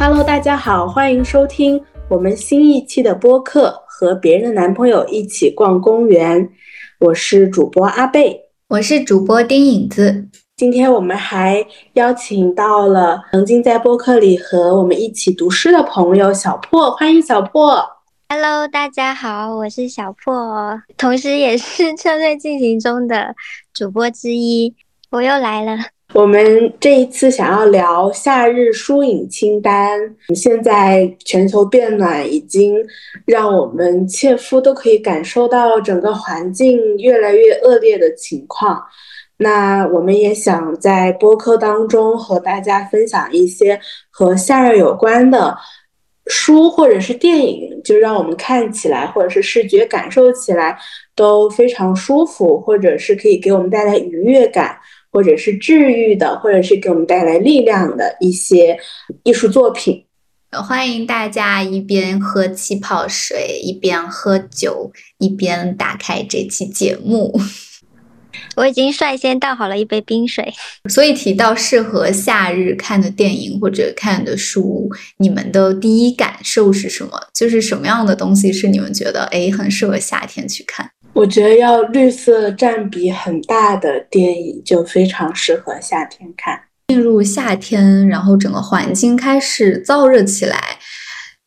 [0.00, 6.48] Hello，大家好，欢迎收听我们新一期的播客，和别人的男朋友一起逛公园。
[7.00, 10.28] 我是主播阿贝，我是主播丁影子。
[10.56, 17.84] 今天我们还邀请到了曾经在播客里和我们一起读诗的朋友小破，欢迎小破。
[18.28, 23.34] Hello，大家好，我是小破，同时也是车队进行中的
[23.74, 24.76] 主播之一，
[25.10, 25.76] 我又来了。
[26.18, 30.16] 我们这一次想要聊夏日书影清单。
[30.34, 32.74] 现在全球变暖已经
[33.24, 38.82] 让我们切肤都可以感受到整个环境越来越恶劣的情况。
[39.36, 43.78] 那我们也想在播客当中和大家分享一些
[44.10, 45.56] 和夏日有关的
[46.26, 50.76] 书或者是电影，就让我们看起来或者是视觉感受起来
[51.14, 54.76] 都非常舒服，或者是可以给我们带来愉悦感。
[55.10, 58.78] 或者是治愈的，或者是给我们带来力量的一些
[59.22, 60.04] 艺术作品。
[60.50, 67.38] 欢迎大家一边喝气泡水，一边喝酒，一边打开这期节目。
[68.56, 70.52] 我已经率先倒好了一杯冰水。
[70.88, 74.88] 所以提到适合夏日看的电影或者看的书，
[75.18, 77.20] 你们的第一感受是什么？
[77.34, 80.90] 就是什么样的东西是你们觉得哎很适合夏天去看？
[81.18, 86.56] 我觉得要绿色占比很大的电影就非常适合夏天看。
[86.86, 90.56] 进入夏天，然后整个环境开始燥热起来，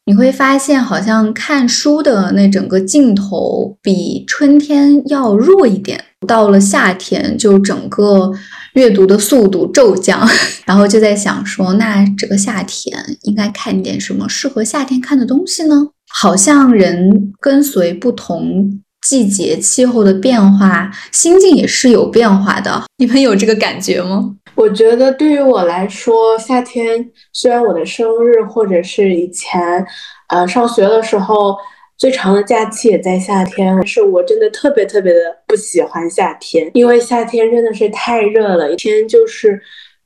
[0.05, 6.03] 你会发现好像看书的那整个镜头比春天要弱一点。
[6.27, 8.29] 到了夏天，就整个
[8.73, 10.27] 阅读的速度骤降，
[10.67, 15.87] 然后就在想说，那这个夏天应该看点什么适合夏天看的东西呢？
[16.13, 18.81] 好像人跟随不同。
[19.01, 22.83] 季节气候的变化，心境也是有变化的。
[22.97, 24.35] 你们有这个感觉吗？
[24.55, 29.85] 我觉得对于我来说，夏天虽然我的生日或者是以前，
[30.27, 31.55] 呃，上学的时候
[31.97, 39.59] 最长的假期也在夏天，但是我真的特别特别的不喜欢夏天，因为夏天真的是太热了，一天就是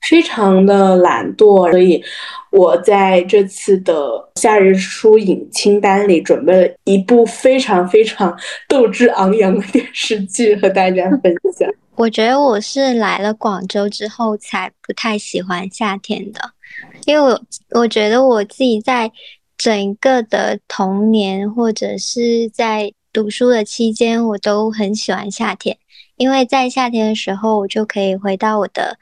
[0.10, 2.04] 非常的懒惰，所以。
[2.52, 3.94] 我在这次的
[4.36, 8.34] 夏日书影清单里准备了一部非常非常
[8.70, 11.70] 斗志昂扬的电视剧和大家分享。
[11.96, 16.40] 我觉得我是来了广州之后才不太喜欢夏天的，
[17.06, 17.42] 因为我
[17.72, 19.12] 我觉得我自己在
[19.58, 25.78] 整个的童年或者是在读书的期间，我都很喜欢夏天，
[26.16, 28.98] 因为在夏天的时候，我就可以回到我的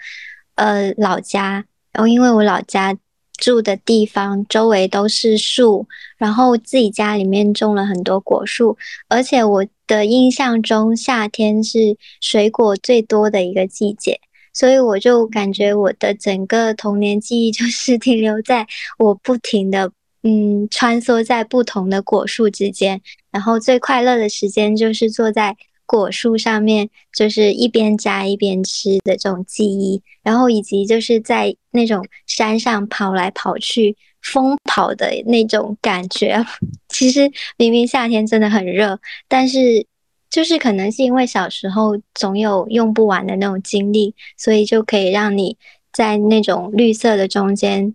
[0.55, 2.97] 呃老家，然后因为我老家。
[3.35, 5.85] 住的地方周围都是树，
[6.17, 8.77] 然后自己家里面种了很多果树，
[9.09, 14.21] 而且我的印象中夏天是水果最多的一个季节，
[14.53, 18.65] 所以我就感觉我的整个童年记忆就是停留在
[18.99, 19.91] 我不停的
[20.21, 25.57] 嗯穿梭在不同的果树之间，然后最快乐的时间就是坐在。
[25.85, 36.43] 果树上面就是一边摘一边吃的这种记忆，然后以及就是在那种山上跑来跑去疯跑的那种感觉。
[36.89, 39.85] 其实明明夏天真的很热，但是
[40.29, 45.57] 就是可能是因为小时候总有用不完的那种经历，所以就可以让你
[45.91, 47.93] 在那种绿色的中间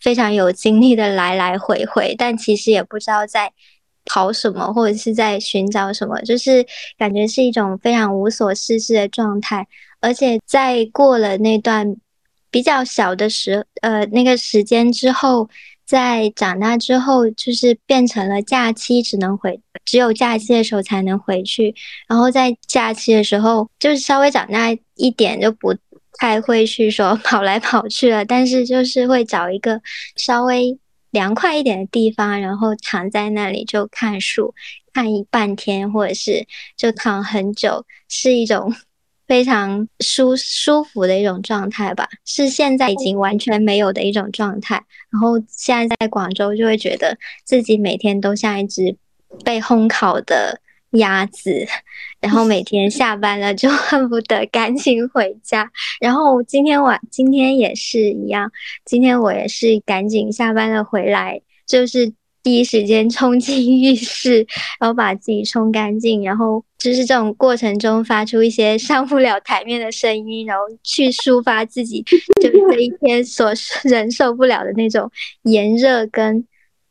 [0.00, 3.52] 非常有精力的来来回回，但其实也不知道在。
[4.12, 6.66] 跑什么，或者是在寻找什么，就是
[6.98, 9.64] 感觉是一种非常无所事事的状态。
[10.00, 11.94] 而且在过了那段
[12.50, 15.48] 比较小的时，呃，那个时间之后，
[15.86, 21.72] 在长大之后，就是变成了假期只能回，只有假期的时候才能回去。
[22.08, 25.72] 然后在假期的时候，就是稍微长大一点，就不
[26.14, 29.80] 太会去说 跑来跑去了，但是就是会找一个
[30.16, 30.76] 稍微。
[31.10, 34.54] 凉快一点的地方，然后躺在那里就看书，
[34.92, 38.74] 看一半天，或者是就躺很久，是一种
[39.26, 42.08] 非常舒舒服的一种状态吧。
[42.24, 44.84] 是现在已经完全没有的一种状态。
[45.10, 48.96] 然后现在在广州，就会觉得自己每天都像一只
[49.44, 50.60] 被烘烤的。
[50.92, 51.66] 鸭子，
[52.20, 55.70] 然后每天下班了就恨不得赶紧回家。
[56.00, 58.50] 然后今天晚今天也是一样，
[58.84, 64.46] 今天我也是赶紧下班了回来，就是第一时间冲进浴室，
[64.80, 72.02] 然后把自己冲干净，然后就是这种过程中发出一些上不了台面的声音，然后去抒发自己
[72.42, 73.52] 就这一天所
[73.84, 75.10] 忍受不了的那种
[75.42, 76.44] 炎热跟。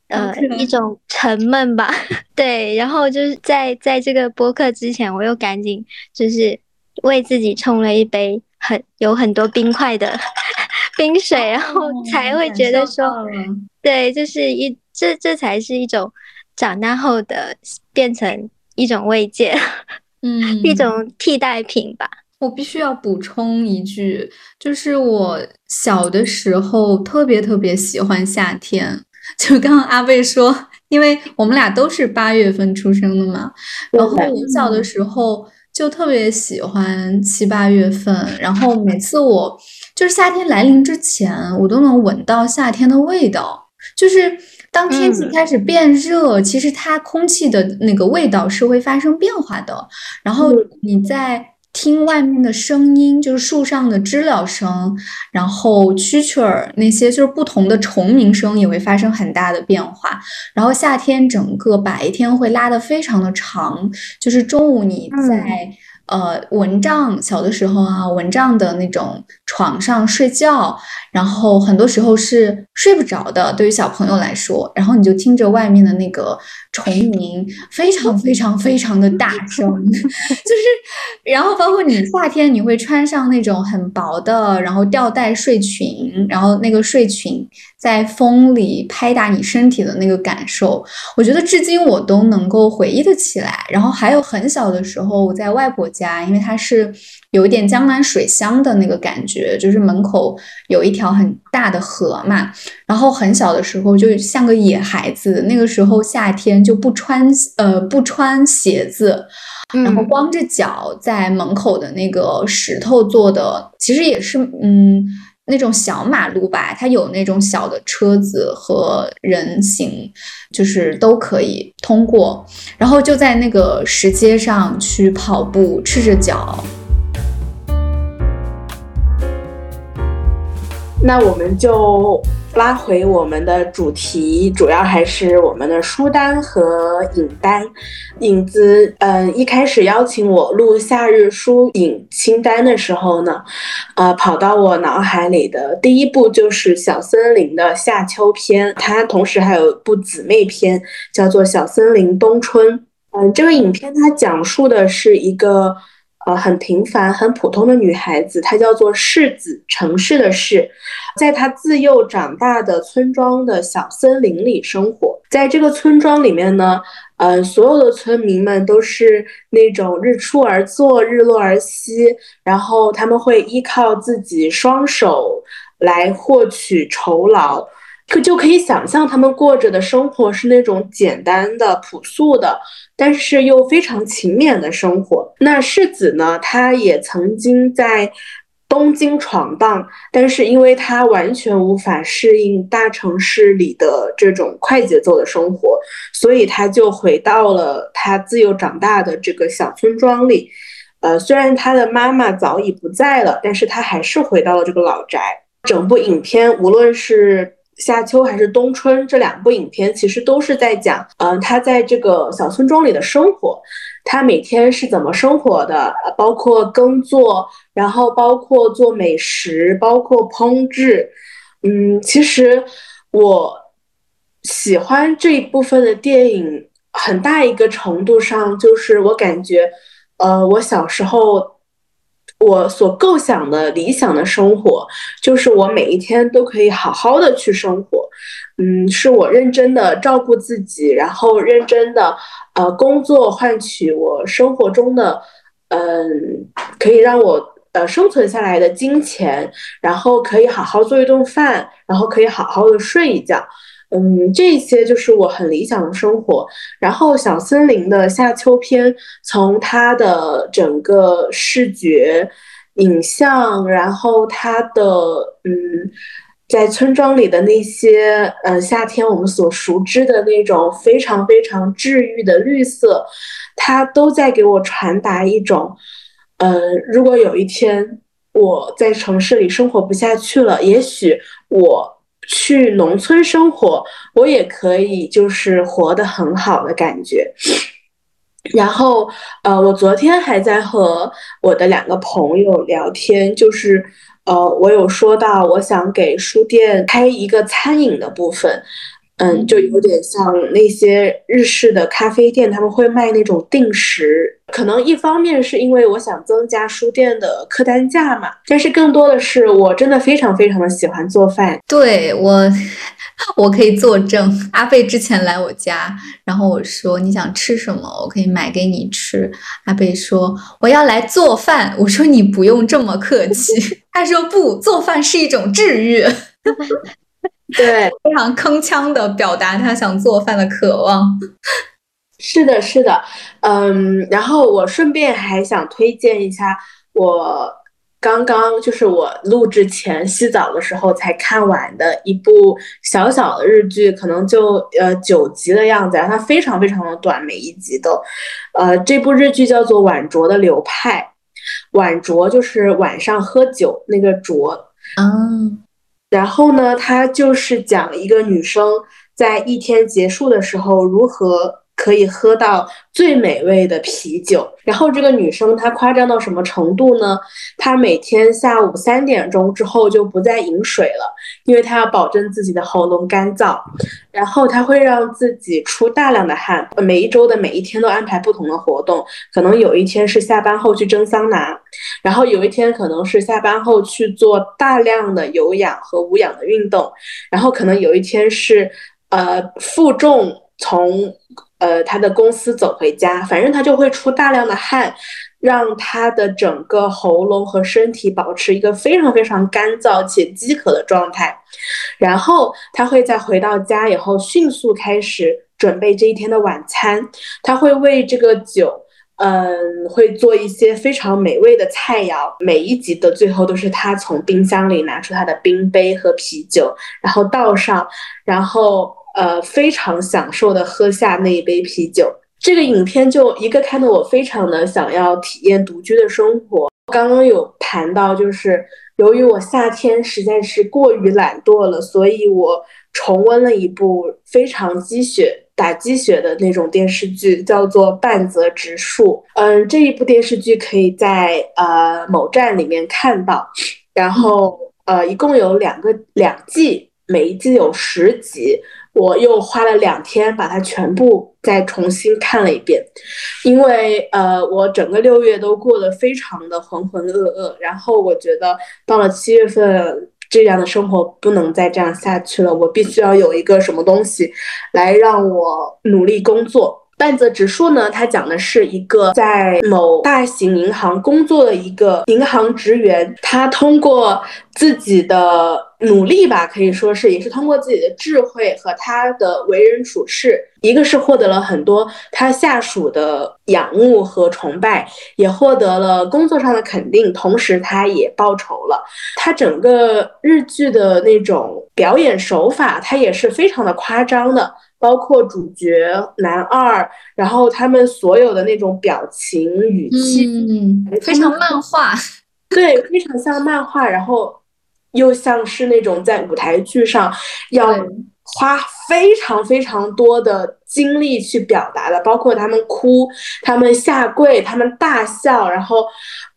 [0.10, 1.94] 呃，一种沉闷吧，
[2.36, 2.76] 对。
[2.76, 5.84] 然后就是在在这个播客之前，我又赶紧
[6.14, 6.60] 就是
[7.04, 10.20] 为自己冲了一杯很有很多冰块的
[10.98, 13.26] 冰水，然后才会觉得说，
[13.82, 16.12] 对，就是一这这才是一种
[16.56, 17.56] 长大后的
[17.94, 19.58] 变成一种慰藉，
[20.22, 22.10] 嗯，一种替代品吧。
[22.40, 29.04] 我必须要补充一句，就是我小的时候特别特别喜欢夏天。
[29.38, 30.56] 就刚刚阿贝说，
[30.90, 33.52] 因为我们俩都是八月份出生的嘛，
[33.92, 39.58] 然后我小的时候就特别喜欢七八月份，然后每次我
[39.96, 43.68] 就是夏天来临之前，我都能闻到夏天的味道。
[43.96, 44.38] 就是
[44.72, 49.88] 当天气开始变热，其实它空气的那个味道是会发生变化的。
[50.24, 51.46] 然后你在。
[51.74, 54.98] 听外面的声音，就是树上的知了声，
[55.32, 60.20] 然后蛐蛐儿那些就是不同的虫鸣声也会发生很大的变化。
[60.54, 63.90] 然后夏天整个白天会拉得非常的长，
[64.20, 65.70] 就是中午你在。
[66.12, 70.78] 呃，蚊帐小的时候啊，蚊帐的那种床上睡觉，
[71.12, 76.38] 然后很多时候是睡不着的，对于小朋友来说，然后你就听着外面的那个
[76.72, 80.64] 虫鸣，非常非常非常的大声， 就是，
[81.26, 87.48] 然后包括你夏天你会穿上那种很薄的，然后吊带睡裙，然后那个睡裙。
[87.80, 90.84] 在风里拍打你身体的那个感受，
[91.16, 93.66] 我觉得至今我都能够回忆得起来。
[93.70, 96.94] 然后还有很小的时候，我在外婆家，因为它是
[97.32, 100.38] 有一点江南水乡的那个感觉，就是门口
[100.68, 102.52] 有一条很大的河嘛。
[102.86, 107.28] 然后很小的时候就像个野孩子，那个时候夏天就不穿
[107.58, 109.26] 呃不穿鞋子，
[109.74, 115.06] 然后光着脚在门口的那个石头做的，其实也是嗯。
[115.52, 120.08] 那种小马路吧，它有那种小的车子和人行，
[120.54, 122.46] 就是都可以通过。
[122.78, 126.64] 然后就在那个石阶上去跑步，赤着脚。
[131.02, 132.22] 那我们就
[132.56, 137.66] 拉回我们的主题，主要还是我们的书单和影单。
[138.20, 143.42] 影子，嗯，一开始邀请我录夏日书影清单的时候呢，
[143.96, 150.82] 呃，跑到我脑海里的第一部就是《小森林》的夏秋篇，它同时还有一部姊妹篇，
[151.14, 152.68] 叫做《小森林冬春》。
[153.12, 155.74] 嗯，这个影片它讲述的是一个。
[156.30, 160.70] 呃，很平凡、很普通的女孩子，她叫做世子，城市的市，
[161.18, 165.20] 在她自幼长大的村庄的小森林里生活。
[165.32, 166.80] 在这个村庄里面呢，
[167.18, 175.42] 呃，所有的村民们都是那种日出而作，日落而息，然后他们会依靠自己双手
[175.80, 177.68] 来获取酬劳。
[178.08, 182.60] 可就可以想象，他们过着的生活是那种简单的、朴素的，
[183.00, 185.34] 但是又非常勤勉的生活。
[185.40, 186.38] 那世子呢？
[186.42, 188.12] 他也曾经在
[188.68, 195.80] 东京闯荡，但是因为他完全无法适应大城市里的这种快节奏的生活，
[196.14, 200.52] 所以他就回到了他自幼长大的这个小村庄里。
[201.00, 205.20] 呃，虽然他的妈妈早已不在了，但是他还是回到了这个老宅。
[205.64, 213.60] 整部影片，无论是夏秋还是冬春这两部影片，其实都是在讲，嗯，他在这个小村庄里的生活，
[214.04, 221.10] 他每天是怎么生活的，包括耕作，然后包括做美食，包括烹制，
[221.64, 222.64] 嗯，其实
[223.12, 223.58] 我
[224.44, 229.72] 喜欢这一部分的电影，很大一个程度上就是我感觉，
[230.18, 231.59] 呃，我小时候。
[232.40, 234.88] 我所构想的理想的生活，
[235.22, 238.10] 就是我每一天都可以好好的去生活，
[238.58, 242.16] 嗯，是我认真的照顾自己，然后认真的
[242.56, 245.22] 呃工作换取我生活中的
[245.68, 246.48] 嗯
[246.80, 253.46] 可以让我呃生存下来的金钱，然后可以好好做一顿饭，然后可以好好的睡一觉。
[253.92, 256.46] 嗯，这些就是我很理想的生活。
[256.80, 262.30] 然后小森林的夏秋篇，从它的整个视觉、
[262.76, 264.84] 影像，然后它的
[265.44, 265.90] 嗯，
[266.48, 273.04] 在村庄里的那些呃夏天我们所熟知的那种非常非常治愈的绿色，
[273.56, 275.76] 它都在给我传达一种，
[276.38, 276.62] 呃，
[276.94, 278.00] 如果有一天
[278.34, 281.99] 我在城市里生活不下去了，也许我。
[282.30, 283.84] 去农村生活，
[284.14, 287.34] 我也可以，就是活得很好的感觉。
[288.54, 289.10] 然后，
[289.44, 293.84] 呃，我昨天还在和我的两个朋友聊天，就是，
[294.26, 298.64] 呃，我有说到我想给书店开一个餐饮的部分。
[299.20, 304.36] 嗯，就有点像那些日式的咖啡店，他们会卖那种定时。
[304.48, 311.60] 可能一方面是因为我想增加书店的客单价嘛，但是更多的是我真的非常非常的喜欢做饭。
[311.68, 312.52] 对我，
[313.38, 314.50] 我可以作证。
[314.54, 315.96] 阿贝之前来我家，
[316.26, 319.30] 然后我说你想吃什么，我可以买给你吃。
[319.66, 323.54] 阿贝说我要来做饭，我说你不用这么客气。
[323.92, 326.04] 他说不，做饭是一种治愈。
[327.58, 331.18] 对，非常铿锵的表达他想做饭的渴望。
[332.20, 333.02] 是的，是的，
[333.40, 336.58] 嗯，然后我顺便还想推荐一下，
[336.94, 337.50] 我
[338.02, 348.00] 刚刚就是我录制前洗澡的时候才看完的一部小小的日剧，可能就呃九集的样子，然后它非常非常的短，每一集都，
[348.54, 351.14] 呃，这部日剧叫做《晚酌的流派》，
[351.80, 354.60] 晚酌就是晚上喝酒那个酌，
[355.02, 355.64] 嗯。
[356.10, 358.72] 然后呢，它就是讲一个女生
[359.16, 361.56] 在一天结束的时候如何。
[361.82, 367.18] 可以喝到最美味的啤酒，然后这个女生她夸张到什么程度呢？
[367.58, 371.16] 她每天下午三点钟之后就不再饮水了，
[371.46, 373.60] 因为他要保证自己的喉咙干燥。
[374.12, 381.60] 然后他会让自己出大量的汗，每一周的每一天都安排不同的活动，可能有一天是下班后去蒸桑拿，
[382.02, 386.92] 然后有一天可能是下班后去做大量的有氧和无氧的运动，
[387.32, 388.70] 然后可能有一天是
[389.10, 391.14] 呃负重从。
[391.60, 394.96] 呃，他的公司走回家，反正他就会出大量的汗，
[395.40, 401.38] 让他的整个喉咙和身体保持一个非常非常干燥且饥渴的状态。
[401.98, 407.08] 然后他会在回到家以后迅速开始准备这一天的晚餐。
[407.44, 408.74] 他会为这个酒，
[409.18, 409.58] 嗯，
[409.90, 412.36] 会做一些非常美味的菜肴。
[412.40, 417.88] 每一集的最后都是他从冰箱里拿出他的冰杯和啤酒，然后倒上，
[418.24, 418.98] 然后。
[419.16, 426.70] 呃，非常享受的喝下那一杯啤酒，这个影片就一个看得我非常的想要体验独居的生活。
[426.92, 428.66] 刚刚有谈到，就是
[428.96, 439.24] 由于我夏天实在是过于懒惰了，所以我重温了一部非常鸡血打鸡血的那种电视剧，叫做《半泽直树》。
[439.36, 443.48] 嗯，这一部电视剧可以在呃某站里面看到，
[443.94, 448.60] 然后呃一共有两个两季，每一季有十集。
[449.00, 452.84] 我又花了两天把它全部再重新看了一遍，
[453.46, 464.30] 因为呃，我整个六月都过得非常的浑浑噩噩，然后我觉得到了七月份，这样的生活不能再这样下去了，我必须要有一个什么东西
[464.74, 466.79] 来让我努力工作。
[467.00, 474.22] 半泽直树呢，他讲的是一个在某大型银行工作的一个银行职员，他通过
[474.56, 488.84] 自己的努力吧，可以说是也是通过自己的智慧和他的为人处事，一个是获得了很多他下属的仰慕和崇拜，也获得了工作上的肯定，同时他也报仇了。
[489.16, 494.54] 他整个日剧的那种表演手法，他也是非常的夸张的。
[494.80, 501.94] 包括主角男二，然后他们所有的那种表情语气，嗯，非常漫画，
[502.50, 504.34] 对，非常像漫画，然后
[504.94, 507.14] 又像是那种在舞台剧上
[507.52, 507.76] 要
[508.24, 508.58] 花
[508.88, 513.08] 非常非常多的精力去表达的，包括他们哭，
[513.42, 515.84] 他们下跪，他们大笑，然后，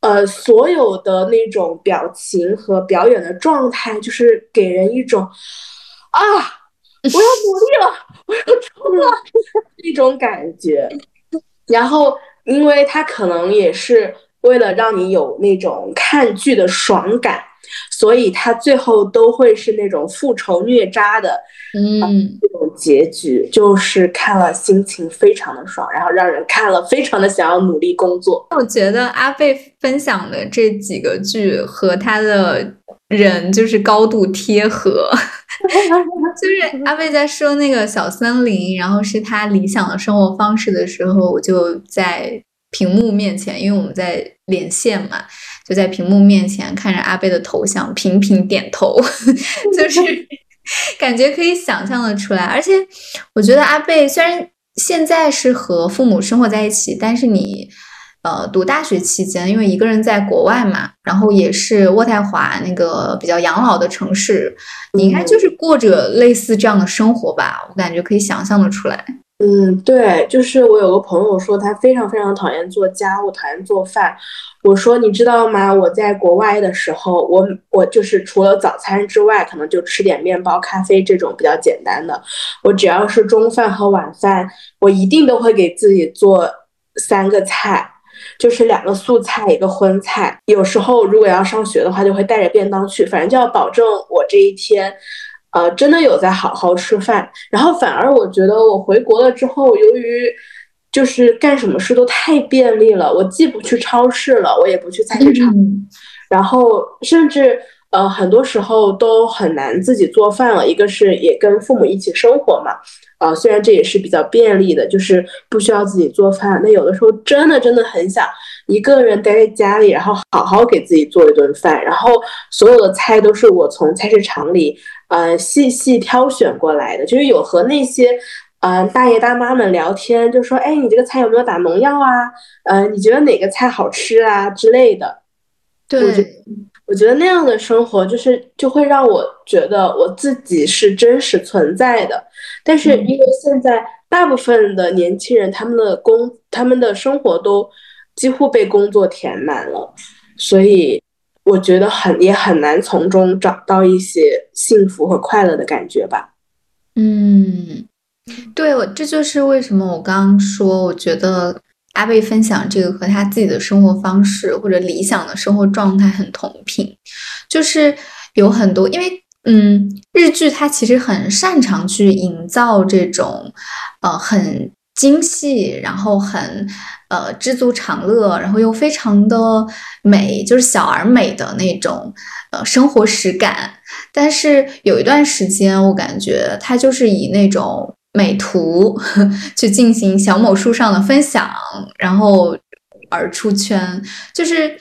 [0.01, 5.23] 呃，所有的那种表情和表演的状态，就是给人一种
[6.11, 6.59] 啊。
[7.13, 7.93] 我要努力了，
[8.27, 9.13] 我要冲了，
[9.83, 10.89] 一种感觉。
[11.67, 17.41] 然后，因为他可能也是为了让你有那种看剧的爽感，
[17.91, 21.41] 所以他最后都会是那种复仇虐渣的，
[21.75, 28.47] 嗯，这种结局就是看了心情非常的爽，然后让人看了非常的想要努力工作。
[28.51, 32.75] 我觉得阿贝分享的这几个剧和他的
[33.09, 35.11] 人就是高度贴合。
[36.41, 45.25] 就是阿贝在说那个小森林，然后是他理想的生活方式的时候，我就在屏幕面前，因为我们在连线嘛，
[45.69, 48.97] 就在屏幕面前看着阿贝的头像，频频点头，
[49.77, 50.01] 就是
[50.99, 52.45] 感觉可以想象的出来。
[52.45, 52.73] 而且
[53.35, 57.69] 我觉得阿贝虽然现在是和父母生活在一起，但是你。
[58.23, 64.57] 呃，读大学期间，因为一个人在国外嘛，然后也是渥太华那个比较养老的城市，
[64.93, 67.67] 你应该就是过着类似这样的生活吧？
[67.69, 69.05] 我感觉可以想象的出来。
[69.45, 74.17] 嗯，对，就是我有个朋友说他非常非常讨厌做家务，讨厌做饭。
[74.63, 75.75] 我说你知道吗？
[75.75, 82.23] 我在国外的时候，我我就是除了早餐之外，可能就吃点面包、咖啡这种比较简单的。
[82.63, 84.49] 我只要是中饭和晚饭，
[84.79, 86.49] 我一定都会给自己做
[87.01, 87.91] 三个菜，
[88.43, 90.37] 就是两个素菜，一个荤菜。
[90.47, 94.93] 有时候如果要上学的话，就会带着便当去，反正就要保证我这一天。
[95.53, 100.29] 呃，真的有在好好吃饭，然后反而我觉得我回国了之后，由于
[100.91, 105.55] 就是干什么事都太便利了，我既不去超市了，我也不去菜市场，
[106.29, 107.57] 然后甚至
[107.93, 110.67] 呃很多时候都很难自己做饭了。
[110.67, 112.73] 一个是也跟父母一起生活嘛，
[113.19, 116.61] 啊，虽然这也是比较便利的，就是不需要自己做饭。
[116.65, 118.27] 那有的时候真的真的很想
[118.67, 122.11] 一个人待在家里，然后好好给自己做一顿饭，然后
[122.51, 124.77] 所有的菜都是我从菜市场里。
[125.09, 128.19] 呃，细细挑选过来的，就是有和那些，
[128.61, 132.09] 呃，大爷大妈们聊天，就说，哎，你这个菜有没有打农药啊？
[132.65, 135.22] 呃，你觉得哪个菜好吃啊之类的。
[136.01, 136.27] 对，我觉
[136.87, 142.25] 我觉得那样的生活，就是就会让我觉得我自己是真实存在的。
[142.65, 147.69] 但是因为现在大部分的年轻人，他们的工，他们的生活都
[148.17, 149.95] 几乎被工作填满了，
[150.37, 151.03] 所以。
[151.45, 156.35] 我觉得很也很难从中找到一些幸福和快乐的感觉吧。
[156.95, 157.85] 嗯，
[158.55, 161.61] 对，我这就是为什么我刚刚说，我觉得
[161.95, 166.97] 阿贝分享这个和他自己的生活方式或者理想的生活状态很同频，
[167.49, 167.95] 就是
[168.35, 173.53] 有很多，因为嗯，日剧它其实很擅长去营造这种
[174.01, 176.69] 呃很精细，然后很。
[177.13, 179.37] 呃，知足常乐，然后又非常的
[180.03, 182.11] 美，就是小而美的那种
[182.53, 183.71] 呃生活实感。
[184.15, 189.01] 但是有一段时间，我感觉它就是以那种美图
[189.57, 191.51] 去进行小某书上的分享，
[191.99, 192.57] 然后
[193.11, 194.03] 而出圈，
[194.35, 194.77] 就是。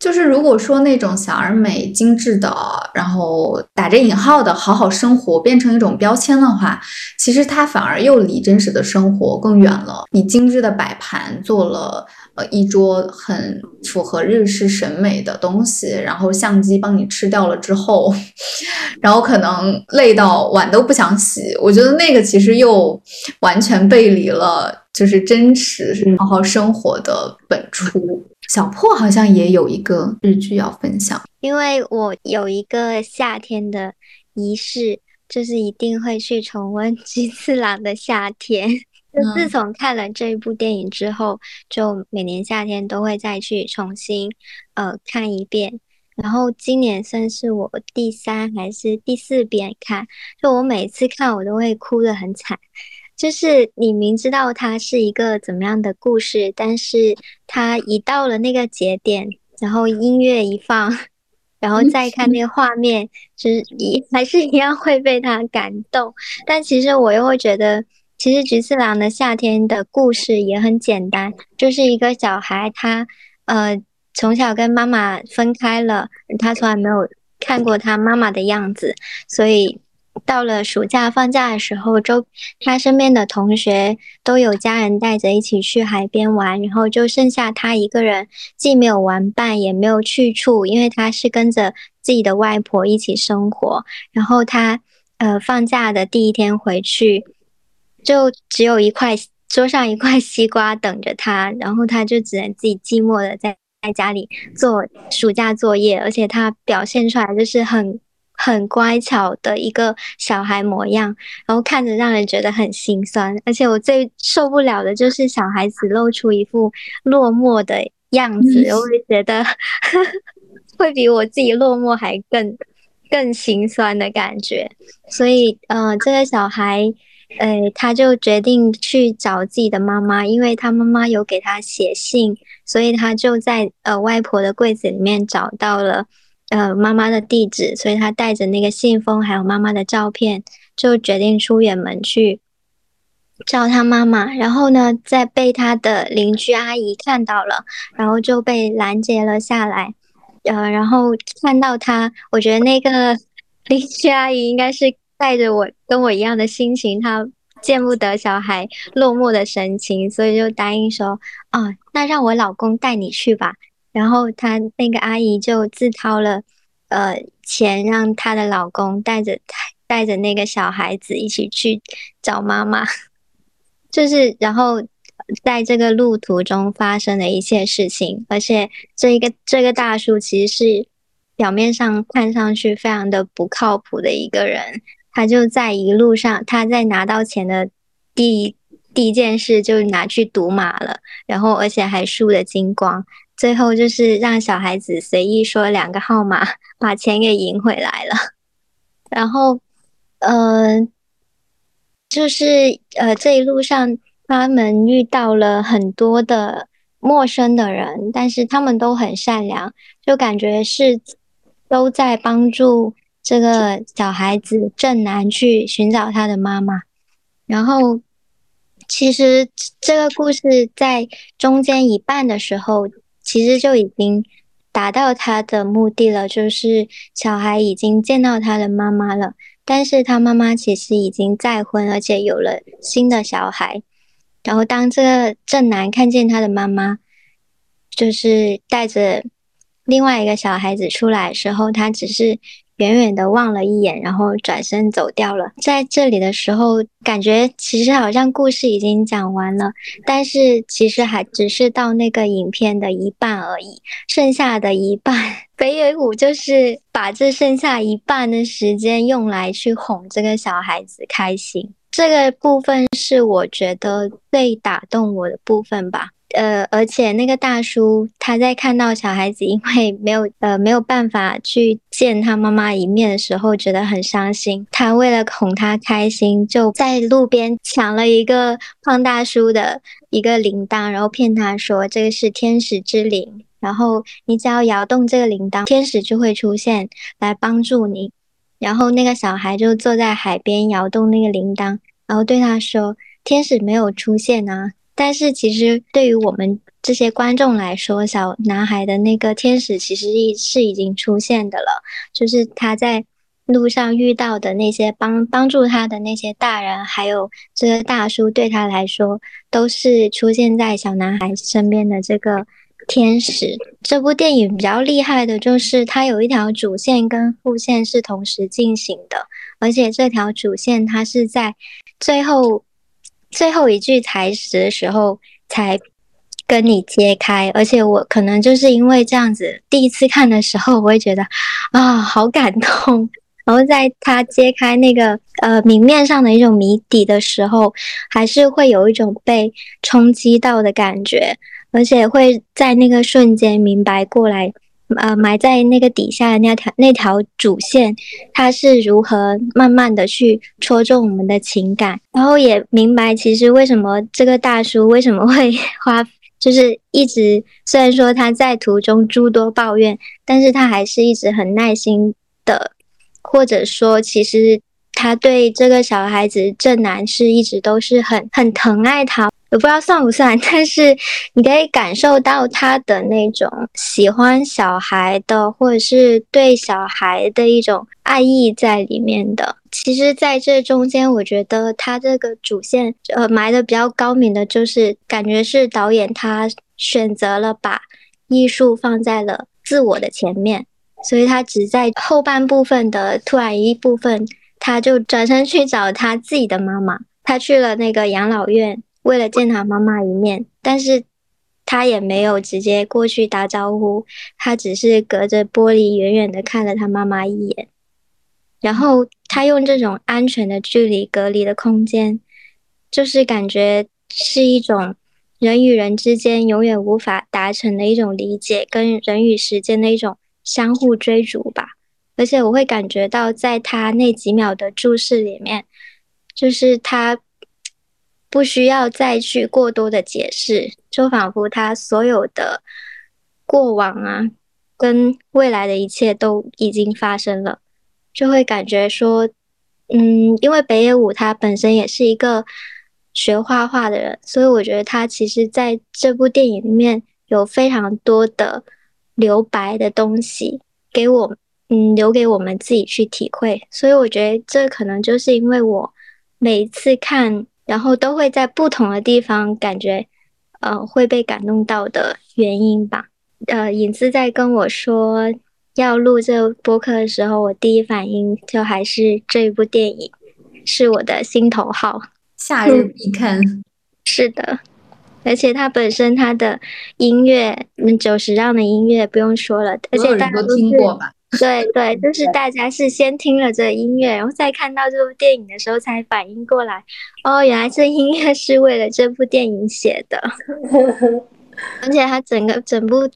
[0.00, 2.54] 就是如果说那种小而美、精致的，
[2.92, 6.78] 然后打着引号的好好生活变成一种标签的话，
[7.18, 10.04] 其实它反而又离真实的生活更远了。
[10.10, 18.14] 你精致的摆盘做了呃一桌很符合日式审美的东西，然后相机帮你吃掉了之后，
[19.00, 21.40] 然后可能累到碗都不想洗。
[21.60, 23.00] 我觉得那个其实又
[23.40, 28.24] 完全背离了就是真实好好生活的本初。
[28.50, 33.94] 小破好像也有一个日剧要分享，因为我有一个夏天的
[34.34, 38.68] 仪式，就是一定会去重温 菊次郎的夏天。
[39.14, 44.30] 就自从看了这一部电影之后，就每年夏天都会再去重新
[44.74, 45.80] 呃看一遍。
[46.16, 50.06] 然后今年算是我第三还是第四遍看，
[50.40, 52.58] 就我每次看我都会哭得很惨。
[53.16, 59.28] 就是你明知道它是一个怎么样的故事，但是它一到了那个节点，
[59.60, 60.92] 然后音乐一放，
[61.60, 66.12] 然后再看那个画面，就是一还是一样会被它感动。
[66.46, 67.84] 但其实我又会觉得，
[68.24, 73.06] 其实菊次郎的夏天的故事也很简单，就是一个小孩，他
[73.44, 73.78] 呃
[74.14, 76.08] 从小跟妈妈分开了，
[76.38, 77.06] 他从来没有
[77.38, 78.94] 看过他妈妈的样子，
[79.28, 79.78] 所以。
[80.24, 82.24] 到了暑假放假的时候，周
[82.60, 93.84] 他身边的同学都有家人带着一起去海边玩，然后就剩下他一个人，既没有玩伴，也没有去处，因为他是跟着自己的外婆一起生活。
[94.12, 94.80] 然后他
[95.18, 97.24] 呃放假的第一天回去，
[98.04, 99.14] 就只有一块
[99.48, 107.98] 桌上一块西瓜等着他，然后他就只能自己寂寞的在在家里做暑假作业，而且他表现出来就是很。
[108.36, 111.14] 很乖巧的一个小孩模样，
[111.46, 113.32] 然后看着让人觉得很心酸。
[113.44, 116.72] 而且我最受不了的就是小孩子露出一副
[117.04, 119.46] 落寞的样子，我会觉得
[120.76, 122.58] 会比我自己落寞还更
[123.08, 124.68] 更心酸的感觉。
[125.08, 126.92] 所以，呃，这个小孩，
[127.38, 136.06] 呃，他就决定去找自己的妈妈，因为他妈妈有给他写信，所以他就在呃外婆的柜子里面找到了。
[136.50, 140.44] 呃，妈妈的地址，所以他带着那个信封，还有妈妈的照片，
[140.76, 142.38] 就决定出远门去
[143.46, 144.26] 找他妈妈。
[144.26, 147.64] 然后呢，在被他的邻居阿姨看到了，
[147.96, 149.94] 然后就被拦截了下来。
[150.44, 153.16] 呃，然后看到他，我觉得那个
[153.66, 157.28] 邻居阿姨应该是带着我跟我一样的心情，他
[157.62, 163.54] 见不得小孩落寞的神情，所以就答应说：“啊，那让我老公带你去吧。”
[163.92, 166.42] 然后他那个阿姨就自掏了，
[166.88, 169.38] 呃，钱让她的老公带着
[169.86, 171.80] 带着那个小孩子一起去
[172.20, 172.84] 找妈妈。
[173.90, 174.82] 就是然后
[175.44, 180.88] 在这个路途中发生的一切事情，而且这一个这个大叔其实是
[181.36, 184.82] 表面上看上去非常的不靠谱的一个人，
[185.14, 187.70] 他就在一路上，他在拿到钱的
[188.14, 188.56] 第一
[188.92, 193.06] 第一件事就拿去赌马了，然后而且还输的精光。
[193.36, 196.46] 最后就是让小孩子随意说两个号码，
[196.78, 198.14] 把钱给赢回来了。
[199.10, 199.60] 然后，
[200.20, 200.86] 呃，
[202.08, 203.98] 就是呃这一路上
[204.28, 206.68] 他们遇到了很多的
[207.00, 209.74] 陌生的人，但是他们都很善良，
[210.06, 211.00] 就感觉是
[211.68, 216.82] 都在帮助这个小孩子正南去寻找他的妈妈。
[217.46, 218.00] 然后，
[218.88, 219.48] 其实
[219.80, 222.86] 这个故事在中间一半的时候。
[223.26, 224.22] 其实就已经
[224.70, 229.32] 达到他的目的了，就是小孩已经见到他的妈妈了，
[229.64, 233.80] 但是他妈妈其实已经再婚，而且有了新的小孩。
[234.42, 236.98] 然后当这个正南看见他的妈妈，
[237.88, 239.24] 就是带着
[239.86, 242.38] 另外一个小孩子出来的时候，他只是。
[242.76, 245.52] 远远的望了一眼，然后转身走掉了。
[245.62, 249.72] 在这里的时候，感觉其实好像故事已经讲完了，
[250.04, 253.80] 但是其实还只是到那个影片的一半而已。
[254.08, 255.14] 剩下的一半，
[255.56, 261.74] 北野武就是把这剩下一半的时间用来去哄这个小孩子开心。
[261.90, 266.08] 这个部分是我觉得最打动我的部分吧。
[266.34, 274.66] 呃，而且那个大叔他在看到小孩子因为没有呃没有办法去见他妈妈一面的时候，觉得很伤心。
[274.70, 288.10] 他为了哄他开心，就在路边抢了一个胖大叔的一个铃铛，然后骗他说这个是天使之铃，然后你只要摇动这个铃铛，天使就会出现来帮助你。
[288.58, 303.04] 然后那个小孩就坐在海边摇动那个铃铛，然后对他说：“天使没有出现啊。”但是其实对于我们这些观众来说，小男孩的那个天使其实是已经出现的了，就是他在
[303.46, 312.46] 路上遇到的那些帮帮助他的那些大人，还有这个大叔，对他来说都是出现在小男孩身边的这个
[312.86, 313.56] 天使。
[313.82, 319.26] 这部电影比较厉害的就是它有一条主线跟副线是同时进行的，
[319.58, 321.54] 而且这条主线它是在
[321.98, 322.64] 最后。
[323.34, 325.18] 最后一句台词的时候
[325.48, 325.78] 才
[326.46, 331.26] 跟你揭开，而且我可能就是因为这样子，第一次看的时候我会觉得
[331.72, 333.08] 啊好感动，
[333.44, 337.72] 然后在他揭开那个呃明面上的一种谜底的时候，
[338.10, 341.36] 还是会有一种被冲击到的感觉，
[341.72, 344.52] 而且会在那个瞬间明白过来。
[344.96, 347.96] 呃，埋在那个底下的那条那条主线，
[348.32, 356.06] 它是如何慢慢的去戳中我们的情感，然后也明白其实为什么这个大叔为什么会 花，
[356.38, 362.72] 就是一直虽然说他在途中诸多抱怨，但是他还是一直很耐心的，
[363.22, 364.60] 或者说其实
[364.92, 369.30] 他对这个小孩子正南是一直都是很很疼爱他。
[369.54, 370.96] 我不知道算不算，但是
[371.34, 379.54] 你可以感受到他的那种喜欢小孩的，或者是对小孩的一种爱意在里面的。
[379.70, 387.82] 其实，在这中间，我觉得他这个主线呃埋的比较高明的，就是感觉是导演他选择了把
[388.26, 390.66] 艺术放在了自我的前面，
[391.08, 394.26] 所以他只在后半部分的突然一部分，
[394.58, 398.82] 他就转身去找他自己的妈妈，他去了那个养老院。
[399.04, 401.04] 为了见他妈妈一面，但是
[401.66, 404.06] 他也没有直接过去打招呼，
[404.38, 407.68] 他只是隔着玻璃远远的看了他妈妈一眼，
[408.60, 412.18] 然后他用这种安全的距离隔离的空间，
[412.90, 414.94] 就是感觉是一种
[415.38, 421.66] 人与人之间永远无法达成的一种理解，跟人与时间的一种相互追逐吧。
[422.16, 425.66] 而且我会感觉到，在他那几秒的注视里面，
[426.34, 427.18] 就是他。
[428.34, 432.64] 不需要再去过多的解释，就仿佛他所有的
[433.46, 434.28] 过往啊，
[434.76, 437.60] 跟未来的一切都已经发生了，
[438.12, 439.28] 就会感觉说，
[439.86, 442.44] 嗯，因为北野武他本身也是一个
[443.12, 448.64] 学画画的人，所以我觉得他其实在这部电影里面有非常多的
[449.14, 450.60] 留白的东西
[450.92, 451.36] 给我，
[451.68, 453.62] 嗯，留给我们自己去体会。
[453.70, 455.94] 所以我觉得这可能就是因为我
[456.38, 457.46] 每一次看。
[457.66, 460.06] 然后都会在不同的地方感觉，
[460.60, 463.06] 呃，会被感动到的原因吧。
[463.46, 465.32] 呃，影子在跟我说
[465.74, 470.10] 要录这播客的时候，我第一反应就还是这一部电影
[470.64, 472.00] 是我的心头好，
[472.36, 473.40] 夏日必看。
[474.06, 474.60] 是的，
[475.24, 476.60] 而且它本身它的
[476.98, 481.12] 音乐，嗯，久石让的音乐不用说了，而且大家都听过吧？
[481.38, 486.84] 对对，就是大家是先听了这音乐，然后再看到这部电影的时候才反应过来，
[487.24, 490.20] 哦，原来这音乐是为了这部电影写的。
[491.80, 493.08] 而且它整个整部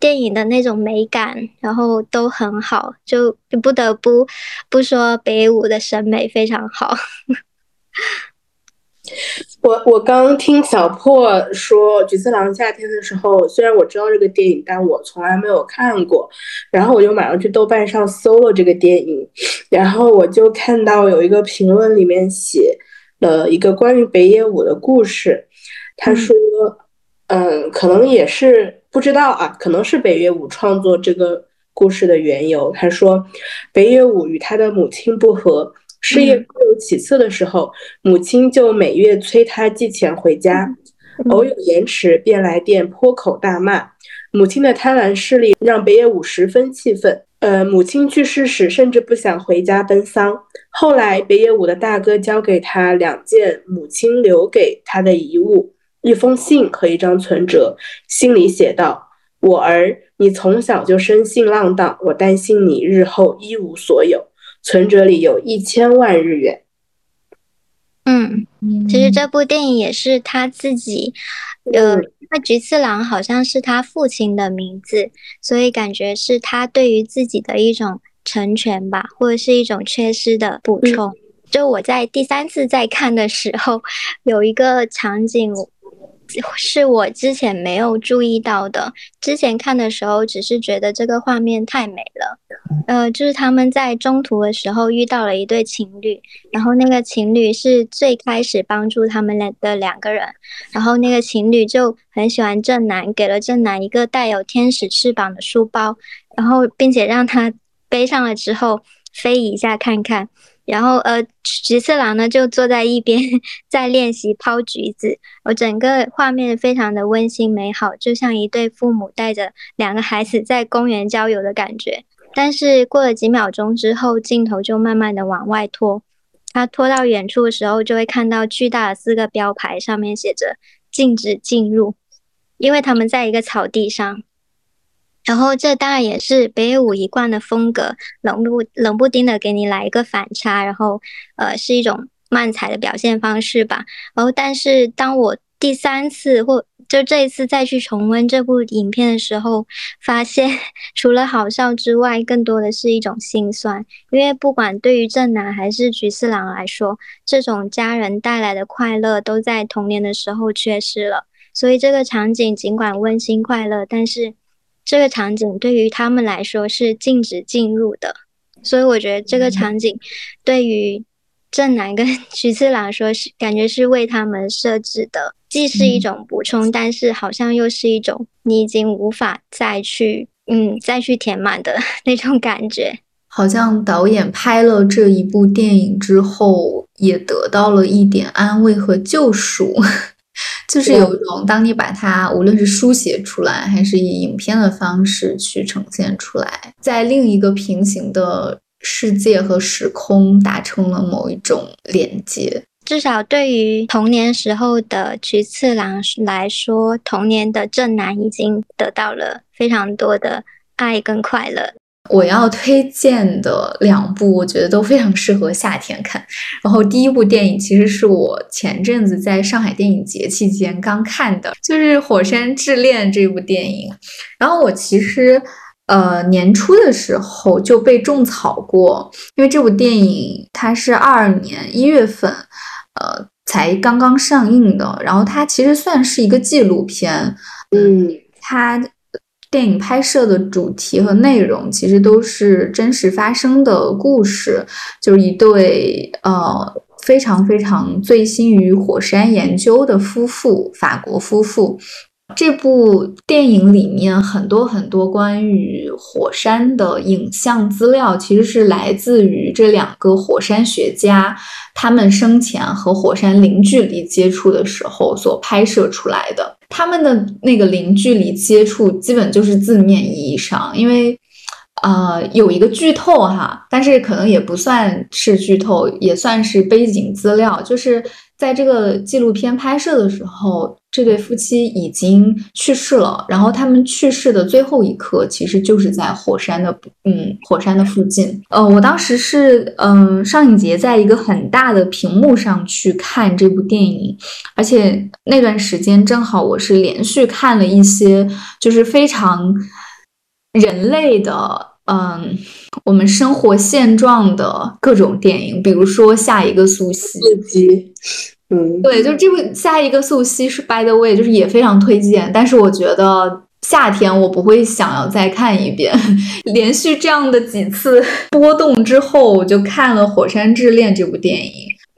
[0.00, 4.26] 电影的那种美感，然后都很好，就不得不
[4.68, 6.96] 不说北舞的审美非常好。
[9.62, 16.28] 我我刚听小破说《菊次郎夏天》的时候，虽然我知道这个电影，但我从来没有看过。
[16.70, 19.28] 然后我就马上去豆瓣上搜了这个电影，
[19.70, 22.78] 然后我就看到有一个评论里面写
[23.20, 25.46] 了一个关于北野武的故事，
[25.96, 26.34] 他说。
[27.28, 32.70] 嗯，可能也是不知道啊，可能是北野武创作这个故事的缘由。
[32.70, 33.26] 他说，
[33.72, 35.72] 北野武与他的母亲不和，
[36.08, 40.72] 事业颇有起色的时候，母亲就每月催他寄钱回家，
[41.30, 43.88] 偶有延迟便来电破口大骂。
[44.30, 47.22] 母亲的贪婪势力让北野武十分气愤。
[47.40, 50.42] 呃，母亲去世时，甚至不想回家奔丧。
[50.70, 55.74] 后来，北野武的大哥交给他两件母亲留给他的遗物。
[56.02, 59.08] 一封信和一张存折，信里写道
[59.42, 64.25] ：“我儿，你从小就生性浪荡，我担心你日后一无所有。”
[64.66, 66.62] 存折里有一千万日元。
[68.04, 68.48] 嗯，
[68.88, 71.14] 其实这部电影也是他自己，
[71.72, 71.94] 呃，
[72.30, 81.14] 那菊次郎好像是他父亲的名字，所以感觉是他对于自己的一种成全吧，或者是一种缺失的补充。
[81.48, 83.80] 就我在第三次再看的时候，
[84.24, 85.54] 有一个场景。
[86.56, 88.92] 是我之前没有注意到的。
[89.20, 92.38] 之前看的时候，只是觉得这个画面太美了。
[92.86, 96.20] 呃，就是他们在中途的时候遇到了一对情侣，
[96.52, 100.26] 然后那个情侣是最开始帮助他们俩的两个人，
[100.72, 105.96] 然后那个情侣就很喜欢正男，给了正男一个带有天使翅膀的书包，
[106.36, 107.52] 然后并且让他
[107.88, 108.80] 背上了之后
[109.12, 110.28] 飞一下看看。
[110.66, 113.20] 然后，呃，橘次郎呢就坐在一边
[113.70, 122.04] 在练习抛橘子，我整个画面非常的温馨美好，就像一对父母带着两个孩子在公园郊游的感觉。
[122.34, 126.02] 但是过了几秒钟之后，镜头就慢慢的往外拖，
[126.52, 130.56] 他拖到远处的时候，就会看到巨大的四个标牌，上面写着
[130.90, 131.94] “禁止进入”，
[132.58, 134.22] 因为他们在一个草地上。
[135.26, 141.02] 然后这当然也是北野武一贯的风格，冷不冷不丁的给你来一个反差，然后
[141.34, 143.84] 呃是一种漫才的表现方式吧。
[144.14, 149.66] 然后但是当我第三次或就这一次再去重温这部影片的时候，
[150.00, 150.48] 发现
[150.94, 161.26] 除了好笑之外，更多的是一种心酸，因为不管对于正男还是菊次郎来说，这种家人带来的快乐都在童年的时候缺失了。
[161.52, 164.34] 所以这个场景尽管温馨快乐，但是。
[164.86, 168.14] 这个场景对于他们来说是禁止进入的，
[168.62, 169.98] 所以我觉得这个场景
[170.44, 171.04] 对于
[171.50, 183.00] 正南跟 徐次郎说是感觉是为他们设置的，既是一种补充，但是好像又是一种你已经无法再去嗯再去填满的 那种感觉。
[183.28, 189.74] 好像导演拍了这一部电影之后，也得到了一点安慰和救赎。
[190.68, 202.62] 就是有一种，当你把它无论是书写出来，还是以影片的方式去呈现出来，在另一个平行的世界和时空达成了某一种连接。
[202.84, 210.44] 至少对于童年时候的菊次郎来说，童年的正男已经得到了非常多的
[210.76, 211.74] 爱跟快乐。
[212.08, 216.24] 我要推荐的两部，我觉得都非常适合夏天看。
[216.62, 223.92] 然后第一部电影其实是我前阵子在上海电影节期间刚看的，就是《火山之恋》这部电影。
[224.38, 225.40] 然后我其实
[225.86, 232.30] 呃年初的时候就被种草过，因为这部电影它是二二年一月份
[233.00, 235.00] 呃才刚刚上映的。
[235.02, 237.36] 然后它其实算是一个纪录片，
[237.70, 238.82] 嗯，它。
[239.56, 244.62] 电影拍摄的主题和内容其实都是真实发生的故事，
[245.00, 246.70] 就是一对呃
[247.06, 251.78] 非常非常醉心于火山研究的夫妇，法国夫妇。
[252.34, 261.34] 这部电影里面很多很多关于火山的影像资料，其实是来自于这两个火山学家
[261.74, 266.55] 他们生前和火山零距离接触的时候所拍摄出来的。
[266.68, 271.18] 他们的那个零距离接触，基本就是字面意义上，因为
[271.82, 278.02] 呃有一个剧透哈，但是可能也不算是剧透，也算是背景资料，就是
[278.36, 283.26] 在这个纪录片拍摄的时候，这对夫妻已经去世了。
[283.28, 286.70] 然后他们去世的最后一刻，其实就是在火山的
[287.04, 288.40] 嗯火山的附近。
[288.48, 294.16] 呃，我当时是嗯上影节在一个很大的屏幕上去看这部电影，
[294.54, 298.26] 而且那段时间正好我是连续看了一些
[298.58, 299.54] 就是非常
[300.52, 302.38] 人类的嗯
[302.84, 307.92] 我们生活现状的各种电影，比如说下一个苏西。
[308.48, 312.30] 嗯，对，就这部下一个素汐是 By the way，就是也非常推荐。
[312.32, 315.92] 但是我觉得夏天我不会想要再看一遍。
[316.54, 321.52] 连续这样的几次波动之后，我就看了《火山之恋》这部电影。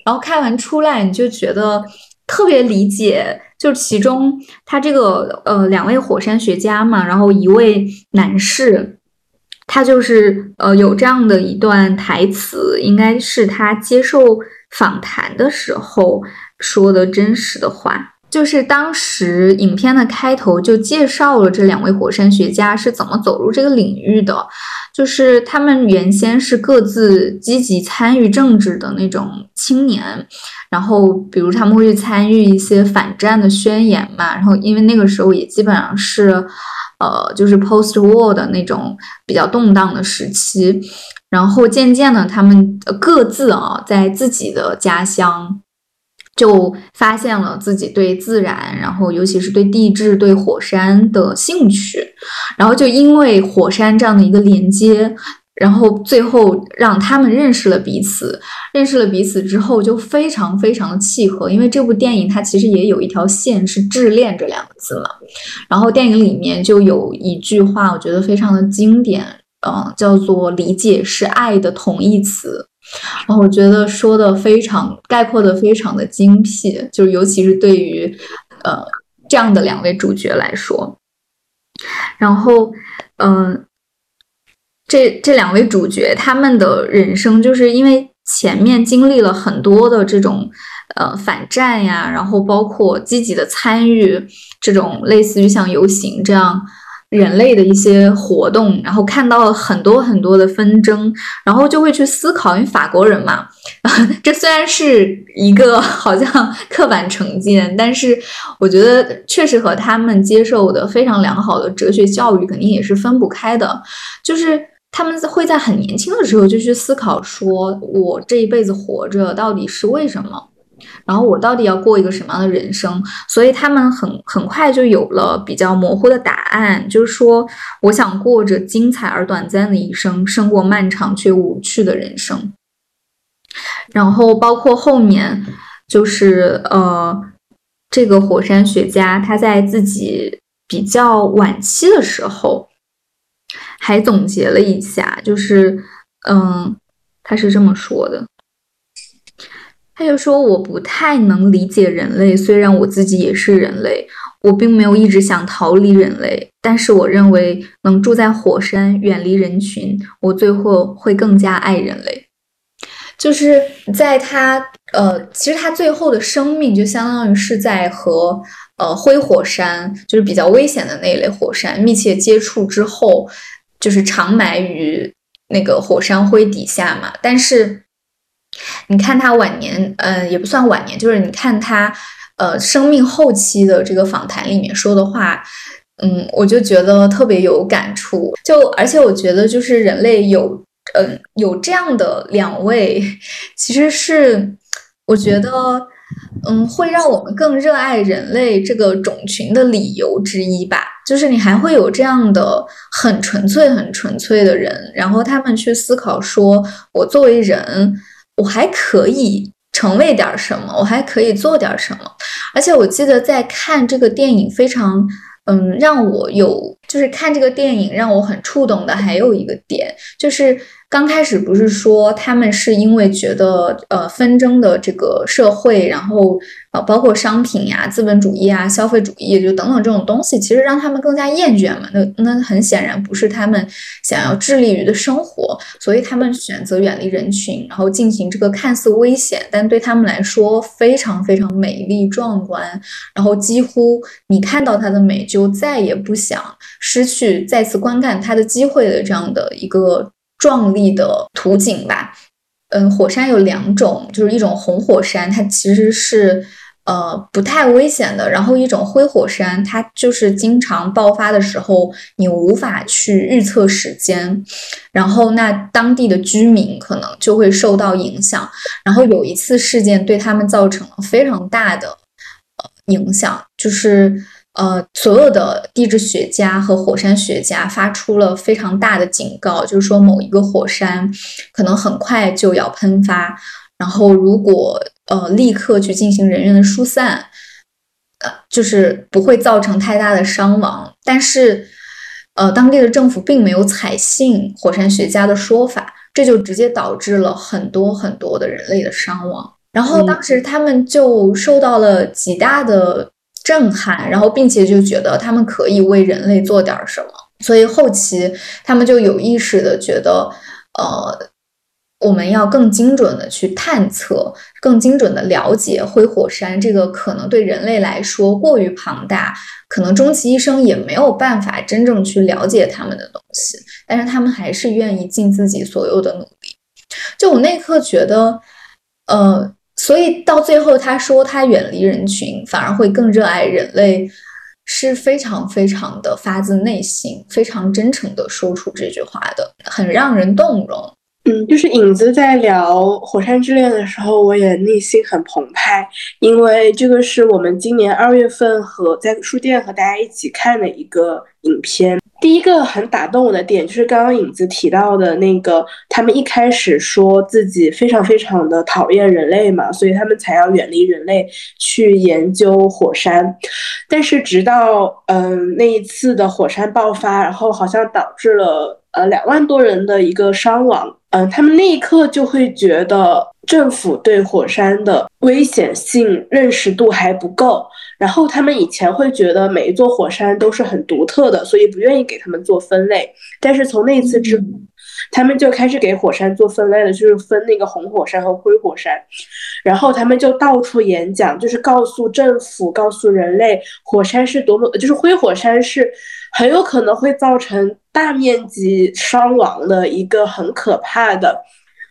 [0.07, 1.85] 然后看完出来，你就觉得
[2.27, 8.95] 特别理解，就其中他这个呃两位火山学家嘛，然后一位男士。
[9.71, 14.39] 他就是呃有这样的一段台词，应该是他接受
[14.71, 16.23] 访谈的时候
[16.59, 18.15] 说的真实的话。
[18.31, 24.47] 就是当时影片的开头就介绍了这两位火山学家是怎么走入这个领域的，
[24.95, 30.27] 就是他们原先是各自积极参与政治的那种青年，
[30.71, 36.47] 然后比如他们会去参与一些反战的宣言嘛，然后因为那个时候也基本上是。
[37.01, 40.81] 呃，就是 post war 的那种比较动荡的时期，
[41.31, 45.61] 然后渐渐的，他们各自啊，在自己的家乡
[46.37, 52.05] 就发现了自己对自然，然后尤其是对地质、对火山的兴趣，
[52.57, 55.15] 然后就因为火山这样的一个连接。
[55.61, 58.41] 然后最后让他们认识了彼此，
[58.73, 65.11] 认识了彼此之后就非常非常的契合，因为这部电影它其实也有一条线是“智恋”这两个字嘛。
[65.69, 69.27] 然后电影里面就有一句话，我觉得非常的经典，
[69.67, 72.69] 嗯，叫做“理解是爱的同义词”。
[73.29, 78.17] 然后我觉得说的非常概括的非常的精辟，就是尤其是对于
[78.65, 78.85] 呃
[79.29, 80.99] 这样的两位主角来说，
[82.19, 82.73] 然后
[83.17, 83.65] 嗯。
[84.91, 90.51] 这这两位主角，他们的人生就是因为前面经历了很多的这种
[90.97, 94.27] 呃反战呀，然后包括积极的参与
[94.63, 96.63] 这种类似于像游行这样
[97.11, 101.13] 人类的一些活动，然后看到了很多很多的纷争，
[101.45, 103.49] 然后就会去思考，因为法国人嘛，
[104.23, 108.19] 这虽然是一个好像刻板成见，但是
[108.59, 113.83] 我觉得确实和他们接受的非常良好的哲学教育肯定也是分不开的，
[114.25, 114.61] 就是。
[114.91, 120.49] 他们会在很年轻的时候就去思考，说我这一辈子活着到底是为什么？
[121.09, 123.03] 然后我到底要过一个什么样的人生？
[123.29, 127.49] 所以他们很很快就有了比较模糊的答案，就是说，
[127.81, 132.53] 我想过着精彩而短暂的一生，胜过漫长却无趣的人生。
[133.93, 135.47] 然后包括后面，
[135.89, 137.21] 就是呃，
[137.91, 142.69] 这个火山学家他在自己比较晚期的时候。
[143.81, 145.83] 还总结了一下，就是，
[146.29, 146.77] 嗯，
[147.23, 148.27] 他是这么说的，
[149.99, 154.07] 他就说我不太能理解人类，虽然我自己也是人类，
[154.43, 162.27] 我并没有一直想逃离人类，但是我认为能住在火山，远离人群，我最后会更加爱人类。
[163.19, 163.61] 就是
[163.93, 168.41] 在他，呃，其实他最后的生命就相当于是在和
[168.77, 173.29] 呃灰火山，就是比较危险的那一类火山密切接触之后。
[173.81, 175.15] 就是长埋于
[175.51, 177.85] 那个火山灰底下嘛，但是
[178.89, 181.93] 你看他晚年，嗯，也不算晚年，就是你看他，
[182.37, 185.43] 呃，生命后期的这个访谈里面说的话，
[186.03, 188.33] 嗯，我就觉得特别有感触。
[188.45, 193.03] 就而且我觉得，就是人类有，嗯，有这样的两位，
[193.57, 194.55] 其实是
[195.07, 195.89] 我觉得。
[196.49, 207.93] 嗯，会让我们更热爱人类这个种群的理由之一吧，就是你还会有这样的很纯粹、很纯粹的人，然后他们去思考说，我作为人，
[208.39, 212.01] 我还可以成为点什么，我还可以做点什么。
[212.55, 215.07] 而且我记得在看这个电影，非常
[215.45, 220.59] 嗯，让我有就是看这个电影让我很触动的，还有一个点就是。
[220.91, 226.41] 刚开始不是说他们是因为觉得呃纷争的这个社会，然后
[226.73, 231.91] 呃包括商品呀、资本主义啊、消费主义就等等这种东西，其实让他们更加厌倦嘛。
[231.93, 233.69] 那那很显然不是他们
[234.03, 242.63] 想要致力于的生活，所以他们选择远离人群，然后进行这个看似危险，但对他们来说非常非常美丽壮观，
[243.15, 246.43] 然后几乎你看到它的美就再也不想
[246.81, 250.11] 失去再次观看它的机会的这样的一个。
[250.39, 252.13] 壮丽的图景吧，
[252.69, 256.47] 嗯，火山有两种，就是一种红火山，它其实是。
[256.85, 258.31] 呃，不太危险的。
[258.31, 264.43] 然后一种灰火山，它就是经常爆发的时候，你无法去预测时间，
[264.91, 268.49] 然后那当地的居民可能就会受到影响。
[268.87, 274.25] 然后有一次事件对他们造成了非常大的呃影响，就是
[274.59, 281.11] 呃所有的地质学家和火山学家发出了非常大的警告，就是说某一个火山
[281.53, 283.35] 可能很快就要喷发，
[283.79, 284.79] 然后如果。
[285.11, 287.25] 呃，立刻去进行人员的疏散，
[288.19, 290.93] 呃，就是不会造成太大的伤亡。
[291.03, 291.67] 但是，
[292.35, 299.51] 呃，当地的政府并没有采信火山学家的说法，这就直接导致了很多很多的人类的伤亡。
[299.73, 303.11] 然后当时他们就受到了极大的
[303.49, 307.09] 震撼，然后并且就觉得他们可以为人类做点什么，
[307.41, 308.31] 所以后期
[308.63, 310.31] 他们就有意识的觉得，
[310.79, 311.31] 呃。
[312.01, 319.35] 我们要更精准的去探测，更精准的了解灰火山这个可能对人类来说过于庞大，
[319.69, 323.59] 可能终其一生也没有办法真正去了解他们的东西。
[323.85, 326.57] 但是他们还是愿意尽自己所有的努力。
[327.19, 328.41] 就我那刻觉得，
[329.09, 334.11] 呃，所以到最后他说他远离人群，反而会更热爱人类，
[334.65, 340.98] 是非常非常的发自内心、非常真诚的说出这句话的，很让人动容。
[341.29, 345.87] 嗯，就是影子在聊《火山之恋》的时候，我也内心很澎湃，
[346.21, 351.99] 因为这个是我们今年二月份和在书店和大家一起看的一个影片。
[352.19, 363.37] 第一个很打动我的点就是刚刚影子提到的那个，他们一开始说自己非常非常的讨厌人类嘛，所以他们才要远离人类去研究火山。
[363.87, 370.95] 但是直到嗯那一次的火山爆发，然后好像导致了呃两万多人的一个伤亡。
[371.11, 377.67] 嗯，他们那一刻就会觉得政府对火山的危险性认识度还不够，
[377.99, 383.11] 然后他们以前会觉得每一座火山都是很独特的，所以不愿意给他们做分类。
[383.41, 384.45] 但是从那一次之后，
[385.11, 388.93] 他们就开始给火山做分类了，就是分那个红火山和灰火山，
[389.65, 395.91] 然后他们就到处演讲，就是告诉政府、告诉人类，火山是多么，就是灰火山是。
[396.33, 401.43] 很有可能会造成大面积伤亡的一个很可怕的、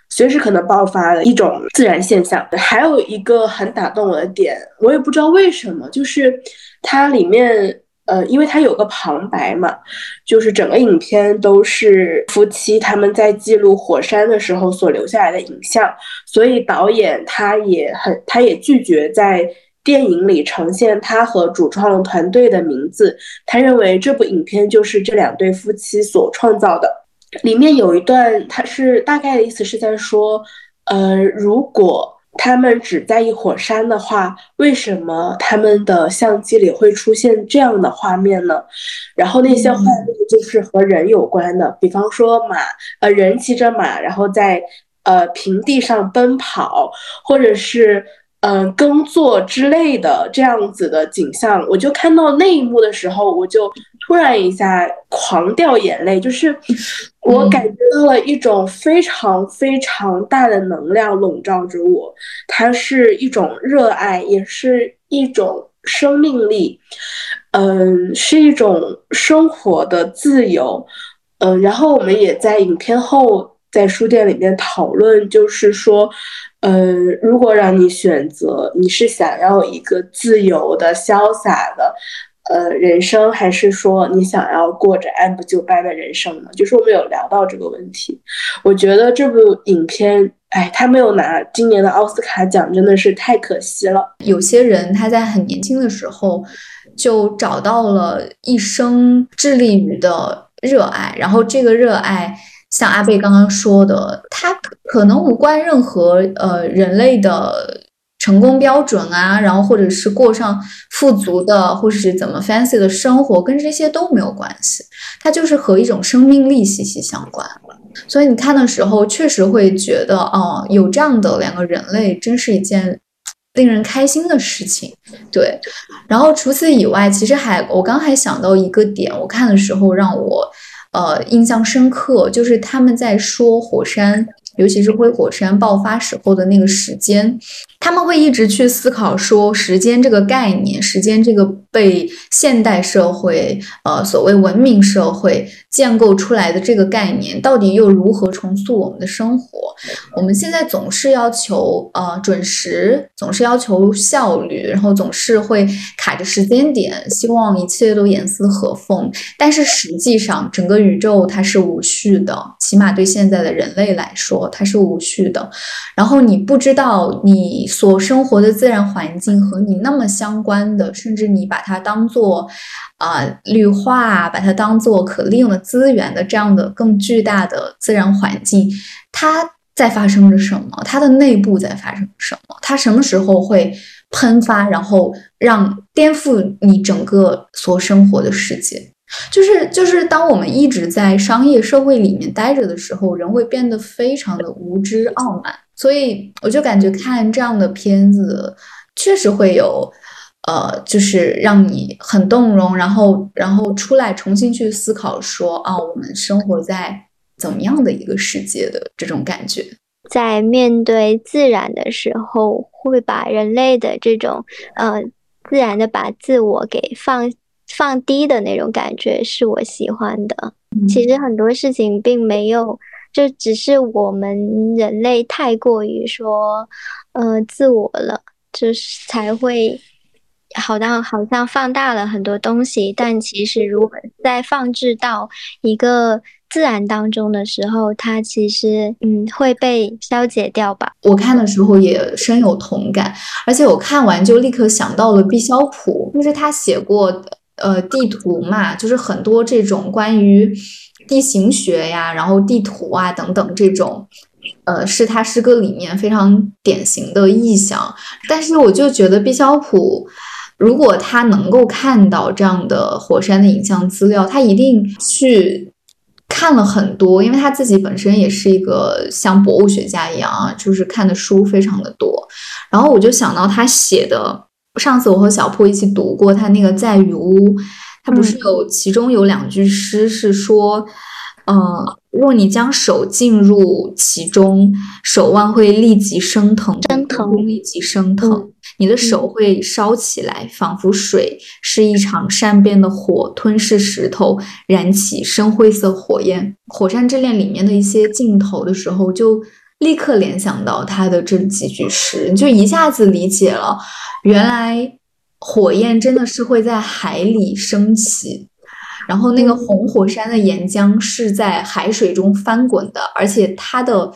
[0.09, 2.47] 随时可能爆发的一种自然现象。
[2.51, 6.33] 还有一个很打动我的点，我也不知道为什么，就是
[6.81, 9.75] 它里面，呃，因为它有个旁白嘛，
[10.25, 15.93] 就是整个影片都是夫妻他们在记录火山的时候所留下来的影像，
[16.25, 19.49] 所以导演他也很，他也拒绝在。
[19.87, 26.93] 电影里呈现他和主创团队的名字，他认为这部影片就是这两对夫妻所创造的。
[27.43, 30.43] 里面有一段，他是大概的意思是在说，
[30.87, 38.61] 呃，如果他们只在意火山的话，为什么他们的相机里会出现这样的画面呢？
[39.15, 42.57] 然后那些画面就是和人有关的，比方说马，
[42.99, 44.61] 呃，人骑着马，然后在
[45.03, 46.91] 呃平地上奔跑，
[47.23, 48.05] 或者是。
[48.47, 53.69] 嗯，耕作之类的这样子的景象，我就看到那一幕的时候，我就
[54.05, 56.57] 突然一下狂掉眼泪，就是
[57.23, 62.13] 我感觉到了一种非常非常大的能量笼罩着我，
[62.47, 66.79] 它是一种热爱，也是一种生命力，
[67.51, 68.81] 嗯，是一种
[69.11, 70.87] 生活的自由，
[71.39, 76.09] 嗯，然后我们也在影片后在书店里面讨论，就是说。
[76.61, 76.91] 呃，
[77.21, 81.93] 如果让你选择，你是想要一个自由的、潇洒的，
[82.51, 86.49] 呃，人生，还是说你想要过着按部就班的人生呢？
[86.55, 88.19] 就是我们有聊到这个问题。
[88.63, 94.03] 我觉得这部影片，哎，他没有拿今年的奥斯卡奖，真的是太可惜了。
[94.25, 96.43] 有些人他在很年轻的时候
[96.97, 102.35] 就找到了一生致力于的热爱，然后这个热爱。
[102.69, 104.53] 像阿贝刚刚说的，他
[104.83, 107.81] 可能无关任何呃人类的
[108.19, 110.61] 成功标准啊，然后或者是过上
[110.91, 114.83] 富足的，或者是怎么 fancy 的生活，跟这些都没有关系。
[115.21, 117.47] 它就是和一种生命力息息相关。
[118.07, 122.99] 所以你看的时候，确实会觉得哦，有这样的两个人类，真是一件
[123.53, 124.93] 令人开心的事情。
[125.31, 125.59] 对。
[126.07, 130.51] 然后除此以外，其实还我刚还想到一个点，我看的时候让我。
[130.97, 137.37] 呃，印象深刻就是他们在说火山，尤其是灰火山爆发时候的那个时间，
[137.79, 149.47] 他们会一直去思考说时间这个概念，时间这个被现代社会，呃，所谓文明社会建构出来的这个概念，到底又如何重塑我们的生活？
[150.15, 155.67] 我们现在总是要求呃准时，总是要求效率，然后总是会
[155.97, 159.09] 卡着时间点，希望一切都严丝合缝。
[159.37, 165.49] 但是实际上，整个宇宙它是无序的，起码对现在的人类来说，它是无序的。
[165.95, 172.49] 然后你不知道你所生活的自然环境和你那么相关的，甚至你把它当做
[172.97, 178.69] 啊绿化，把它当做可利用的资源的这样的更巨大的自然环境，
[179.11, 179.43] 它
[179.75, 180.81] 在发生着什么？
[180.85, 182.55] 它的内部在发生什么？
[182.61, 183.71] 它什么时候会
[184.09, 188.93] 喷发，然后让颠覆你整个所生活的世界？
[189.31, 195.53] 就是就是，当我们一直在商业社会里面待着的时候，人会变得非常的无知傲慢。
[195.75, 198.55] 所以我就感觉看这样的片子，
[198.95, 199.89] 确实会有，
[200.47, 206.99] 呃，就是让你很动容，然后然后出来重新去思考说啊，我们生活在
[207.37, 209.63] 怎么样的一个世界的这种感觉。
[210.09, 214.43] 在面对自然的时候，会把人类的这种
[214.75, 215.01] 呃
[215.49, 217.31] 自然的把自我给放
[217.77, 220.53] 放低的那种感觉，是我喜欢的。
[220.89, 222.79] 其实很多事情并没有。
[223.13, 226.67] 就只是我们人类太过于说，
[227.13, 228.21] 呃，自我了，
[228.53, 229.79] 就是才会
[230.53, 232.93] 好像好像放大了很多东西。
[232.93, 235.27] 但其实，如果在放置到
[235.61, 240.91] 一个自然当中的时候，它其实嗯会被消解掉吧。
[241.01, 243.11] 我看的时候也深有同感，
[243.47, 247.09] 而且我看完就立刻想到了毕肖普，就是他写过
[247.57, 250.53] 呃地图嘛，就是很多这种关于。
[251.07, 254.05] 地形学呀，然后地图啊等等这种，
[254.65, 257.95] 呃，是他诗歌里面非常典型的意象。
[258.27, 260.05] 但是我就觉得毕肖普，
[260.57, 265.71] 如果他能够看到这样的火山的影像资料，他一定去
[266.27, 272.27] 看了很多，因为他自己本身也是一个像博物学家一样啊，就是看的书非常的多。
[272.69, 274.46] 然后我就想到他写的，
[274.77, 277.55] 上次我和小破一起读过他那个在雨屋。
[278.03, 280.85] 他不是有其中有两句诗是说，
[281.45, 281.57] 嗯，
[282.09, 284.73] 若你将手进入其中，
[285.03, 288.49] 手腕会立即升腾，升腾，立即生疼，
[288.79, 296.55] 你的手会烧起来，仿佛水是一场善变的火，吞噬石头，燃起深灰色火焰。
[296.73, 299.41] 《火山之恋》里面的一些镜头的时候，就
[299.79, 303.77] 立刻联想到他的这几句诗，就一下子理解了，
[304.23, 304.93] 原来。
[305.39, 308.49] 火焰真的是会在海里升起，
[309.07, 314.11] 然后那个红火山的岩浆是在海水中翻滚的，而且它的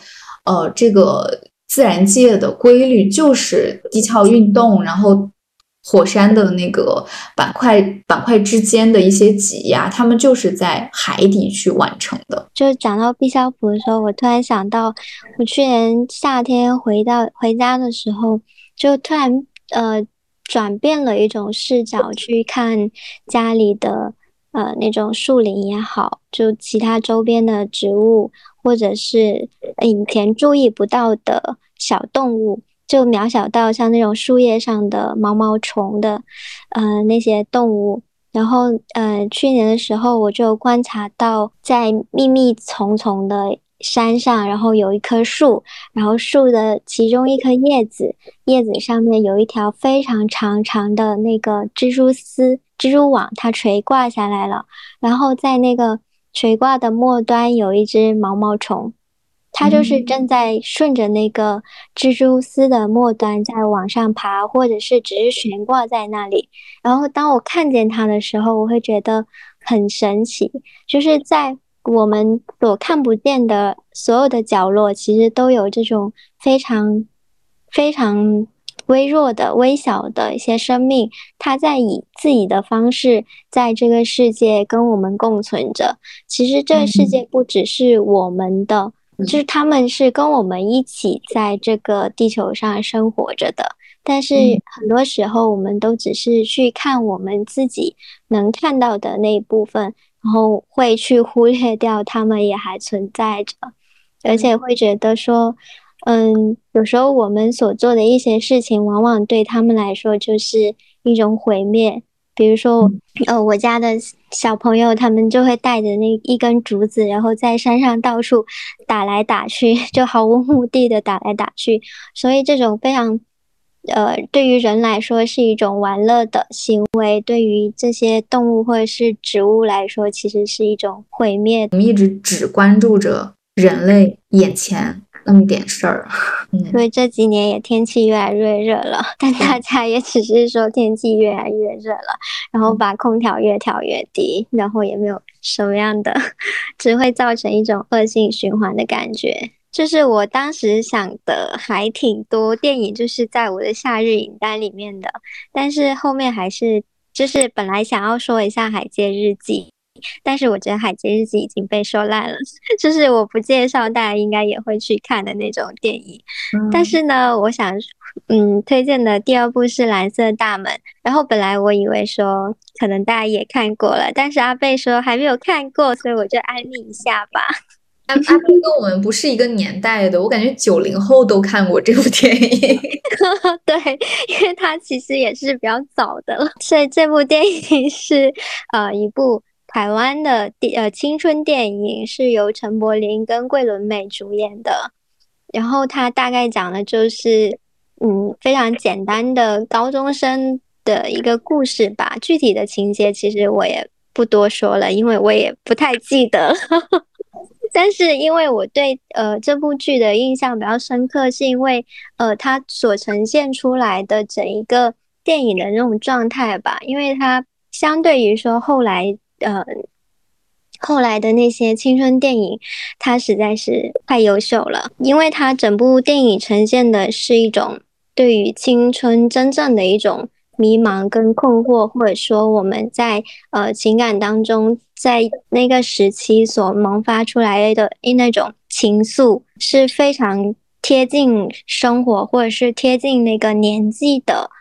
[0.46, 1.30] 呃这个
[1.70, 5.30] 自然界的规律就是地壳运动，然后
[5.84, 7.06] 火山的那个
[7.36, 12.50] 板块板块之间的一些挤压，它们就是在海底去完成的。
[12.54, 14.94] 就讲到毕肖普的时候，我突然想到，
[15.38, 18.42] 我去年夏天回到回家的时候，
[18.76, 20.06] 就突然呃。
[20.44, 22.92] 转变了一种视角去看
[23.26, 24.14] 家里的
[24.52, 29.48] 呃那种树林也好，就其他周边的植物，或者是
[29.82, 32.60] 以前注意不到的小动物，
[32.92, 36.22] 就渺小到像那种树叶上的毛毛虫的，
[36.72, 38.04] 呃那些动物。
[38.34, 38.66] 然后
[38.96, 43.58] 呃去年的时候我就观察到，在密密丛丛的。
[43.84, 48.16] 山上，然后有一棵树，然后树的其中一颗叶子，
[48.46, 54.66] 叶子上面有一条非常长长的那个蜘蛛丝、蜘蛛网，它垂挂下来了。
[55.00, 56.00] 然后在那个
[56.32, 58.94] 垂挂的末端有一只毛毛虫，
[59.52, 61.62] 它就是正在顺着那个
[61.96, 66.50] 蜘蛛丝的末端在往上爬，或者是只是悬挂在那里。
[66.84, 69.26] 然后当我看见它的时候，我会觉得
[69.60, 70.52] 很神奇，
[70.88, 71.58] 就是在。
[71.84, 77.08] 我们所看不见的所有的角落，其实都有这种非常
[77.72, 78.46] 非常
[78.86, 85.98] 微弱的、微小的一些生命，它在以自己的方式在这个世界跟我们共存着。
[86.28, 88.94] 其实这个世界不只是我们的，
[89.26, 93.76] 就是他们是跟我们一起在这个地球上生活着的。
[94.04, 94.36] 但是
[94.76, 97.96] 很多时候，我们都只是去看我们自己
[98.28, 99.94] 能看到的那一部分。
[100.24, 103.56] 然后会去忽略掉他们也还存在着，
[104.22, 105.56] 而且会觉得说，
[106.06, 112.04] 嗯，有时候我们所做的一些事情，往往对他们来说就是一种毁灭。
[112.36, 112.92] 比如说，
[113.28, 113.90] 呃，我家的
[114.32, 118.46] 小朋友他们就会带着那一根竹子，然后在山上到处
[118.88, 121.82] 打来打去， 就毫无目的的打来打去。
[122.16, 123.20] 所以这种非常
[123.88, 131.68] 呃，对于人来说是一种玩乐的行为，对于这些动物或者是植物来说，其实是一种毁灭。
[131.72, 136.08] 我们一直只关注着人类眼前那么点事儿，
[136.52, 142.20] 因为这几年也天气越来越热了， 但大家也只是说天气越来越热了，
[142.52, 146.14] 然后把空调越调越低，然后也没有什么样的，
[146.78, 149.52] 只会造成一种恶性循环的感觉。
[149.72, 155.10] 就是我当时想的还挺多电影，就是在我的夏日影单里面的，
[155.54, 159.68] 但是后面还是就是本来想要说一下《海街日记》，
[160.24, 162.38] 但是我觉得《海街日记》已经被说烂了，
[162.80, 166.22] 就是我不介绍，大家应该也会去看的那种电影。
[166.72, 167.74] 但是呢，我想
[168.28, 170.72] 嗯推荐的第二部是《蓝色大门》，
[171.04, 177.42] 然后本来我以为说可能大家也看过了，但是阿贝说还没有看过，所以我就安利一下吧。
[178.08, 182.80] 阿阿贝跟我们不是一个年代的，我感觉九零后都看过这部电影。
[183.64, 183.78] 对，
[184.28, 188.34] 因为它其实也是比较早的了，所以这部电影是
[188.74, 189.42] 呃一部
[189.74, 194.92] 台湾的电呃青春电影，是由陈柏霖跟桂纶镁主演的。
[195.54, 197.60] 然后它大概讲的就是
[198.00, 206.54] 嗯非常简单的高中生的一个故事吧，具体的情节其实我也不多说了，因为我也不太记得。
[207.74, 211.86] 但是因为我对呃这部剧的印象比较深刻，是因为
[212.18, 214.94] 呃它所呈现出来的整一个
[215.24, 219.66] 电影的那种状态吧，因为它相对于说后来呃
[220.80, 222.60] 后来的那些青春电影，
[222.98, 227.82] 它实在是太优秀了，因为它整部电影呈现的是一种
[228.16, 230.30] 对于青春真正的一种。
[230.58, 244.52] 迷茫跟困惑，或者说我们在呃情感当中，在那个时期所萌发出来的那种情愫，是非常贴近生活，或者是贴近那个年纪的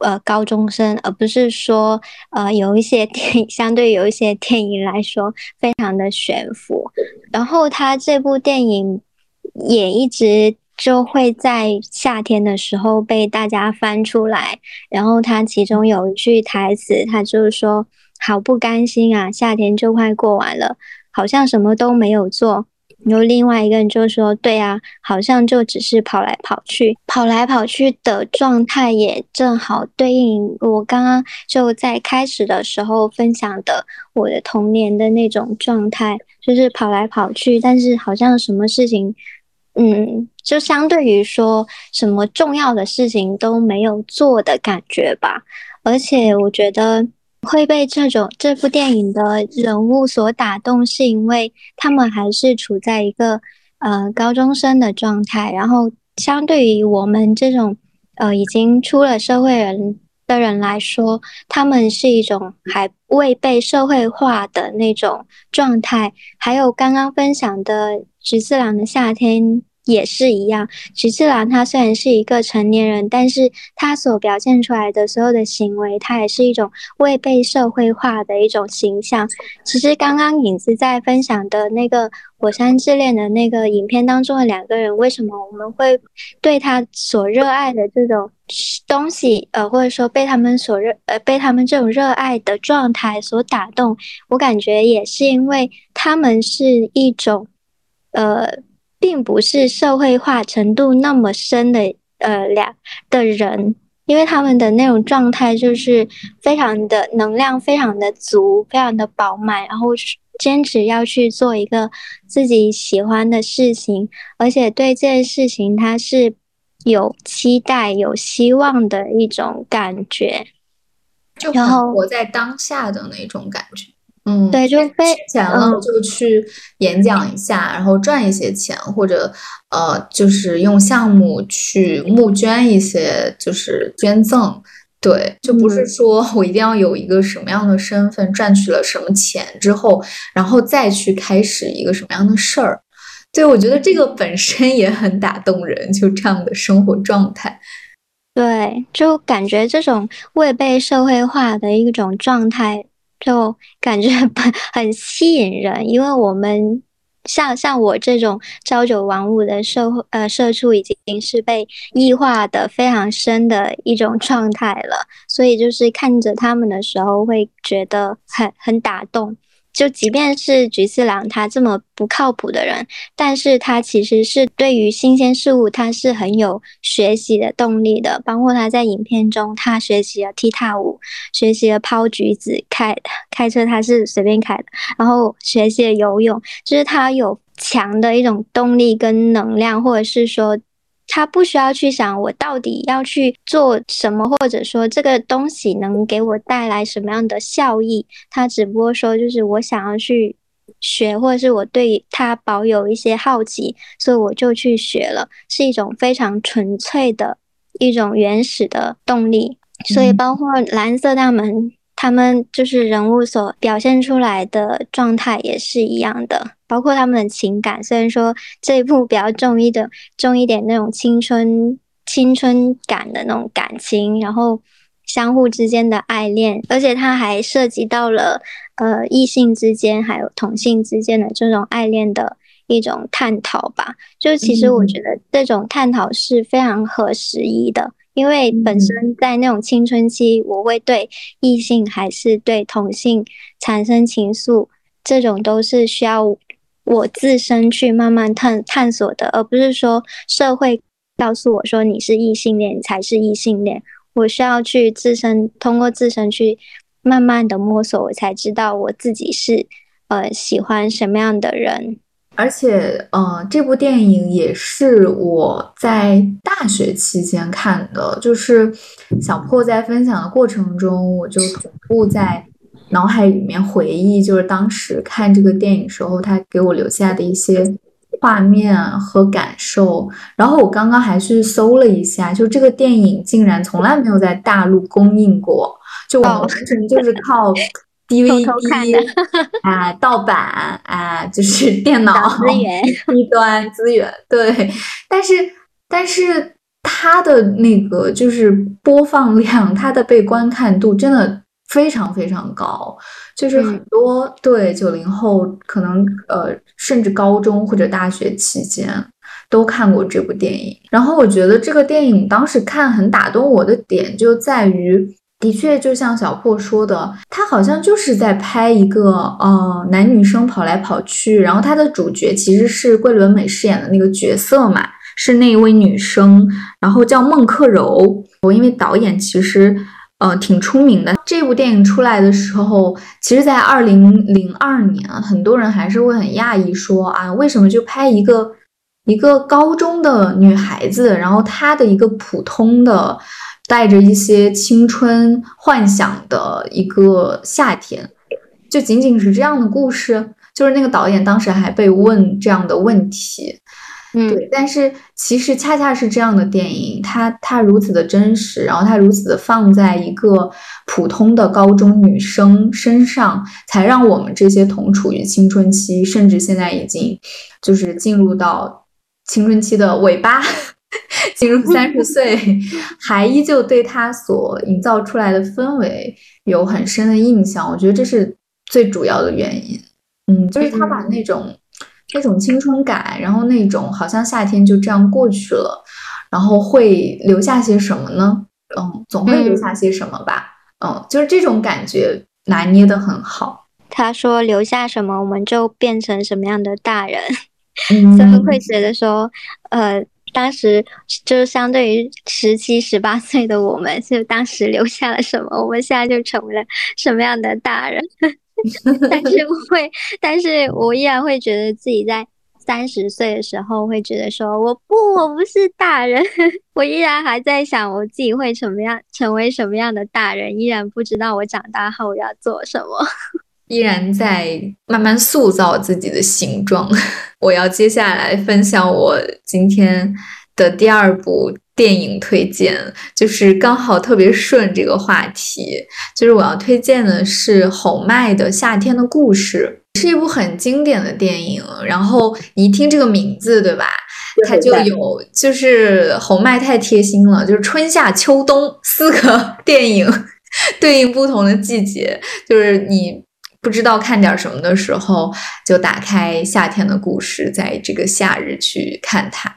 [0.00, 6.90] 呃高中生，而不是说呃有一些电影 相对有一些电影来说非常的悬浮。
[7.32, 9.00] 然后他这部电影
[9.54, 10.56] 也一直。
[10.80, 17.86] 就会在夏天的时候被大家翻出来，然后他其中有一句台词，他就是说
[18.18, 20.78] ：“好不甘心啊，夏天就快过完了，
[21.12, 22.64] 好像什么都没有做。”
[23.04, 39.14] 然后另外一个人就说：“对啊，好像就只是跑来跑去，跑来跑去的状态也正好对应我刚刚就在开始的时候分享的我的童年的那种状态，就是跑来跑去，但是好像什么事情。”
[39.74, 45.44] 嗯，就相对于说什么重要的事情都没有做的感觉吧。
[45.84, 47.06] 而且我觉得
[47.42, 53.40] 会被这种这部电影的人物所打动，是因为他们还是处在一个
[53.78, 55.52] 呃高中生的状态。
[55.52, 57.76] 然后相对于我们这种
[58.16, 66.12] 呃已经出了社会人的人来说，他们是一种还未被社会化的那种状态。
[66.38, 68.04] 还有刚刚分享的。
[68.22, 70.68] 十四郎的夏天也是一样。
[70.94, 79.28] 菊次郎他虽然是一个成年人，但是他所表现出来的所有的行为，他也是一种未被社会化的一种形象。
[79.64, 86.00] 其实刚刚影子在分享的那个《火山之恋》的那个影片当中的两个人，为什么我们会
[86.40, 88.30] 对他所热爱的这种
[88.86, 93.96] 东西，呃，或者说被他们所热，呃，被他们这种热爱的状态所打动？
[94.28, 97.46] 我感觉也是因为他们是一种。
[98.12, 98.44] 呃，
[99.00, 101.80] 并不是社会化程度那么深的
[102.18, 102.76] 呃两
[103.08, 103.74] 的人，
[104.04, 106.06] 因为他们的那种状态就是
[106.40, 109.88] 非常的能量，非常的足，非常的饱满，然后
[110.38, 111.90] 坚持要去做一个
[112.26, 116.34] 自己喜欢的事情，而且对这件事情他是
[116.84, 120.46] 有期待、有希望的一种感觉，
[121.38, 123.86] 就很活在当下的那种感觉。
[124.30, 126.44] 嗯，对，就非钱了就去
[126.78, 129.32] 演讲一下，然后赚一些钱，或者
[129.70, 134.62] 呃，就是用项目去募捐一些，就是捐赠。
[135.02, 140.04] 对，就不是说我一定要有一个什么样的身份，赚取了什么钱之后，
[140.34, 142.82] 然后再去开始一个什么样的事儿。
[143.32, 147.58] 对，我觉得这个本身也很打动人，就这样的生活状态。
[148.34, 152.84] 对，就感觉这种未被社会化的一种状态。
[153.20, 154.30] 就感觉很
[154.72, 156.82] 很吸引人，因为我们
[157.24, 169.36] 像像我这种朝九晚五的社会呃社畜，已经是被异化的非常深的一种状态了，所以就是看着他们的时候，会觉得很很打动。
[169.72, 178.20] 就即便是菊次郎他这么不靠谱的人，但是他其实是对于新鲜事物他是很有学习的动力的。
[178.24, 180.98] 包括他在影片中，他学习了踢踏舞，
[181.32, 182.96] 学习了抛橘子，开
[183.30, 184.64] 开车他是随便开的，
[184.98, 190.58] 然后学习了游泳，就是他有强的一种动力跟能量，或者是说。
[191.12, 198.06] 他不需要去想我到底要去做什么，或者说这个东西能给我带来什么样的效益。
[198.30, 200.36] 他只不过说，就是我想要去
[200.80, 207.36] 学，或者是我对他保有一些好奇，所以我就去学了，是一种非常纯粹的
[207.80, 209.58] 一种原始的动力。
[209.86, 211.72] 所以，包括蓝色大门。
[212.02, 217.84] 他们就是人物所表现出来的状态也是一样的，包括他们的情感。
[217.84, 219.86] 虽然说这一部比较重一点
[220.16, 224.62] 重一点那种青春青春感的那种感情，然后
[225.04, 228.40] 相互之间的爱恋，而且它还涉及到了
[228.76, 233.94] 呃异性之间还有同性之间的这种爱恋的一种探讨吧。
[234.18, 237.92] 就其实我觉得这种探讨是非常合时宜的。
[238.14, 241.08] 因为本身在那种青春期，我会对
[241.40, 243.24] 异性还是对同性
[243.58, 244.68] 产生情愫，
[245.04, 246.36] 这种都是需要
[246.84, 250.80] 我自身去慢慢探探索的，而不是说社会
[251.16, 253.82] 告诉我说你是异性恋你才是异性恋，
[254.14, 256.58] 我需要去自身通过自身去
[257.02, 259.66] 慢慢的摸索，我才知道我自己是
[260.08, 262.00] 呃喜欢什么样的人。
[262.40, 268.18] 而且，呃，这部电影也是我在大学期间看的。
[268.18, 268.72] 就是
[269.20, 272.42] 小破在分享的过程中，我就同步在
[272.88, 277.76] 脑海里面回忆，就是当时看这个电影时候，他给我留下的一些
[278.22, 280.08] 画面和感受。
[280.34, 285.78] 然后我刚刚还去搜了一下，就这个电影竟然从来没有在大陆公映过，
[286.08, 287.52] 就我完全就是靠。
[288.10, 289.06] DVD
[289.62, 290.36] 啊，盗版
[290.82, 294.68] 啊，就是电脑资源低端资源，对。
[295.08, 295.34] 但是，
[295.88, 296.52] 但是
[296.82, 298.50] 它的那个就是
[298.82, 302.98] 播放量，它的被观看度真的非常非常高。
[303.36, 308.92] 就是很多对九零后，可能呃，甚至高中或者大学期间
[309.48, 310.76] 都看过这部电影。
[310.90, 315.08] 然后我觉得这个电影当时看很打动我的点就在于。
[315.40, 319.10] 的确，就像小破说的，他好像就是在拍一个
[319.40, 324.86] 呃男女生跑来跑去，然后他的主角其实是桂纶镁饰演的那个角色嘛，
[325.16, 326.46] 是那一位女生，
[326.78, 328.22] 然后叫孟克柔。
[328.42, 329.74] 我因为导演其实
[330.18, 338.52] 呃挺出名的，这部电影出来的时候，其实在二零零二年，很多人还是会很讶异，说啊为什么就拍一个
[339.06, 343.18] 一个高中的女孩子，然后她的一个普通的。
[343.70, 348.10] 带着一些青春幻想的一个夏天，
[348.68, 350.30] 就仅仅是这样的故事。
[350.52, 353.56] 就是那个导演当时还被问这样的问题，
[354.12, 354.48] 嗯，对。
[354.50, 360.50] 但是其实恰恰是这样的电影，它它如此的真实，然后它如此的放在一个
[360.86, 367.16] 普通的高中女生身上，才让我们这些同处于青春期，甚至现在已经
[367.62, 368.84] 就是进入到
[369.28, 370.42] 青春期的尾巴。
[371.34, 372.38] 进入三十岁，
[373.00, 376.14] 还依旧对他所营造出来的氛围
[376.44, 379.80] 有很深的印象，我觉得这是最主要的原因。
[380.26, 381.56] 嗯，就是他把那种
[382.14, 385.82] 那种青春感，然后那种好像夏天就这样过去了，
[386.30, 388.46] 然后会留下些什么呢？
[388.78, 390.46] 嗯，总会留下些什么吧。
[390.84, 393.66] 嗯，就是这种感觉拿捏的很好。
[393.88, 397.20] 他说留下什么，我们就变成什么样的大人，
[398.16, 399.30] 所以会觉得说，
[399.70, 400.04] 呃。
[400.32, 400.84] 当时
[401.24, 406.62] 就是相对于十七、十八岁的我们，就当时留下了什么，我们现在就成为了
[406.96, 408.02] 什么样的大人。
[409.10, 412.26] 但是会，但是我依然会觉得自己在
[412.58, 416.22] 三十岁的时候，会觉得说我不，我不是大人，
[416.74, 422.86] 我依然还在想我自己会什么样，成为什么样的大人，依然不知道我长大后要做什么。
[423.70, 426.90] 依然在慢慢塑造自己的形状。
[427.40, 429.16] 我要接下来分享我
[429.46, 430.12] 今天
[430.56, 432.76] 的第二部电影推荐，
[433.14, 435.64] 就是刚好特别顺这个话题。
[436.16, 441.62] 就是我要推荐的是侯麦的《夏天的故事》，是一部很经典的电影。
[441.86, 443.86] 然后你一听这个名字，对吧？
[444.46, 444.98] 它就有，
[445.34, 450.06] 就是侯麦太贴心了，就是春夏秋冬四个 电影
[450.80, 453.22] 对应不同的季节，就是你。
[453.62, 455.30] 不知道看点什么的时候，
[455.66, 459.54] 就打开《夏天的故事》，在这个夏日去看它，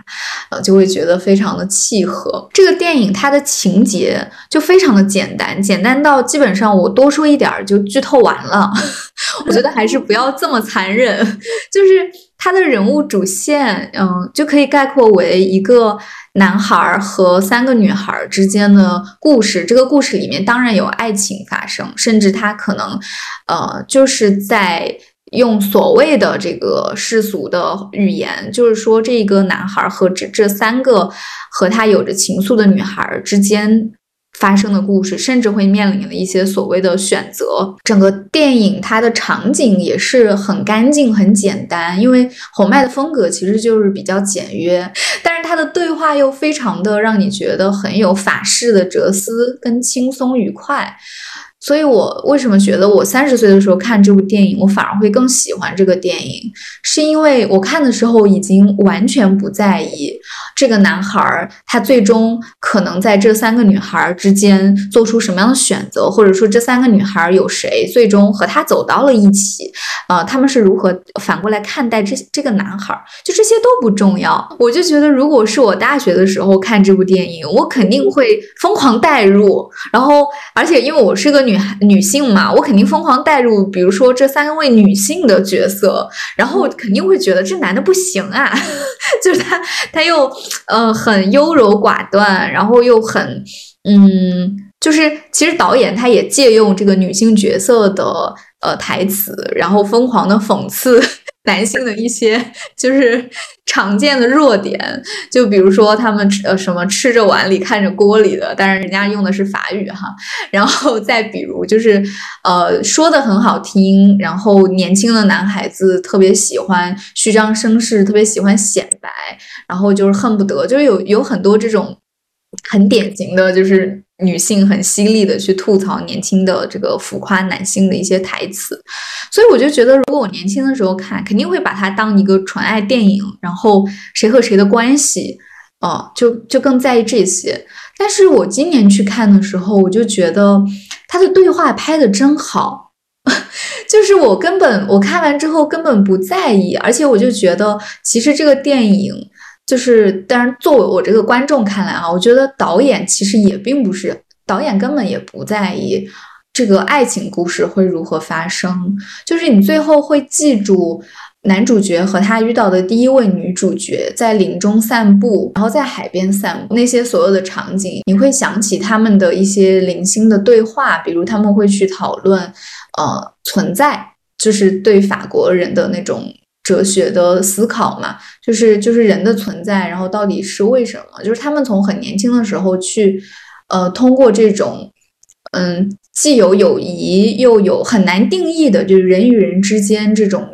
[0.50, 2.50] 呃，就会觉得非常的契合。
[2.54, 8.70] 这个电影它的情节就非常的简单，简单到基本上我多说一点就剧透完了。
[9.48, 11.18] 我觉得还是不要这么残忍，
[11.72, 12.12] 就是
[12.44, 15.98] 他的人物主线，嗯，就可以概括为一个。
[16.36, 23.00] 男孩和三个女孩之间的故事，这个故事里面当然有爱情发生，甚至他可能，
[23.46, 24.98] 呃，就是在
[25.34, 31.08] 用所谓的这个世俗的语言，就是说这个男孩和这这三个
[31.52, 33.92] 和他有着情愫的女孩之间。
[34.40, 37.76] 发生的故事，甚至会面临了一些所谓的选择。
[37.84, 50.96] 整个电影它的场景也是很干净、很简单，因为红麦的风格其实就是比较简约，但是它的对话又非常的让你觉得很有法式的哲思跟轻松愉快。
[51.66, 56.52] 所以，我为什么觉得我三十岁的时候看这部电影，我反而会更喜欢这个电影，
[56.84, 60.12] 是因为我看的时候已经完全不在意
[60.58, 69.72] 这个男孩儿他最终可能在这三个女孩之间做出什么样的选择，或者说这三个女孩有谁最终和他走到了一起，
[70.10, 72.94] 呃，他们是如何反过来看待这这个男孩，
[73.24, 74.54] 就这些都不重要。
[74.60, 81.53] 我就觉得，如果是我大学的时候看这部电影，我肯定会疯狂代入，然后，而且因为我是个女。
[81.80, 88.52] 女女性嘛，我肯定疯狂带入，比如说这三位女性的角色，然后肯定会觉得这男的不行啊，
[89.24, 90.32] 就是他他又
[90.68, 93.44] 呃很优柔寡断，然后又很
[93.84, 101.02] 嗯，就是其实导演他也借用这个女性角色的呃台词，然后疯狂的讽刺。
[101.46, 102.44] 男性的一些
[102.78, 103.30] 就是
[103.66, 104.80] 常见的弱点，
[105.32, 110.08] 就比如说他们呃什么吃着碗里看着锅里的，但是人家用的是法语哈，
[110.52, 112.02] 然后再比如就是
[112.44, 119.10] 呃说的很好听，然后年轻的男孩子特别喜欢虚张声势，特别喜欢显摆，
[119.68, 121.98] 然后就是恨不得就是有有很多这种
[122.70, 124.02] 很典型的就是。
[124.20, 128.80] 女性很犀利的去吐槽年轻的这个浮夸男性的一些台词，
[129.30, 133.84] 所以我就觉得，如果我年轻的时候看，肯定会把它当一个纯爱电影，然后
[134.14, 135.38] 谁和谁的关系，
[135.82, 137.66] 哦，就就更在意这些。
[137.98, 140.64] 但是我今年去看的时候，我就觉得
[141.10, 142.92] 他的对话拍的真好，
[143.90, 149.14] 就是我根本我看完之后根本不在意，而且我就觉得其实这个电影。
[149.66, 156.06] 就是，当然，作为我这个观众看来啊，我觉得导演其实也并不是，导演根本也不在意
[156.52, 158.96] 这个爱情故事会如何发生。
[159.26, 161.02] 就是你最后会记住
[161.44, 172.42] 男主角和他遇到的第一位女主角在林中散步，然后在海边散步那些所有的场景，你会想起他们的一些零星的对话，比如他们会去讨论，
[172.98, 174.06] 呃，存在，
[174.38, 176.26] 就是对法国人的那种。
[176.64, 181.24] 哲学的思考嘛，就是就是人的存在，然后到底是为什么？
[181.24, 183.22] 就是他们从很年轻的时候去，
[183.70, 184.92] 呃，通过这种。
[185.56, 190.48] 嗯，既有友谊，又有很难定义的，就是人与人之间这种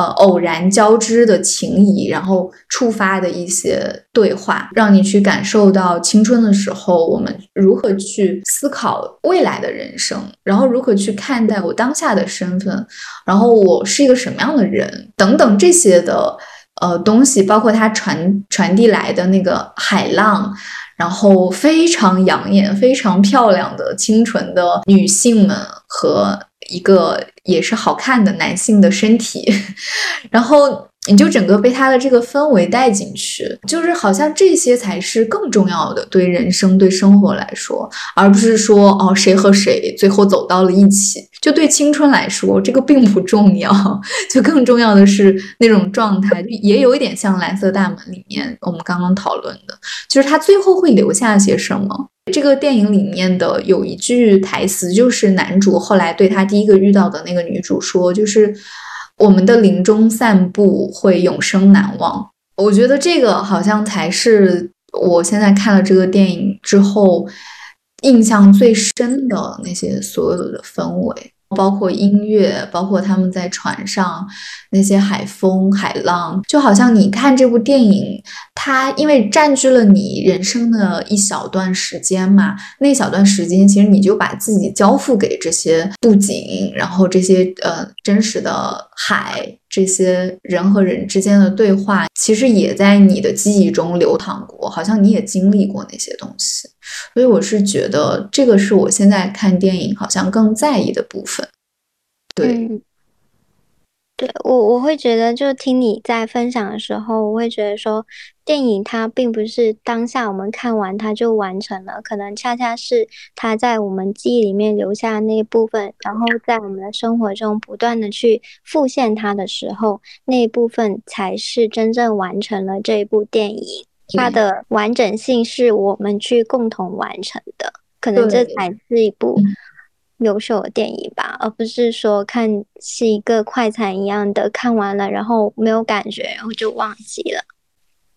[0.00, 3.84] 呃偶然交织的情谊，然后触发的一些
[4.14, 12.86] 对话，让你去感受到青春的时候我们如何去思考未来的人生，然后如何去看待我当下的身份，
[13.26, 16.34] 然后我是一个什么样的人等等这些的
[16.80, 20.54] 呃东西，包括它传传递来的那个海浪。
[20.96, 25.56] 然后非常养眼、非常漂亮的清纯的女性们
[25.88, 26.38] 和
[26.68, 29.44] 一个也是好看的男性的身体，
[30.30, 30.89] 然后。
[31.08, 41.18] 你就整个被他的这个氛围带进去，就是好像这些才是更重要的，对人生、对生活来说，而不是说哦谁和谁最后走到了一起。
[41.40, 43.72] 就对青春来说，这个并不重要，
[44.30, 49.74] 就更重要的是那种状态，也有一点像《蓝色大门》里面我们刚刚讨论的，
[50.06, 52.10] 就是他最后会留下些什么。
[52.30, 58.54] 这个电影里面的有一句台词，就是男主后来对他第一个遇到的那个女主说，就是。
[59.20, 67.28] 我们的林中散步会永生难忘，我觉得这个好像才是我现在看了这个电影之后
[68.02, 71.32] 印象最深的那些所有的氛围。
[71.56, 74.26] 包括音乐，包括他们在船上
[74.70, 78.22] 那些海风、海浪，就好像你看这部电影，
[78.54, 96.68] 它因为占据了你人生的一小段时间嘛，那小段时间其实你就把自己交付给这些布景，然后这些呃真实的海，这些人和人之间的对话，其实也在你的记忆中流淌过，好像你也经历过那些东西。
[97.14, 101.48] 所以我是觉得这个是我现在看电影好像更在意的部分。
[102.34, 102.68] 对，
[104.16, 108.06] 对我，我会觉得，就听你在分享的时候，我会觉得说，
[108.44, 123.86] 电影它并不是当下我们看完它就完成了，可能恰恰是它在我们记忆里面留下那一部分，然后在我们的生活中不断的去复现它的时候，那一部分才是真正完成了这一部电影。
[124.16, 129.40] 它的完整性是我们去共同完成的，可能这才是一部。
[130.22, 137.40] 优秀的电影吧，而不是说看是一个快餐一样的，看完了然后没有感觉，然后就忘记了。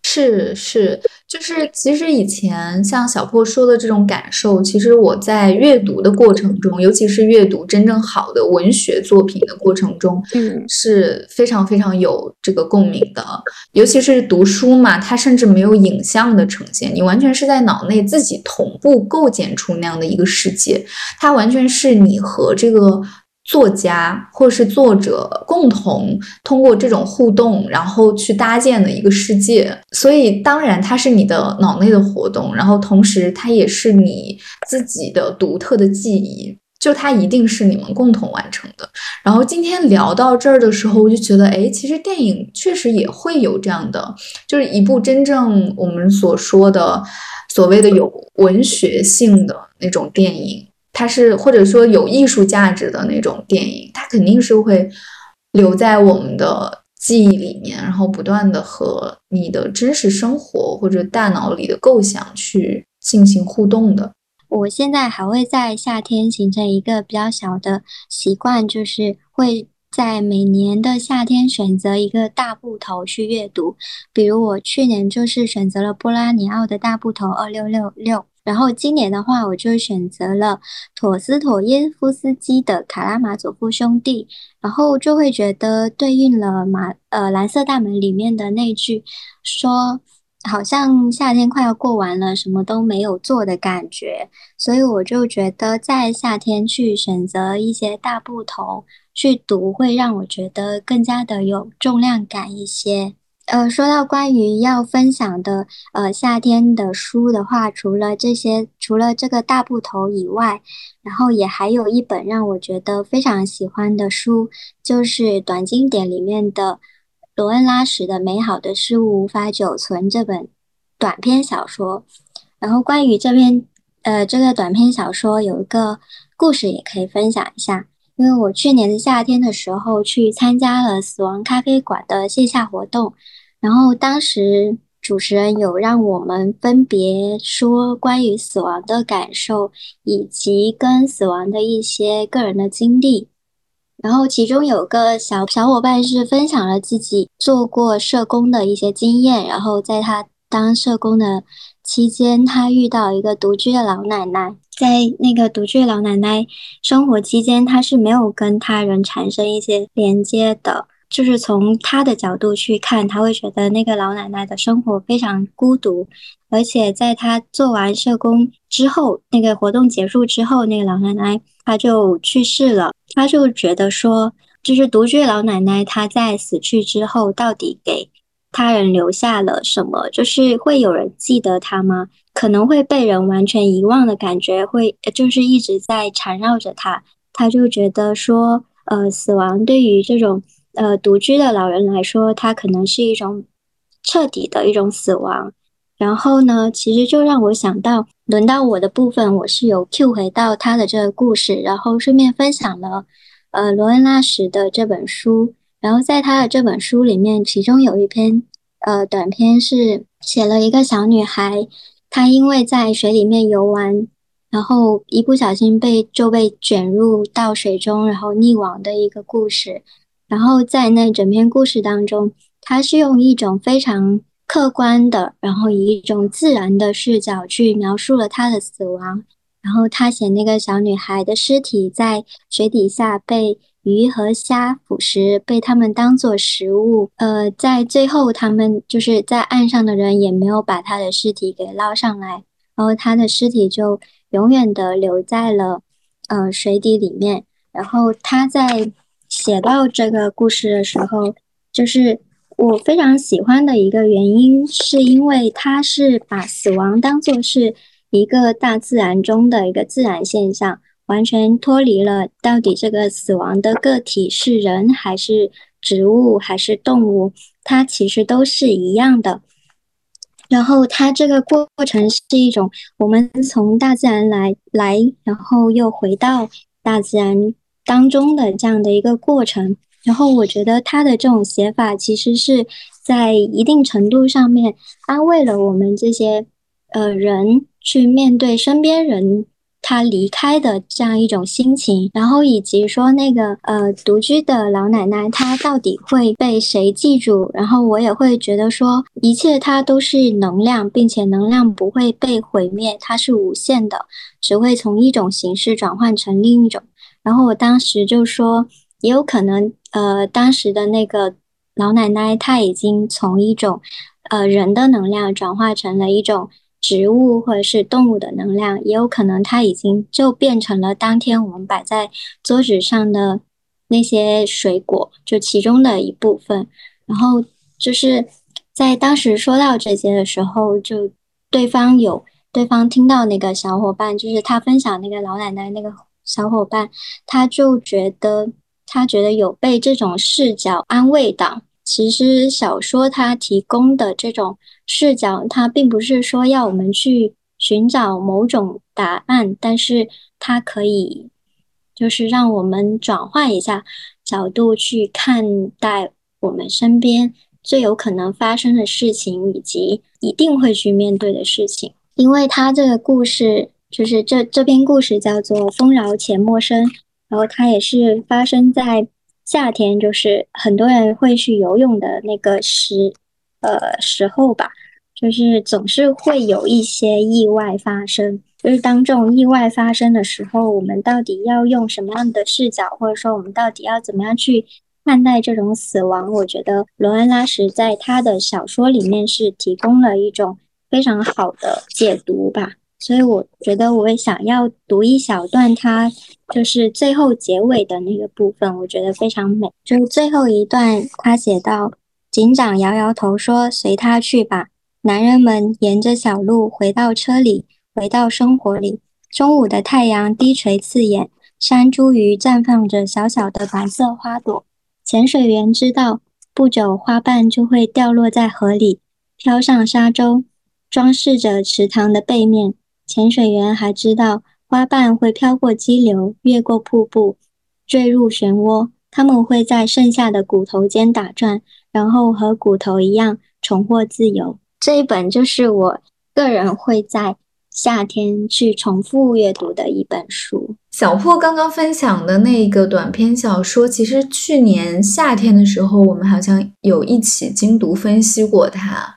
[0.06, 13.24] 是是，就是其实以前像小破说的这种感受，其实我在阅读的过程中，尤其是阅读真正好的文学作品的过程中，嗯，是非常非常有这个共鸣的。
[13.72, 20.84] 尤其是读书嘛，它甚至没有影像的呈现，你完全是在脑内自己同步构建出那样的一个世界，
[21.18, 23.00] 它完全是你和这个。
[23.44, 29.78] 作家或是作者共同通过这种互动，然后去搭建的一个世界。
[29.92, 36.58] 所以，当然它是你的脑内的活动，然后同时它也是你自己的独特的记忆。
[36.80, 38.86] 就它一定是你们共同完成的。
[39.22, 44.14] 然后今天聊到这儿的时候，我就觉得，哎，其实电影确实也会有这样的，
[44.46, 47.02] 就是一部真正我们所说的
[47.54, 50.66] 所谓的有文学性的那种电影。
[50.94, 54.88] 它是或者说有艺术价值的那种电影，它肯定是会
[55.52, 64.12] 留在我们的记忆里面，然后不断的和你的真实生活或者大脑里的构想去进行互动的。
[64.48, 73.76] 我现在还会在夏天形成一个比较小的习惯，就是会在每年的夏天选择一个大部头去阅读，
[74.12, 78.26] 比如我去年就是选择了波拉尼奥的大部头二六六六。
[78.44, 80.60] 然后今年的话，我就选择了
[80.94, 84.24] 陀思妥耶夫斯基的《卡拉马佐夫兄弟》，
[84.60, 89.02] 然后就会觉得对应了马呃《蓝色大门》里面的那句
[89.42, 89.98] 说，
[90.46, 94.28] 好像夏天快要过完了，什么都没有做的感觉，
[94.58, 98.84] 所以我就觉得在夏天去选择一些大部头
[99.14, 103.14] 去读，会让我觉得更加的有重量感一些。
[103.46, 110.62] 呃，说到关于要分享的呃夏天的书的话，除了这些，除了这个大部头以外，
[111.02, 114.48] 然后也还有一本让我觉得非常喜欢的书，
[114.82, 116.80] 就是短经典里面的
[117.36, 120.48] 罗恩拉什的《美好的事物无法久存》这本
[120.98, 122.04] 短篇小说。
[122.58, 123.66] 然后关于这篇
[124.02, 126.00] 呃这个短篇小说有一个
[126.36, 127.86] 故事也可以分享一下，
[128.16, 133.12] 因为我去年的夏天的时候去参加了死亡咖啡馆的线下活动。
[133.60, 143.28] 然后当时主持人有让我们分别说关于死亡的感受，以及跟死亡的一些个人的经历。
[143.96, 151.42] 然后其中有个小小伙伴是分享了自己做过社工的一些经验，然后在他当社工的
[151.82, 156.46] 期间，他遇到一个独居的老奶奶，在那个独居老奶奶
[156.82, 160.86] 生活期间，她是没有跟他人产生一些连接的。
[161.10, 166.08] 就是从她的角度去看，她会觉得那个老奶奶的生活非常孤独，
[166.50, 172.90] 而且在她做完社工之后，那个活动结束之后，那个老奶奶她就去世了。
[173.14, 178.10] 她就觉得说，就是独居老奶奶她在死去之后，到底给
[178.50, 180.08] 他人留下了什么？
[180.10, 182.08] 就是会有人记得他吗？
[182.34, 187.02] 可能会被人完全遗忘的感觉，会就是一直在缠绕着他。
[187.32, 190.42] 他就觉得说，呃，死亡对于这种。
[190.76, 193.44] 呃，独居的老人来说，他可能是一种
[194.02, 195.52] 彻底的一种死亡。
[195.96, 203.06] 然后呢，其实就让我想到，轮到我的部分，我是有 Q 回到他的这个故事，然后顺便分享了
[203.52, 205.54] 呃罗恩拉什的这本书。
[205.80, 208.42] 然后在他的这本书里面，其中有一篇
[208.80, 211.68] 呃短篇是写了一个小女孩，
[212.14, 214.06] 她因为在水里面游玩，
[214.48, 219.82] 然后一不小心被就被卷入到水中，然后溺亡的一个故事。
[220.28, 229.24] 然后在那整篇故事当中，他是用一种非常客观的，然后以一种自然的视角去描述了他的死亡。
[229.60, 237.10] 然后他写那个小女孩的尸体在水底下被鱼和虾腐蚀，被他们当做食物。
[237.16, 242.42] 呃，在最后，他们就是在岸上的人也没有把他的尸体给捞上来，
[242.74, 245.82] 然后他的尸体就永远的留在了
[246.26, 247.44] 呃水底里面。
[247.72, 248.92] 然后他在。
[249.26, 251.34] 写到这个故事的时候，
[251.72, 252.20] 就是
[252.56, 257.74] 我非常喜欢的一个原因，是因为他是把死亡当做是
[258.10, 265.50] 一个大自然中的一个自然现象，完全脱离了到底这个死亡的个体是人还是
[265.80, 267.32] 植物还是动物，
[267.62, 269.42] 它其实都是一样的。
[270.48, 276.48] 然后它这个过程是一种我们从大自然来来，然后又回到
[276.82, 279.76] 大自然当中的这样的一个过程。
[280.04, 282.66] 然后我觉得他的这种写法其实是
[283.02, 284.74] 在一定程度上面
[285.06, 286.46] 安慰了我们这些
[286.92, 289.46] 呃人去面对身边人。
[289.86, 297.50] 他离开的这样一种心情，然后以及说那个呃独居的老奶奶，她到底会被谁记住？
[297.52, 304.06] 然后我也会觉得说，一切它都是能量，并且能量不会被毁灭，它是无限的，
[304.40, 306.80] 只会从一种形式转换成另一种。
[307.22, 308.66] 然后我当时就说，
[309.02, 311.34] 也有可能呃当时的那个
[311.74, 313.82] 老奶奶，她已经从一种
[314.30, 316.48] 呃人的能量转化成了一种。
[316.86, 322.10] 植物或者是动物的能量，也有可能它已经就变成了当天我们摆在
[322.42, 323.40] 桌子上的
[323.88, 326.66] 那些水果，就其中的一部分。
[327.06, 327.42] 然后
[327.78, 328.26] 就是
[328.74, 331.10] 在当时说到这些的时候，就
[331.50, 332.22] 对方有
[332.52, 335.90] 对方听到那个小伙伴，就是他分享那个老奶奶那个
[336.22, 336.90] 小伙伴，
[337.24, 338.50] 他就觉得
[338.86, 341.62] 他觉得有被这种视角安慰到。
[341.86, 344.56] 其实小说它提供的这种
[344.86, 350.08] 视角，它并不是说要我们去寻找某种答案，但是
[350.38, 351.28] 它可以
[351.94, 353.84] 就是让我们转换一下
[354.24, 356.10] 角度去看待
[356.40, 357.32] 我们身边
[357.62, 361.94] 最有可能发生的事情，以及一定会去面对的事情。
[362.16, 366.84] 因为它这个故事，就是这这篇故事叫做《丰饶且陌生》，
[367.28, 369.08] 然后它也是发生在。
[369.46, 373.12] 夏天就是很多人会去游泳的那个时，
[373.64, 374.70] 呃时候吧，
[375.14, 378.40] 就是总是会有一些意外发生。
[378.62, 384.64] 就是当这种意外发生的时候，我们到底要用什么样的视角，或者说我们到底要怎么样去
[385.04, 386.32] 看待这种死亡？
[386.32, 390.56] 我觉得罗恩·拉什在他的小说里面是提供了一种
[390.90, 392.72] 非常好的解读吧。
[393.00, 396.10] 所以我觉得我也想要读一小段，他
[396.54, 399.68] 就是最后结尾的那个部分，我觉得非常美。
[399.84, 401.92] 就是最后一段，他写到：
[402.34, 404.66] 警长摇摇头说：“随他去吧。”
[405.02, 407.64] 男人们沿着小路回到车里，
[407.94, 408.98] 回到生活里。
[409.30, 411.30] 中午的太阳低垂刺眼，
[411.60, 414.66] 山茱萸绽放着小小的白色花朵。
[415.04, 416.22] 潜水员知道，
[416.52, 418.98] 不久花瓣就会掉落在河里，
[419.36, 420.42] 飘上沙洲，
[420.90, 422.74] 装饰着池塘的背面。
[423.06, 427.36] 潜水员还知道，花瓣会飘过激流，越过瀑布，
[427.86, 428.90] 坠入漩涡。
[429.12, 431.62] 它们会在剩下的骨头间打转，
[431.94, 434.58] 然后和骨头一样重获自由。
[434.80, 436.00] 这一本就是我
[436.34, 437.36] 个人会在
[437.70, 440.74] 夏天去重复阅读的一本书。
[440.90, 449.16] 小破刚刚分享的那个短篇小说，其实去年夏天的时候，我们好像有一起精读分析过它。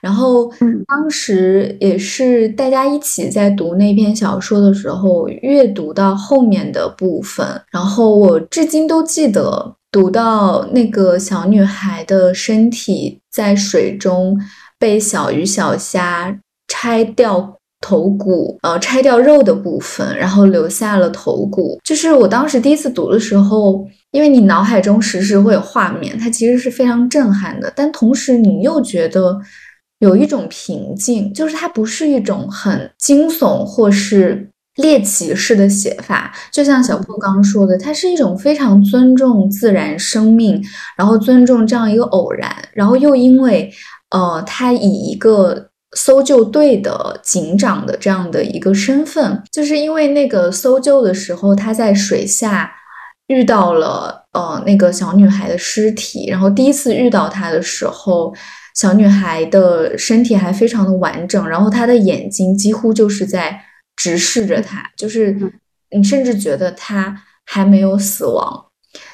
[0.00, 0.48] 然后，
[0.86, 14.38] 当时也是大家一起在读那篇小说的时候，阅读到后面的部分，然后我至今都记得，读到那个小女孩的身体在水中
[14.78, 21.78] 被小鱼小虾拆掉头骨，呃，拆掉肉的部分，然后留下了头骨。
[21.84, 29.40] 就是我当时第一次读的时候，因为你脑海中时时会有画面，它其实是非常震撼的，但同时你又觉得。
[30.00, 34.48] 有一种平静，就是它不是一种很惊悚或是
[34.78, 40.60] 猎奇式的写法，就像小破刚说的，它是一种非常尊重自然生命，
[40.96, 43.70] 然后尊重这样一个偶然，然后又因为，
[44.10, 52.70] 呃，他以一个搜救队的警长的这样的一个身份，就是因为那个搜救的时候，他在水下
[53.26, 58.34] 遇到了呃那个小女孩的尸体，然后第一次遇到她的时候。
[58.74, 63.60] 小女孩的身体还非常的完整，然后她的眼睛几乎就是在
[63.98, 65.36] 直视着他，就是
[65.90, 68.64] 你甚至觉得他还没有死亡。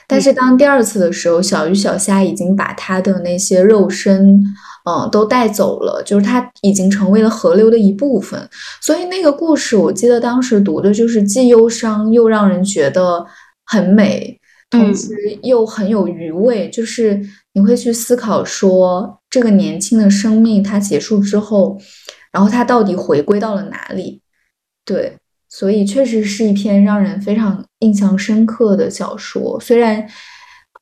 [0.07, 4.41] 但是当第二次的时候，小鱼小虾已经把他的那些肉身，
[4.85, 8.49] 嗯，都带走了，就是他已经成为了河流的一部分。
[8.80, 13.24] 所以那个故事，我记得当时读的就是既忧伤又让人觉得
[13.65, 14.39] 很美，
[14.70, 15.09] 同时
[15.43, 17.20] 又很有余味，就是
[17.55, 19.20] 你会去思考说。
[19.31, 21.77] 这个年轻的生命，它结束之后，
[22.31, 24.20] 然后它到底回归到了哪里？
[24.85, 25.16] 对，
[25.48, 29.59] 所以确实是一篇让人非常印象深刻的小说。
[29.61, 30.06] 虽然，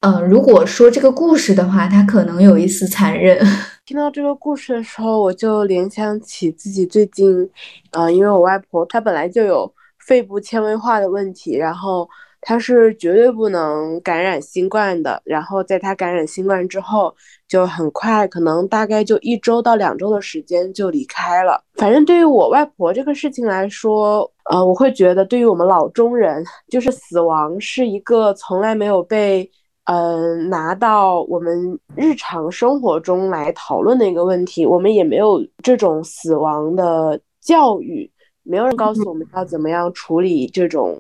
[0.01, 3.39] 呃，如果说这个故事的话，它可能有一丝残忍。
[3.87, 7.49] 听到这个故事的时候，我就联想起自己最近，
[7.93, 12.09] 呃，因为我外婆她本来就有肺部纤维化的问题，然后
[12.43, 15.23] 他是绝对不能感染新冠的。
[15.25, 17.15] 然后在他感染新冠之后，
[17.49, 21.65] 就很快，可能大概就一周到两周的时间就离开了。
[21.77, 29.51] 反正对于我外婆这个事情来说，呃，我会觉得对于我们老中人，就是死亡是一个从来没有被。
[29.87, 38.09] 嗯，拿到我们日常生活中来讨论的一个问题，我们也没有这种死亡的教育，
[38.45, 40.97] 没有人告诉我们要怎么样处理这种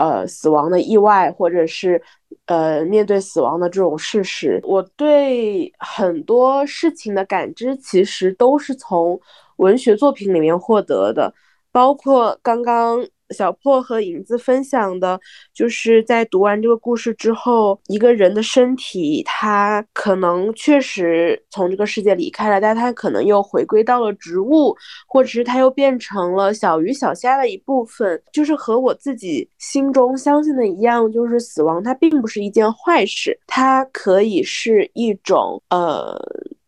[0.00, 2.02] 呃死亡的意外，或者是
[2.46, 4.58] 呃面对死亡的这种事实。
[4.64, 9.20] 我对很多事情的感知，其实都是从
[9.56, 11.32] 文学作品里面获得的，
[11.70, 13.06] 包括刚刚。
[13.30, 15.18] 小破和影子分享的，
[15.54, 24.76] 就是在读完这个故事之后，一个人的身体，他可能确实从这个世界离开了，但他可能又回归到了植物，
[25.06, 28.20] 或者是他又变成了小鱼小虾的一部分。
[28.32, 36.16] 就是和我自己心中相信的一样，就是死亡它并不是一件坏事，它可以是一种呃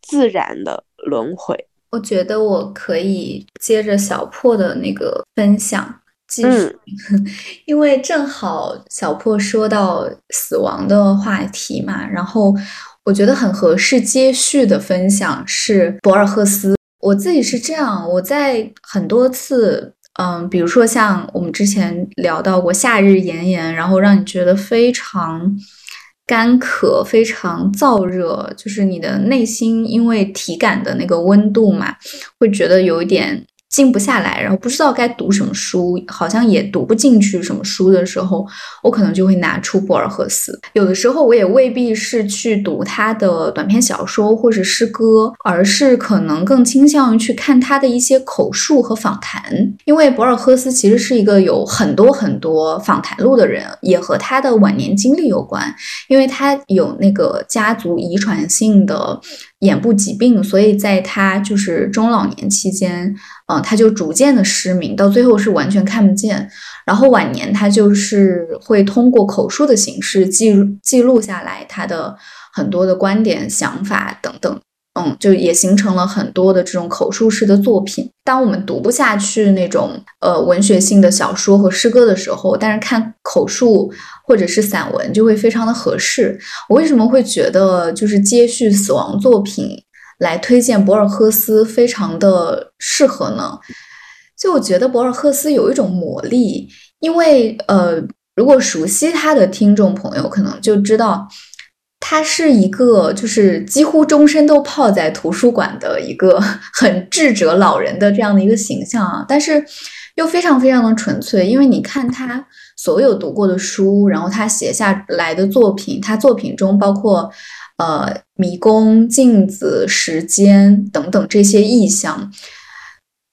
[0.00, 1.56] 自然的轮回。
[1.90, 6.01] 我觉得我可以接着小破的那个分享。
[6.32, 6.76] 继续，
[7.66, 12.54] 因为正好小破说到死亡的话题嘛，然后
[13.04, 16.74] 我觉得很合适接续的分享是博尔赫斯。
[17.00, 25.54] 我自己是这样，我在很多次，嗯，比如说像我们之前聊到过夏日炎炎，然后让你觉得非常
[26.26, 31.94] 干渴、非常燥热，就是你的内心因为体感的那个温度嘛，
[32.40, 33.44] 会觉得有一点。
[33.72, 38.46] 静不下来，然后不知道该读什么书，好像也读不进去什么书的时候，
[38.82, 40.60] 我可能就会拿出博尔赫斯。
[40.74, 49.42] 有的时候我也未必是去读他的短篇小说或者诗歌，而是可能更倾向于去看他的一些口述和访谈。
[49.86, 55.74] 因为博尔赫斯其实是一个有很多很多访谈录的人，也和他的晚年经历有关，
[56.08, 59.18] 因为他有那个家族遗传性的。
[59.62, 63.14] 眼部疾病，所以在他就是中老年期间，
[63.46, 66.48] 嗯，他就逐渐的失明，到最后是完全看不见。
[66.84, 72.16] 然后晚年他就是会通过口述的形式记录记录下来他的
[72.52, 74.60] 很多的观点、想法等等。
[74.94, 78.10] 嗯，就也形成了很多的这种口述式的作品。
[78.24, 83.90] 当我们读不下去那种呃文学性的小说和诗歌的时候，但是看口述
[84.26, 86.38] 或者是散文就会非常的合适。
[86.68, 89.66] 我为什么会觉得就是接续死亡作品
[90.18, 93.58] 来推荐博尔赫斯非常的适合呢？
[94.38, 96.68] 就我觉得博尔赫斯有一种魔力，
[97.00, 97.94] 因为呃，
[98.36, 101.26] 如果熟悉他的听众朋友可能就知道。
[102.04, 106.40] 他是一个，就是几乎终身都泡在图书馆的一个
[106.74, 109.64] 很智者老人的这样的一个形象啊，但是
[110.16, 112.44] 又非常非常的纯粹，因为你看他
[112.76, 117.30] 所有读过的书，然后他写下来的作品，他作品中包括
[117.78, 122.32] 呃迷宫、镜子、时间等等这些意象，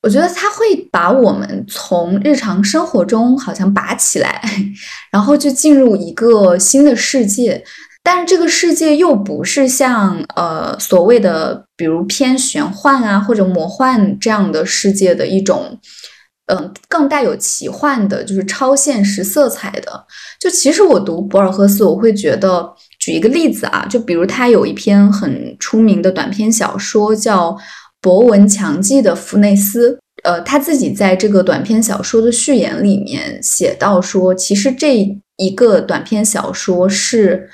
[0.04, 4.40] 我觉得他会把我们从日常生活中好像拔起来，
[5.10, 7.64] 然后就进入一个新的世界。
[8.12, 15.78] 但是这个世界又不是像呃所谓的，比如偏玄幻啊或者魔幻这样的世界的一种，
[16.46, 20.04] 嗯，更带有奇幻的，就是超现实色彩的。
[20.40, 22.68] 就其实我读博尔赫斯，我会觉得，
[22.98, 27.52] 举一个例子啊，就比如他有一篇很出名的短篇小说叫
[28.00, 29.92] 《博闻强记的弗内斯》，
[30.24, 37.48] 呃，他自己在这个短篇小说的序言里面写到说，其实这一个短篇小说是。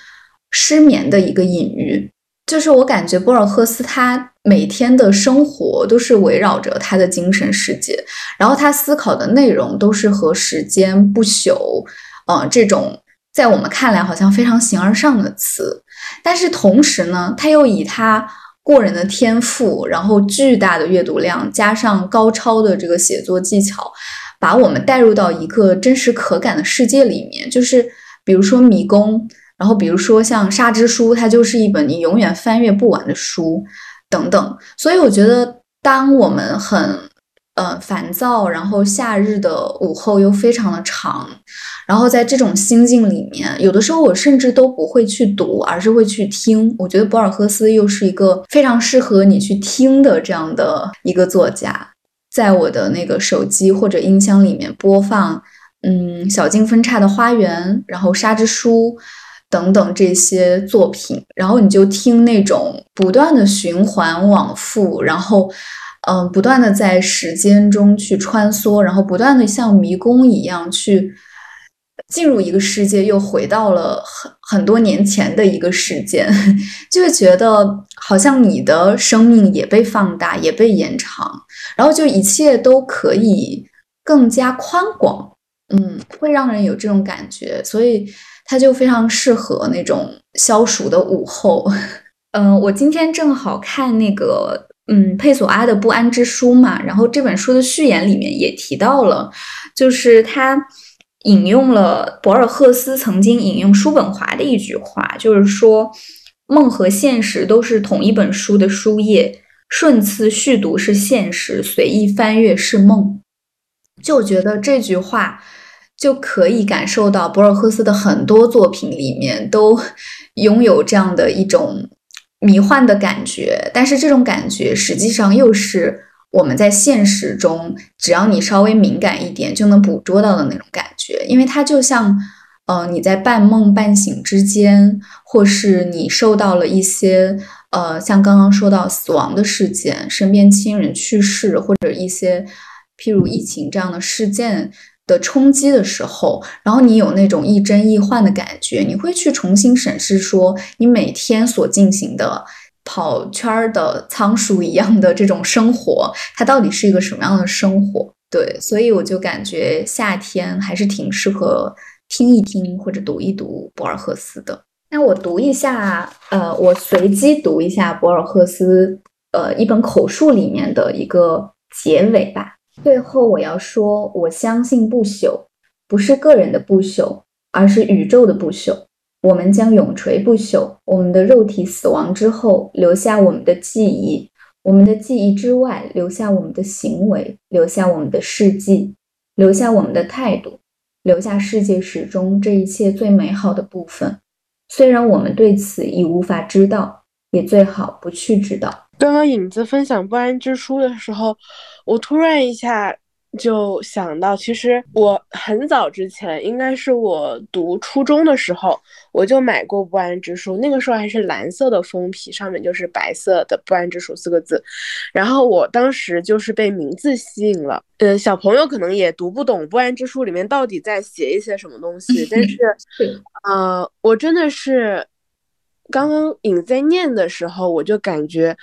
[0.51, 2.11] 失眠的一个隐喻，
[2.47, 7.99] 就是我感觉博尔赫斯他每天的生活都是围绕着他的精神世界，
[8.39, 11.85] 然后他思考的内容都是和时间不朽，
[12.27, 13.03] 呃，这种
[13.35, 15.83] 在我们看来好像非常形而上的词，
[16.23, 18.27] 但是同时呢，他又以他
[18.63, 23.93] 过人的天赋，然后巨大的阅读量，加上高超的这个写作技巧，
[24.39, 27.85] 把我们带入到一个真实可感的世界里面，就是
[28.25, 29.29] 比如说迷宫。
[29.59, 33.65] 然后，比如说像《沙之书》，它就是一本你永远翻阅不完的书，
[34.11, 34.59] 等等。
[34.77, 36.99] 所以我觉得，当我们很
[37.55, 41.27] 呃烦躁，然后夏日的午后又非常的长，
[41.89, 46.75] 然后在这种心境里面，有的时候我甚至都不会去读，而是会去听。
[46.79, 51.89] 我觉得博尔赫斯又是一个非常适合你去听的这样的一个作家。
[52.31, 55.43] 在我的那个手机或者音箱里面播放，
[55.81, 58.99] 嗯，小径分叉的花园，然后《沙之书》。
[59.49, 65.51] 等等这些作品，然后你就听那种不断的循环往复，然后
[66.09, 71.13] 嗯，不断的在时间中去穿梭，然后不断的像迷宫一样去
[72.09, 76.29] 进入一个世界，又回到了很很多年前的一个时间，
[76.93, 81.29] 就会觉得好像你的生命也被放大，也被延长，
[81.77, 83.67] 然后就一切都可以
[84.05, 85.33] 更加宽广，
[85.75, 88.07] 嗯，会让人有这种感觉，所以
[88.47, 91.71] 它就非常适合那种消暑的午后。
[92.33, 94.67] 嗯，我今天正好看那个。
[94.89, 99.29] 嗯，佩索阿的不安之书嘛，然后这本书的序言里面也提到了，
[99.75, 100.57] 就是他
[101.25, 105.91] 引用了博尔赫斯曾经引用叔本华的一句话，就是说
[106.47, 113.21] 梦和现实都是同一本书的书页，顺次续读是现实，随意翻阅是梦。
[114.01, 115.43] 就觉得这句话
[115.97, 119.79] 就可以感受到博尔赫斯的很多作品里面都
[120.35, 121.89] 拥有这样的一种。
[122.39, 125.99] 迷幻的感觉，但是这种感觉实际上又是
[126.31, 131.25] 我们在现实中，只要你稍微敏感一点就能捕捉到的那种感觉。
[131.27, 132.15] 因为它就像，
[132.67, 137.39] 呃，你在半梦半醒之间，或是你受到了一些，
[137.71, 142.45] 呃，像刚刚说到死亡的事件，身边亲人去世，或者一些
[143.03, 144.71] 譬如疫情这样的事件。
[145.07, 152.45] 的冲击的时候，然后你有那种亦真亦幻的感觉，你会去重新审视说，你每天所进行的
[152.85, 158.13] 跑圈的仓鼠一样的这种生活，它到底是一个什么样的生活？
[158.29, 161.73] 对，所以我就感觉夏天还是挺适合
[162.09, 164.65] 听一听或者读一读博尔赫斯的。
[164.91, 169.01] 那我读一下，呃，我随机读一下博尔赫斯，
[169.31, 171.53] 呃，一本口述里面的一个
[171.83, 172.56] 结尾吧。
[172.83, 175.47] 最后，我要说，我相信不朽
[175.89, 177.23] 不是个人的不朽，
[177.53, 178.85] 而是宇宙的不朽。
[179.23, 180.77] 我们将永垂不朽。
[180.85, 184.31] 我们的肉体死亡之后，留下我们的记忆；
[184.63, 188.95] 我们的记忆之外，留下我们的行为，留下我们的事迹，
[189.35, 190.61] 留下我们的态度，
[191.03, 194.19] 留下世界史中这一切最美好的部分。
[194.69, 198.86] 虽然我们对此已无法知道，也最好不去知道。
[198.99, 201.37] 刚刚影子分享不安之书的时候。
[201.85, 202.93] 我突然一下
[203.39, 208.77] 就想到，其实我很早之前，应该是我读初中的时候，
[209.13, 214.61] 我就买过《不安之书》，那个时候还是蓝色的封皮，上面就是白色的“不安之书”四个字。
[215.13, 217.81] 然后我当时就是被名字吸引了。
[217.99, 222.59] 嗯，小朋友可能也读不懂《不安之书》里面到底在写一些什么东西，但是，
[223.47, 225.07] 呃，我真的是
[225.91, 228.57] 刚刚影在念的时候，我就感觉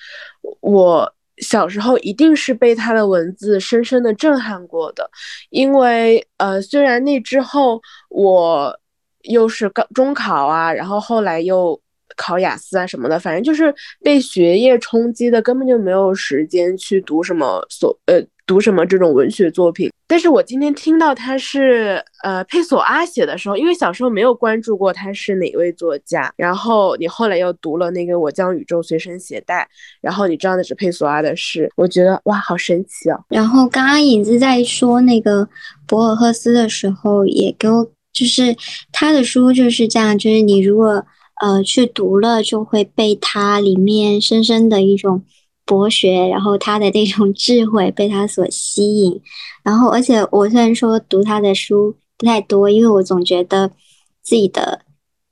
[0.62, 1.14] 我。
[1.40, 5.10] 小时候一定是被他的文字深深的震撼过的，
[5.50, 8.80] 因为呃，虽然那之后我
[9.24, 11.78] 又是高中考啊，然后后来又
[12.16, 13.74] 考雅思啊什么的，反正就是
[14.04, 18.24] 被学业冲击的，根本就没有时间去读什么所呃。
[18.46, 19.90] 读什么这种文学作品？
[20.06, 29.62] 但是我今天听到他是呃佩索阿写的时候，因为小时候没有关注过他是哪位作家，然后你后来又读了那个《我将宇宙随身携带》，
[30.02, 33.24] 然后你知道那是佩索阿的诗，我觉得哇，好神奇哦！
[33.30, 35.48] 然后刚刚影子在说那个
[35.88, 38.54] 博尔赫斯的时候，也给我就是
[38.92, 41.02] 他的书就是这样，就是你如果
[41.42, 45.24] 呃去读了，就会被他里面深深的一种。
[45.66, 49.22] 博学，然后他的那种智慧被他所吸引，
[49.64, 53.72] 然后而且我虽然说读他的书不太多，因为我总觉得
[54.22, 54.82] 自己的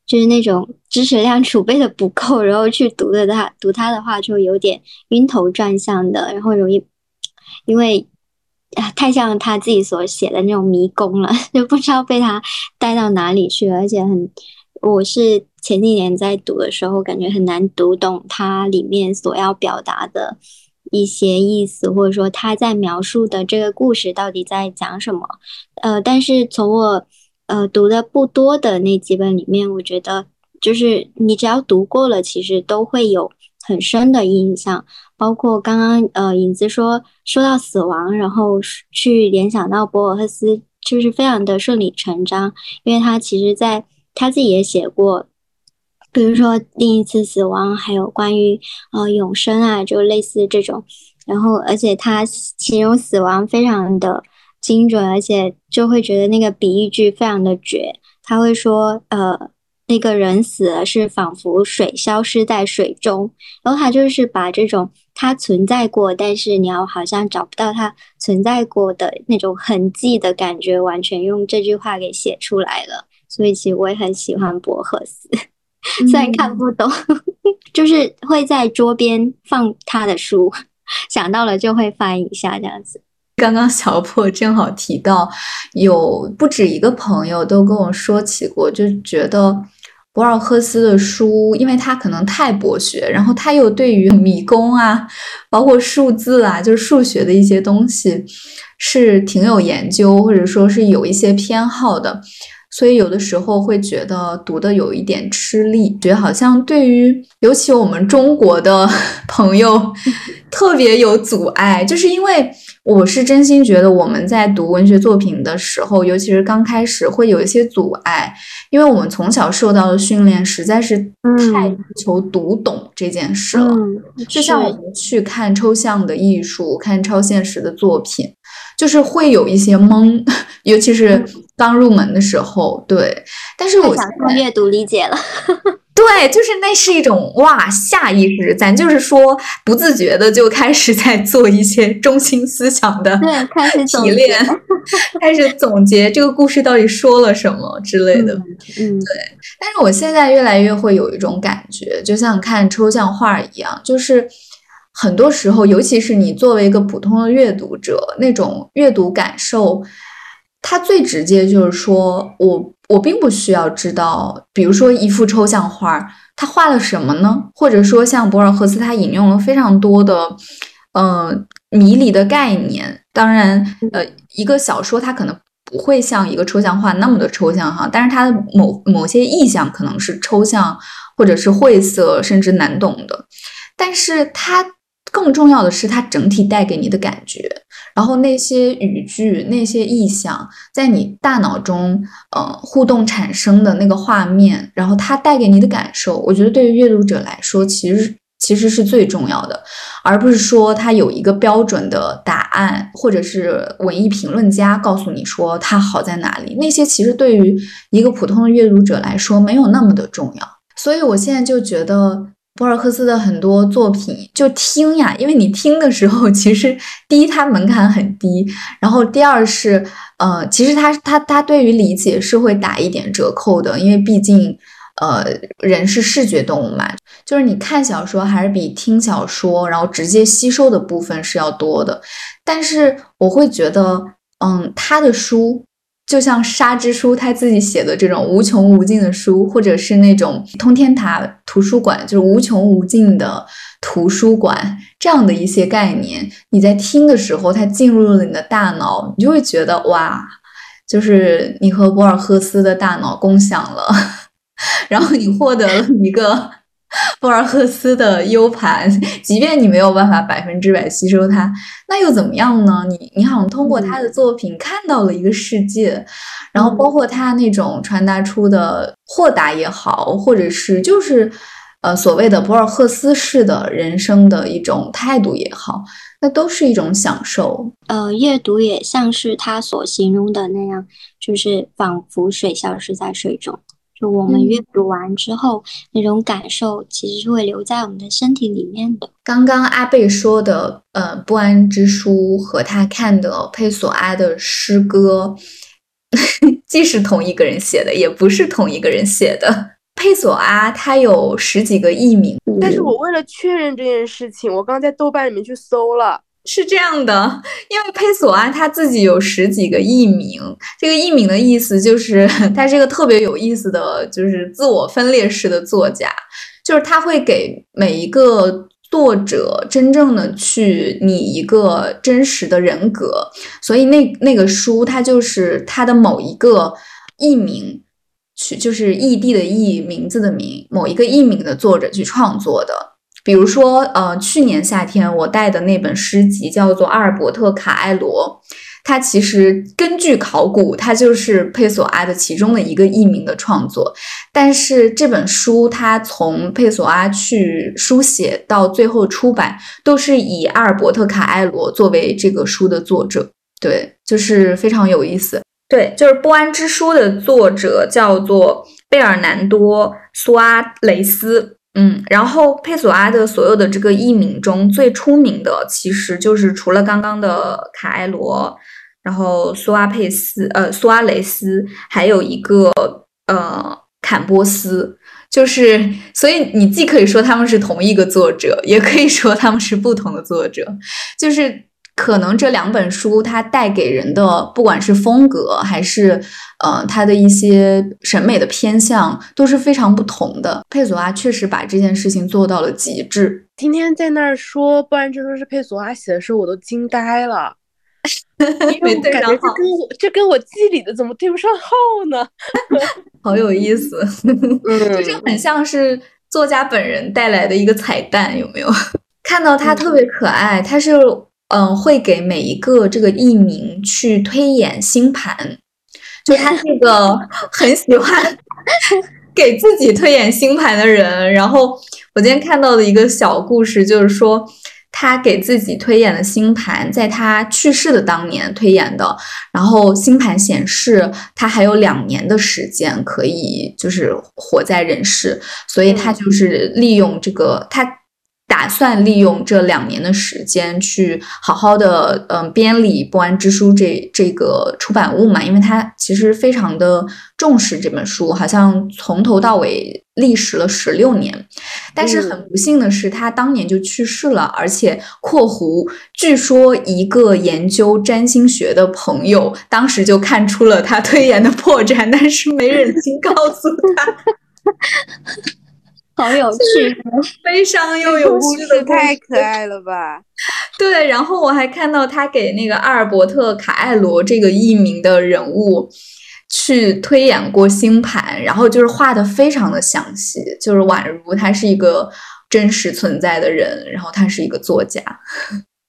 [0.08, 6.82] 就是那种知识量 储备的不够，然后去读的他读他的话就有点晕头转向的，然后容易
[7.66, 8.08] 因为
[8.78, 12.42] 啊太像他自己所写的那种迷宫了， 就不知道被他
[12.80, 14.32] 带到哪里去了，而且很
[14.82, 15.46] 我是。
[15.64, 20.40] 前几年在读的时候，感觉很难读懂它里面所要表达的
[20.90, 25.22] 一些意思，或者说他在描述的这个故事到底在讲什么。
[25.84, 27.06] 呃，但是从我
[27.46, 30.26] 呃读的不多的那几本里面，我觉得
[30.60, 33.32] 就是你只要读过了，其实都会有
[33.64, 34.84] 很深的印象。
[35.16, 38.60] 包括刚刚呃影子说说到死亡，然后
[38.92, 42.52] 去联想到博尔赫斯，就是非常的顺理成章，
[42.84, 45.28] 因为他其实在他自己也写过。
[46.14, 48.60] 比如说另一次死亡，还有关于
[48.92, 50.84] 呃永生啊，就类似这种。
[51.26, 54.22] 然后，而且他形容死亡非常的
[54.60, 57.94] 精准，而且就会觉得那个比喻句非常的绝。
[58.24, 59.52] 他会说，呃，
[59.88, 63.32] 那个人死了是仿佛水消失在水中，
[63.64, 73.08] 然后他就是把这种他存在过，但是你要好像找不到他存在过的那种痕迹的感觉，完全用这句话给写出来了。
[73.32, 75.30] 所以，其实我也很喜欢博赫斯。
[76.10, 76.92] 虽然看不懂，
[77.74, 80.52] 就是会在桌边放他的书，
[81.10, 83.02] 想到了就会翻一下这样子。
[83.38, 85.30] 刚刚小破正好提到，
[85.74, 89.64] 有不止一个朋友都跟我说起过，就觉得
[90.14, 95.08] 博尔赫斯的书，因为他可能太博学，然后他又对于迷宫啊，
[95.50, 98.24] 包括数字啊，就是数学的一些东西
[98.78, 102.22] 是挺有研究，或者说是有一些偏好的。
[102.72, 108.90] 所以有的时候会觉得读的有一点吃力，觉得好像对于尤其我们中国的
[109.28, 109.94] 朋友
[110.50, 112.50] 特别有阻碍，就是因为
[112.84, 118.34] 我是真心觉得我们在读文学作品的时候，尤其是刚开始会有一些阻碍，
[118.70, 120.98] 因为我们从小受到的训练实在是
[121.54, 123.76] 太求读懂这件事了，
[124.30, 128.34] 就像我们去看抽象的艺术、看超现实的作品。
[128.82, 130.26] 就是会有一些懵，
[130.66, 131.24] 尤其是
[131.56, 133.24] 刚入门的时候，对。
[133.56, 135.16] 但是我想从阅读理解了，
[135.94, 144.44] 对，就是那是一种哇，下意识，咱就是说不自觉的就开始在做一些中心思想的对，开始提炼，
[145.22, 148.34] 开始总结这个故事到底说了什么之类的，
[148.80, 149.38] 嗯，对。
[149.60, 154.28] 但是我现在越来越会有一种感觉，就像看抽象画一样，就是。
[154.94, 159.82] 很多时候，尤其是你作为一个普通的阅读者，那种阅读感受，
[160.62, 166.06] 它最直接就是说，我我并不需要知道，比如说一幅抽象画，
[166.36, 167.42] 它画了什么呢？
[167.56, 170.36] 或者说像博尔赫斯，他引用了非常多的，
[170.94, 173.04] 嗯，迷离的概念。
[173.14, 174.06] 当然，呃，
[174.36, 180.78] 一个小说它可能不会像一个抽象画那么的抽象哈，但是它的某某些意象可能是抽象
[181.16, 183.26] 或者是晦涩甚至难懂的，
[183.78, 184.66] 但是它。
[185.12, 187.44] 更重要的是，它整体带给你的感觉，
[187.94, 192.02] 然后那些语句、那些意象，在你大脑中，
[192.36, 199.62] 呃，互动产生的那个画面，然后它带给你的感受，我觉得对于阅读者来说，其实其实是最重要的，
[200.04, 207.56] 而不是说它有一个标准的答案，或者是文艺评论家告诉你说它好在哪里，那些其实对于
[207.90, 210.48] 一个普通的阅读者来说没有那么的重要。
[210.78, 212.28] 所以我现在就觉得。
[212.62, 216.78] 博尔赫斯的很多作品就听呀，因为你听的时候，其实
[217.10, 218.46] 第一它门槛很低，
[218.80, 219.84] 然后第二是
[220.20, 224.56] 呃，其实他他他对于理解是会打一点折扣的，因为毕竟
[225.02, 225.26] 呃
[225.58, 226.88] 人是视觉动物嘛，
[227.26, 232.00] 就是你看小说还是比听小说，然后直接吸收的部分是要多的，
[232.46, 234.04] 但是我会觉得，
[234.46, 235.66] 嗯，他的书。
[236.12, 243.46] 就像沙之书他自己写的这种无穷无尽的书，或者是那种通天塔图书馆，就是无穷无尽的
[243.80, 250.22] 图书馆这样的一些概念，你在听的时候，它进入了你的大脑，你就会觉得哇，
[250.86, 253.88] 就是你和博尔赫斯的大脑共享了，
[254.90, 256.52] 然后你获得了一个。
[257.22, 258.90] 博尔赫斯的 U 盘，
[259.24, 261.52] 即便你没有办法百分之百吸收它，
[261.88, 262.84] 那又怎么样呢？
[262.90, 266.06] 你你好像通过他的作品看到了一个世界，
[266.52, 271.32] 然后包括他那种传达出的豁达也好，或者是就是
[271.82, 275.84] 呃所谓的博尔赫斯式的人生的一种态度也好，
[276.22, 277.72] 那都是一种享受。
[277.88, 280.86] 呃，阅读也像是他所形容的那样，
[281.20, 283.58] 就是仿佛水消失在水中。
[284.02, 289.08] 就我们阅读完之后，那种感受其实是会留在我们的身体里面的。
[289.24, 295.36] 刚刚阿贝说的，呃，不安之书和他看的佩索阿的诗歌，
[296.66, 299.70] 既是同一个人写的，也不是同一个人写的。
[299.94, 306.20] 佩索阿他有十几个艺名，但是我为了确认这件事情，我刚在豆瓣里面去搜了。
[306.46, 310.42] 是这样的，因为佩索阿他自己有十几个艺名，
[310.80, 316.10] 这个艺名的意思就是他是一个特别有意思的就是自我分裂式的作家，
[316.66, 323.30] 就是他会给每一个作者真正的去拟一个真实的人格，
[323.62, 326.74] 所以那那个书它就是他的某一个
[327.20, 327.84] 艺名，
[328.36, 332.74] 去就是异地的异名字的名，某一个艺名的作者去创作的。
[333.24, 338.42] 比如说，呃，去年夏天我带的那本诗集叫做《阿尔伯特·卡埃罗》，
[338.84, 343.94] 它其实根据考古，它就是佩索阿的其中的一个译名的创作。
[344.34, 353.30] 但是这本书，它从佩索阿去书写到最后出版，都是以阿尔伯特·卡埃罗作为这个书的作者。
[353.60, 355.42] 对，就是非常有意思。
[355.70, 361.58] 对，就是《不安之书》的作者叫做贝尔南多·苏阿雷斯。
[361.74, 368.56] 嗯，然后佩索阿的所有的这个译名中最出名的，其实就是除了刚刚的卡埃罗，
[369.04, 372.72] 然后苏阿佩斯，呃，苏阿雷斯，还有一个
[373.28, 374.98] 呃坎波斯。
[375.30, 380.68] 就是，所以你既可以说他们是同一个作者，也可以说他们是不同的作者。
[381.18, 381.64] 就是
[381.96, 386.22] 可能这两本书它带给人的，不管是风格还是
[386.64, 390.64] 呃它的一些审美的偏向，都是非常不同的。
[390.70, 393.46] 佩索阿确实把这件事情做到了极致。
[393.58, 397.56] 今天在那儿说，不然这都是佩索阿写的时候，我都惊呆了。
[398.82, 401.70] 没对上号，这跟我这跟我记里的怎么对不上号
[402.10, 402.28] 呢？
[403.22, 408.68] 好有意思， 嗯，就很像是作家本人带来的一个彩蛋，有没有？
[409.22, 410.94] 看到他特别可爱，他是
[411.52, 415.58] 嗯会给每一个这个艺名去推演星盘，
[416.26, 417.18] 就他是个
[417.52, 418.38] 很喜欢
[419.36, 421.32] 给自己推演星盘的人。
[421.34, 421.80] 然后
[422.16, 424.46] 我今天看到的一个小故事就是说。
[424.94, 429.16] 他给自己推演的星盘，在他去世的当年推演的，
[429.54, 438.01] 然后星盘显示他还有两年的时间可以就是活在人世，所以他就是利用这个他。
[438.52, 447.06] 打算利用这两年的时间去好好的嗯编理《不安之书》这这个出版物嘛，因为他其实非常的
[447.38, 451.48] 重视这本书，好像从头到尾历时了十六年。
[451.96, 464.18] 但是很不幸的是，他当年就去世了，而且（括弧）据说一个研究占星学的朋友当时就看出了他推演的破绽，但是没忍心告诉他。
[466.16, 466.96] 好有趣，
[467.44, 470.22] 悲伤又有趣的太可爱了吧？
[470.78, 475.90] 对，然后我还看到他给那个阿尔伯特·卡艾罗这个艺名的人物
[476.50, 482.10] 去推演过星盘，然后就是画的非常的详细，就是宛如他是一个
[482.50, 485.02] 真实存在的人，然后他是一个作家。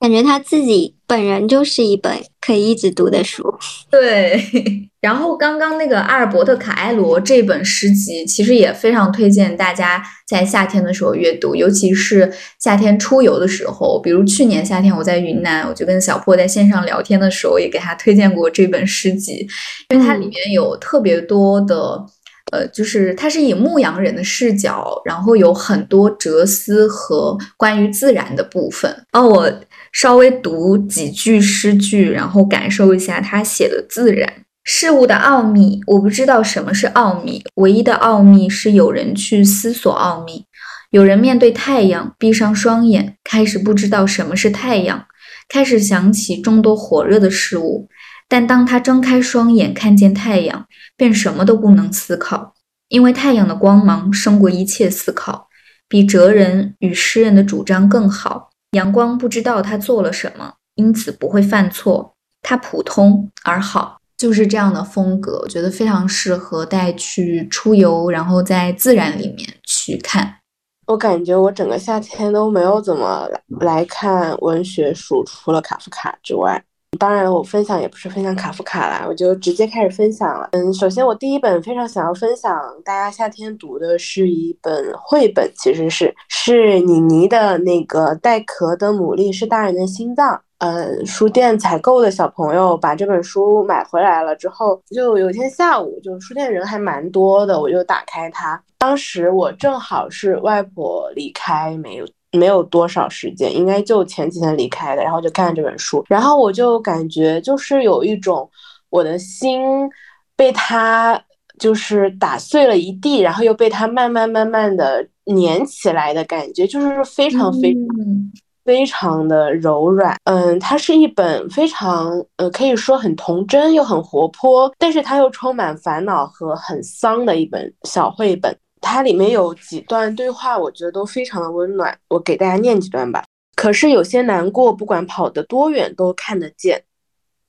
[0.02, 3.54] 感觉他自己本人就是一本可以一直读的书。
[3.88, 4.42] 对，
[5.00, 14.00] 然后刚刚那个阿尔伯特·卡埃罗这本诗集，其实也非常推荐大家在夏天的时候阅读，尤其是夏天出游的时候。
[14.00, 19.46] 比如去年夏天我在云南，我就跟小破在线上聊天的时候，也给他推荐过这本诗集，
[19.90, 22.04] 因为它里面有特别多的。
[22.52, 28.94] 呃，就是它是以牧羊人的视角，然后有很多哲思和关于自然的部分。
[29.12, 29.52] 哦，我
[29.90, 34.30] 稍微读几句诗句，然后感受一下他写的自然
[34.64, 35.80] 事物的奥秘。
[35.86, 40.44] 我不知道什么是奥秘，唯一的奥秘是有人去思索奥秘。
[40.90, 45.06] 有人面对太阳，闭上双眼，开始不知道什么是太阳，
[45.48, 47.88] 开始想起众多火热的事物。
[48.32, 52.54] 但当他睁开双眼，看见太阳，便什么都不能思考，
[52.88, 55.48] 因为太阳的光芒胜过一切思考，
[55.86, 58.48] 比哲人与诗人的主张更好。
[58.70, 62.14] 阳光不知道他做了什么，因此不会犯错。
[62.40, 70.36] 他普通而好，就是这样的风格，我觉得非常适合带去出游，然后在自然里面去看。
[70.86, 73.28] 我感觉我整个夏天都没有怎么
[73.60, 76.64] 来看文学书，除了卡夫卡之外。
[76.98, 80.48] 当然，我分享也不是分享卡夫卡啦，我就直接开始分享了。
[80.52, 90.40] 嗯，首先我第一本非常想要分享大家夏天读的是一本绘本，其实是是妮妮的那个带壳的牡蛎是大人的心脏。
[90.58, 98.62] 嗯，书店采购的小朋友把这本书买回来了之后，就有一天下午，就书店人还蛮多的，我就打开它。
[98.78, 102.06] 当时我正好是外婆离开没有。
[102.32, 108.48] 没有多少时间，应该就前几天离开的，然后就看这本书，然后我就感觉就是有一种
[108.90, 109.62] 我的心
[110.34, 111.22] 被他
[111.58, 117.82] 就是打碎了一地，然后又被他慢慢慢慢的粘起来的感觉，就是非常非常
[118.64, 120.16] 非常的柔软。
[120.24, 128.56] 嗯，它是一本非常呃可以说很童真又很活泼，但是它又充满烦恼和很丧的一本小绘本。
[128.82, 131.98] 它里面有几段对话，我觉得都非常的温暖。
[132.08, 133.24] 我给大家念几段吧。
[133.54, 136.82] 可是有些难过，不管跑得多远都看得见。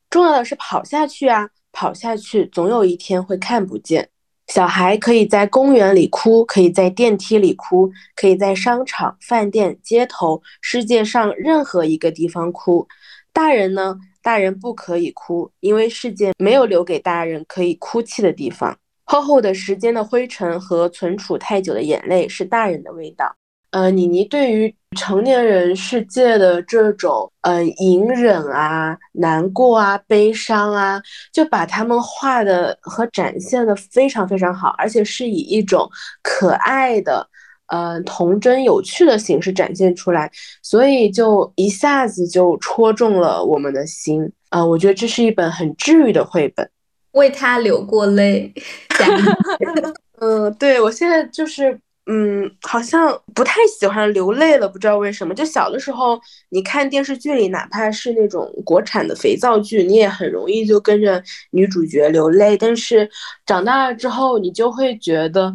[0.09, 4.07] 重要的是跑下去啊，跑下去，总有一天会看不见。
[4.47, 12.87] 小孩可以在公园里哭，可以在电梯里哭，可以在商场、饭店、街头，世界上任何一个地方哭。
[13.31, 13.97] 大人呢？
[14.21, 18.77] 大人不可以哭，因为世界没有留给大人可以哭泣的地方。
[19.03, 23.35] 厚厚的时间的灰尘和存储太久的眼泪是大人的味道。
[23.71, 31.01] 呃，妮妮对于成年人世界的这种呃隐忍啊、难过啊、悲伤啊，
[31.31, 35.89] 就把他们画的和展现的非常非常好，而且是以一种
[36.21, 37.27] 可爱的、
[37.65, 40.31] 呃童真有趣的形式展现出来，
[40.61, 44.31] 所以就一下子就戳中了我们的心。
[44.49, 46.69] 啊，我觉得这是一本很治愈的绘本。
[47.13, 48.53] 为他流过泪，
[50.19, 51.79] 嗯，对我现在就是。
[52.05, 55.33] 嗯，好像不太喜欢流泪了，不知道为什么。
[55.33, 56.19] 就小的时候，
[56.49, 62.57] 你看电视剧里，哪怕是那种国产的肥皂剧，你也很容易就跟着女主角流泪。
[62.57, 63.09] 但是
[63.45, 65.53] 长大了之后，你就会觉得，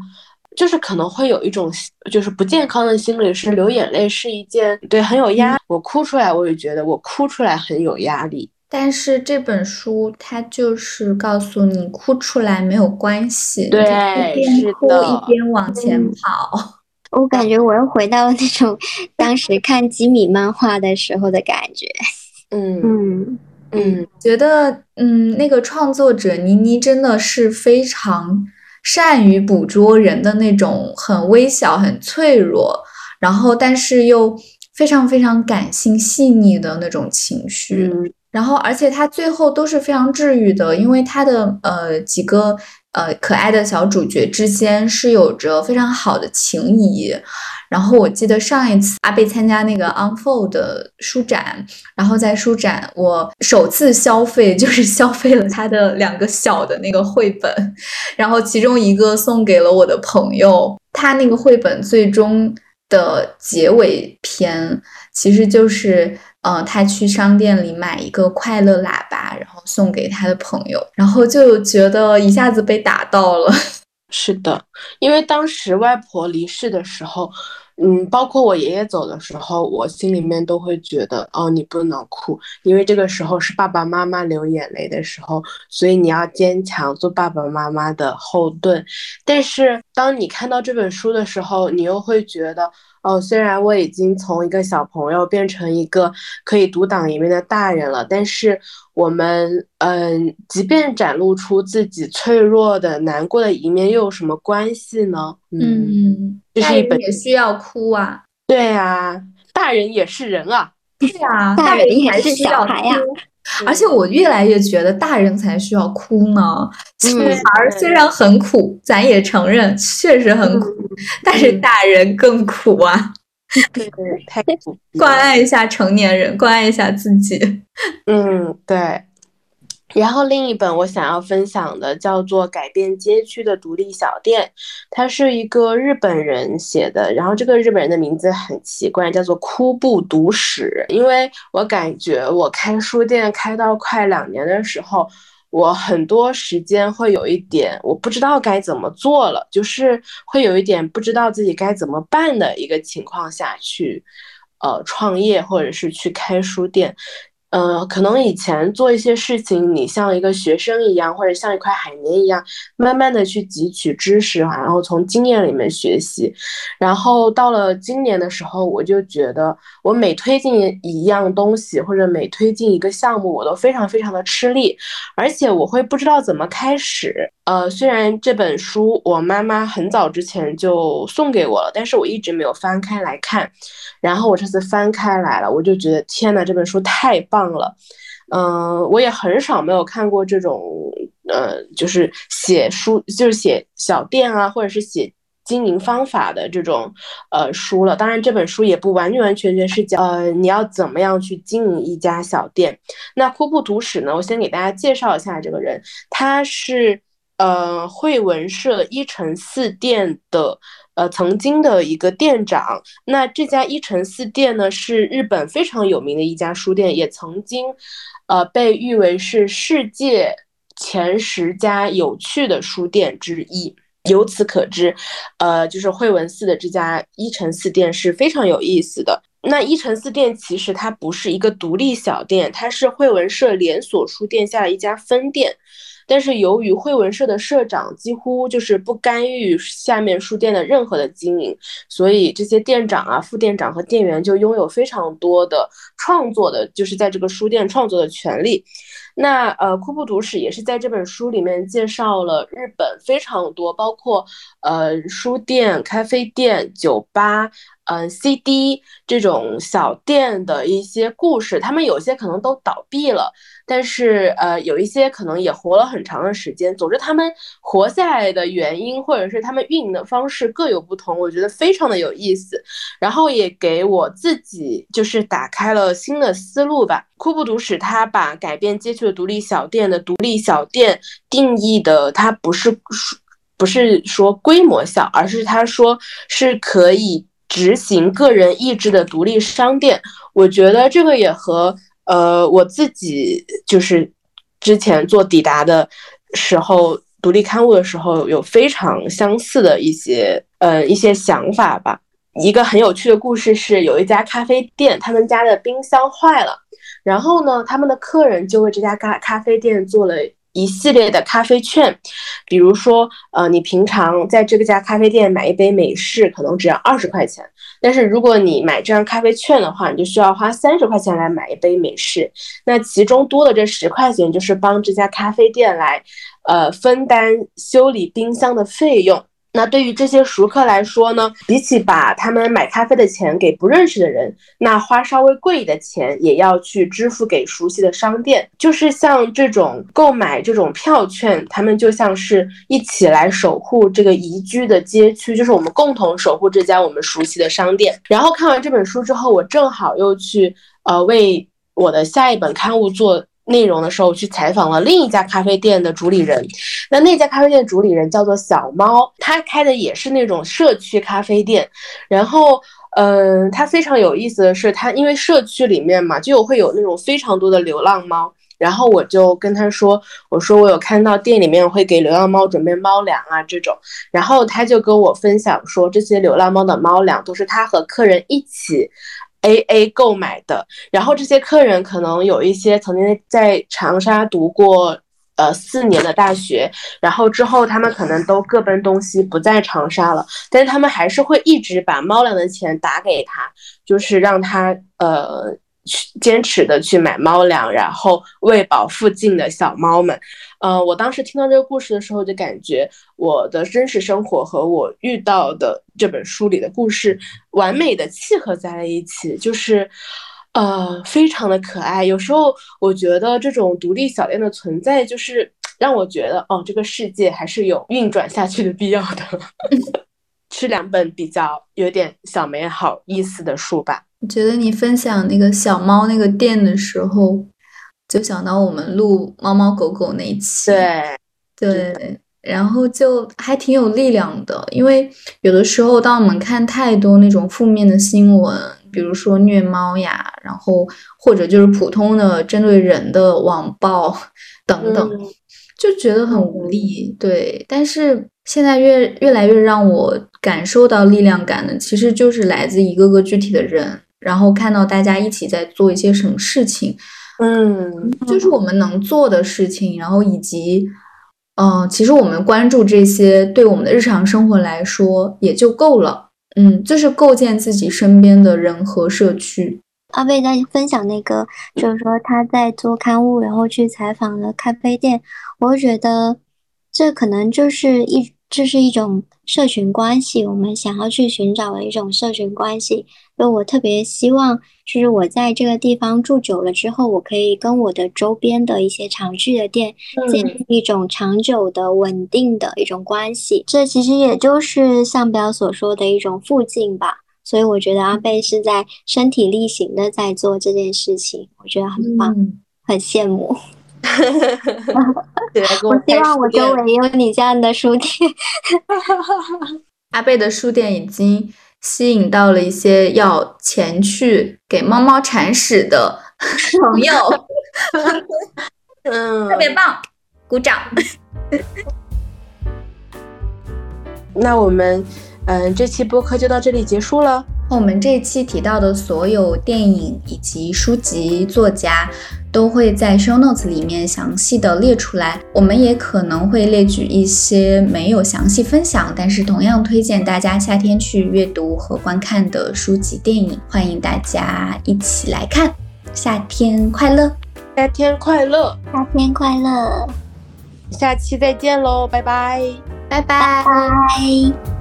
[0.56, 1.70] 就是可能会有一种
[2.10, 5.58] 就是不健康的心理，是流眼泪是一件对很有压。
[5.66, 8.50] 我哭出来，我也觉得我哭出来很有压力。
[8.70, 13.80] 但是这本书它就是告诉你，哭出来没有关系，对，
[14.36, 16.74] 一边哭一边往前跑。
[17.12, 18.76] 我感觉我又回到了那种
[19.16, 21.86] 当时看吉米漫画的时候的感觉。
[22.50, 23.38] 嗯嗯
[23.70, 28.46] 嗯，觉得嗯，那个创作者倪妮真的是非常
[28.82, 32.82] 善于捕捉人的那种很微小、很脆弱，
[33.18, 34.38] 然后但是又
[34.74, 37.90] 非常非常感性、细腻的那种情绪。
[38.38, 42.56] 然后，而且它最后都是非常治愈的，因为它的呃几个
[42.92, 47.12] 呃可爱的小主角之间是有着非常好的情谊。
[47.68, 51.66] 然后我记得上一次阿贝参加那个 Unfold 的书展，
[51.96, 57.74] 然后在书展我首次消费就是消费了他的两个小的那个绘本，
[58.16, 62.54] 然后其中一个送给了我的朋友，他那个绘本最终
[62.88, 64.80] 的结尾篇
[65.12, 66.16] 其实就是。
[66.48, 73.52] 嗯，他去商店里买一个快乐喇叭，然后送给他的朋友，然后就觉得一下子被打到了。
[74.10, 74.64] 是的，
[75.00, 77.30] 因为当时外婆离世的时候，
[77.76, 88.82] 嗯，包括我爷爷走的时候，我心里面都会觉得，哦，你不能哭，因为这个时候是爸爸妈妈流眼泪的时候，所以你要坚强，做爸爸妈妈的后盾。
[89.26, 92.72] 但是当你看到这本书的时候，你又会觉得。
[93.02, 96.12] 哦，虽然我已经从一个小朋友变成一个
[96.44, 98.60] 可以独当一面的大人了，但是
[98.94, 105.36] 我们，嗯，即便展露出自己脆弱的、难过的一面，又有什么关系呢？
[105.50, 108.22] 嗯，这是一本也需要哭啊。
[108.46, 109.22] 对呀，
[109.52, 110.72] 大人也是人啊。
[110.98, 112.96] 对呀，大人也是小孩呀。
[113.66, 116.42] 而且我越来越觉得大人才需要哭呢。
[116.98, 120.68] 小孩虽然很苦，咱也承认确实很苦，
[121.22, 123.12] 但是大人更苦啊。
[123.72, 123.90] 对，
[124.26, 124.76] 太苦。
[124.98, 127.38] 关爱一下成年人，关爱一下自己。
[128.06, 129.02] 嗯，对。
[129.94, 134.42] 然后另一本我想要分享的叫做《改变街区的独立小店》，
[134.90, 137.12] 它是一个日本人写的。
[137.14, 140.84] 然后这个日本人的名字很奇怪，叫做枯布读史。
[140.88, 145.08] 因为我感觉我开书店开到快两年的时候，
[145.50, 154.04] 我很多时间会有一点我不知道该怎么做了，就是会有一点不知道自己该怎么办的一个情况下去，
[154.60, 156.94] 呃，创业或者是去开书店。
[157.50, 162.44] 呃，可能以前做一些事情，你像一个学生一样，或者像一块海绵一样，
[162.76, 166.32] 慢慢的去汲取知识，然后从经验里面学习。
[166.78, 174.76] 然后到了今年的时候，我就觉得我每推进一样东西，或者每推进一个项目，我都非常非常的吃力，
[175.16, 177.32] 而且我会不知道怎么开始。
[177.44, 183.50] 呃，虽然这本书我妈妈很早之前就送给我了，但是我一直没有翻开来看。
[184.00, 187.74] 然后我这次翻开来了，我就觉得天呐，这本书太棒了。
[188.34, 190.62] 嗯，我也很少没有看过这种，
[191.28, 195.12] 呃，就是写书，就是写小店啊，或者是写
[195.44, 196.92] 经营方法的这种
[197.30, 197.96] 呃书了。
[197.96, 202.78] 当然，这本书也不完完全全是讲呃你要怎么样去经营一家小店。
[203.14, 205.80] 那库布图史呢，我先给大家介绍一下这个人，
[206.10, 207.00] 他是。
[207.38, 210.58] 呃，汇文社一城四店的
[210.94, 217.66] 呃曾经的一个店长，那这家一城四店呢是日本非常有名的一家书店，也曾经
[218.26, 220.34] 呃被誉为是世界
[220.76, 223.74] 前十家有趣的书店之一。
[224.08, 224.94] 由此可知，
[225.38, 229.22] 呃，就是惠文寺的这家一城四店是非常有意思的。
[229.42, 235.54] 那一城四店其实它不是一个独立小店，它是惠文社连锁书店下的一家分店。
[236.08, 241.56] 但是由于汇文社的社长几乎就是不干预下面书店的任何的经营，
[241.88, 245.68] 所以这些店长啊、副店长和店员就拥有非常多的
[245.98, 248.64] 创作的，就是在这个书店创作的权利。
[249.20, 254.24] 那呃，库布图史也是在这本书里面介绍了日本非常多，包括
[254.60, 257.50] 呃书店、咖啡店、酒吧。
[257.90, 263.32] 嗯，CD 这种小店的一些故事，他们有些可能都倒闭了，
[263.64, 266.76] 但是呃，有一些可能也活了很长的时间。
[266.76, 267.32] 总之，他们
[267.62, 272.62] 活下来的原因，或者是他们运营的方式各有不同，我觉得非常的有意思。
[273.00, 277.06] 然后也给我自己就是打开了新的思路吧。
[277.16, 282.78] 库布读史他把改变街区的独立小店的独立小店定义的，它不是。
[283.58, 285.98] 不是说规模小，而是他说
[286.28, 290.00] 是可以执行个人意志的独立商店。
[290.32, 291.74] 我觉得这个也和
[292.04, 294.10] 呃我自己就是
[294.60, 295.88] 之前做抵达的
[296.34, 302.00] 时候，独立刊物的时候有非常相似的一些呃一些想法吧。
[302.40, 306.56] 一个很有趣的故事是，有一家咖啡店，他们家的冰箱坏了，
[307.02, 310.14] 然后呢，他们的客人就为这家咖咖啡店做了
[310.52, 311.98] 一系列的咖啡券，
[312.46, 317.44] 比如说，呃，你平常在这个家咖啡店买一杯美式可能只要二十块钱，
[317.80, 322.30] 但是如果你买这张咖啡券的话，你就需要花三十块钱来买一杯美式，
[322.64, 326.02] 那其中多的这十块钱就是帮这家咖啡店来，
[326.44, 329.24] 呃，分担修理冰箱的费用。
[329.58, 338.48] 那对于这些熟客来说呢，比起把他们买咖啡的钱给不认识的人，那花稍微贵的钱也要去支付给熟悉的商店。
[338.56, 348.00] 就是像这种购买这种票券，他们就像是一起来守护这个宜居的街区，就是我们共同守护这家我们熟悉的商店。
[348.08, 350.54] 然后看完这本书之后，我正好又去
[350.84, 353.26] 呃为我的下一本刊物做。
[353.48, 356.46] 内容的时候去采访了另一家咖啡店的主理人，
[356.90, 361.68] 那那家咖啡店主理人叫做小猫，他开的也是那种社区咖啡店。
[362.08, 362.60] 然后，
[362.96, 368.32] 嗯，他非常有意思的是，他因为社区里面嘛，就会有那种非常多的流浪猫。
[368.58, 373.72] 然后我就跟他说，我说我有看到店里面会给流浪猫准备猫粮啊这种。
[374.10, 378.90] 然后他就跟我分享说，这些流浪猫的猫粮都是他和客人一起。
[379.42, 384.98] A A 购买的，然后这些客人可能有一些曾经在长沙读过
[385.36, 386.70] 呃四年的大学，
[387.00, 393.50] 然后之后他们可能都各奔东西不在长沙了，但是他们还是会一直把猫粮的钱打给他，
[393.84, 395.56] 就是让他呃。
[395.88, 400.20] 去坚持的去买猫粮，然后喂饱附近的小猫们。
[400.60, 407.18] 呃，我当时听到这个故事的时候，就感觉我的真实生活和我遇到的这本书里的故事
[407.52, 409.88] 完美的契合在了一起，就是
[410.52, 412.04] 呃，非常的可爱。
[412.04, 419.40] 有时候我觉得这种独立小店的存在，就是让我觉得哦，这个世界还是有运转下去的必要的。
[420.50, 424.07] 是两本比较有点小美好意思的书吧。
[424.20, 427.46] 我觉得你分享那个小猫那个店的时候，
[428.08, 430.72] 就想到我们录猫猫狗狗那一期，
[431.56, 434.66] 对对，然后就还挺有力量的。
[434.72, 435.08] 因为
[435.42, 438.56] 有的时候，当我们看太多那种负面的新闻，
[438.90, 440.86] 比如说虐猫呀，然后
[441.18, 444.16] 或者就是普通的针对人的网暴
[444.66, 445.10] 等等，
[445.78, 447.16] 就觉得很无力。
[447.20, 448.28] 对，但是。
[448.48, 456.96] 现在越越来越让我感受到力量感的，其实就是来自一个个具体的人，然后看到大家一起在做一些什么事情，
[457.38, 460.88] 嗯，就是我们能做的事情，然后以及，
[461.56, 469.80] 嗯，其实我们关注这些，对我们的日常生活来说也就够了，嗯，就是构建自己身边的人和社区。
[470.14, 475.20] 阿贝在分享那个，就是说他在做刊物，然后去采访了咖啡店，
[475.60, 476.38] 我觉得
[476.92, 478.32] 这可能就是一。
[478.50, 483.04] 这是一种社群关系，我们想要去寻找的一种社群关系。
[483.36, 489.94] 就我特别希望，就是我在这个地方住久了之后，我可以跟我的周边的一些常去的店
[490.30, 493.62] 建立一种长久的、稳定的一种关系。
[493.66, 497.18] 这其实也就是向标所说的一种附近吧。
[497.44, 502.34] 所以我觉得阿贝是在身体力行的在做这件事情，我觉得很棒，
[502.82, 503.56] 很羡慕。
[505.82, 508.10] 我希望我周围有你这样的书店。
[510.12, 516.18] 阿贝的书店已经吸引到了一些要前去给猫猫铲屎的
[516.80, 517.14] 朋友。
[519.04, 519.96] 嗯，特别棒，
[520.46, 520.78] 鼓掌。
[524.34, 525.04] 那我们，
[525.48, 527.44] 嗯，这期播客就到这里结束了。
[527.68, 532.08] 我们这期提到的所有电影以及书籍、作家。
[532.50, 535.38] 都会在 show notes 里面详细的列出来。
[535.52, 545.72] 我们也可能会列举一些没有详细分享，但是同样推荐大家夏天去阅读和观看的书籍、电影，欢迎大家一起来看。
[546.14, 547.30] 夏天快乐，
[547.76, 550.06] 夏天快乐，夏天快乐，
[550.90, 552.62] 下期再见喽，拜拜，
[553.10, 554.77] 拜拜。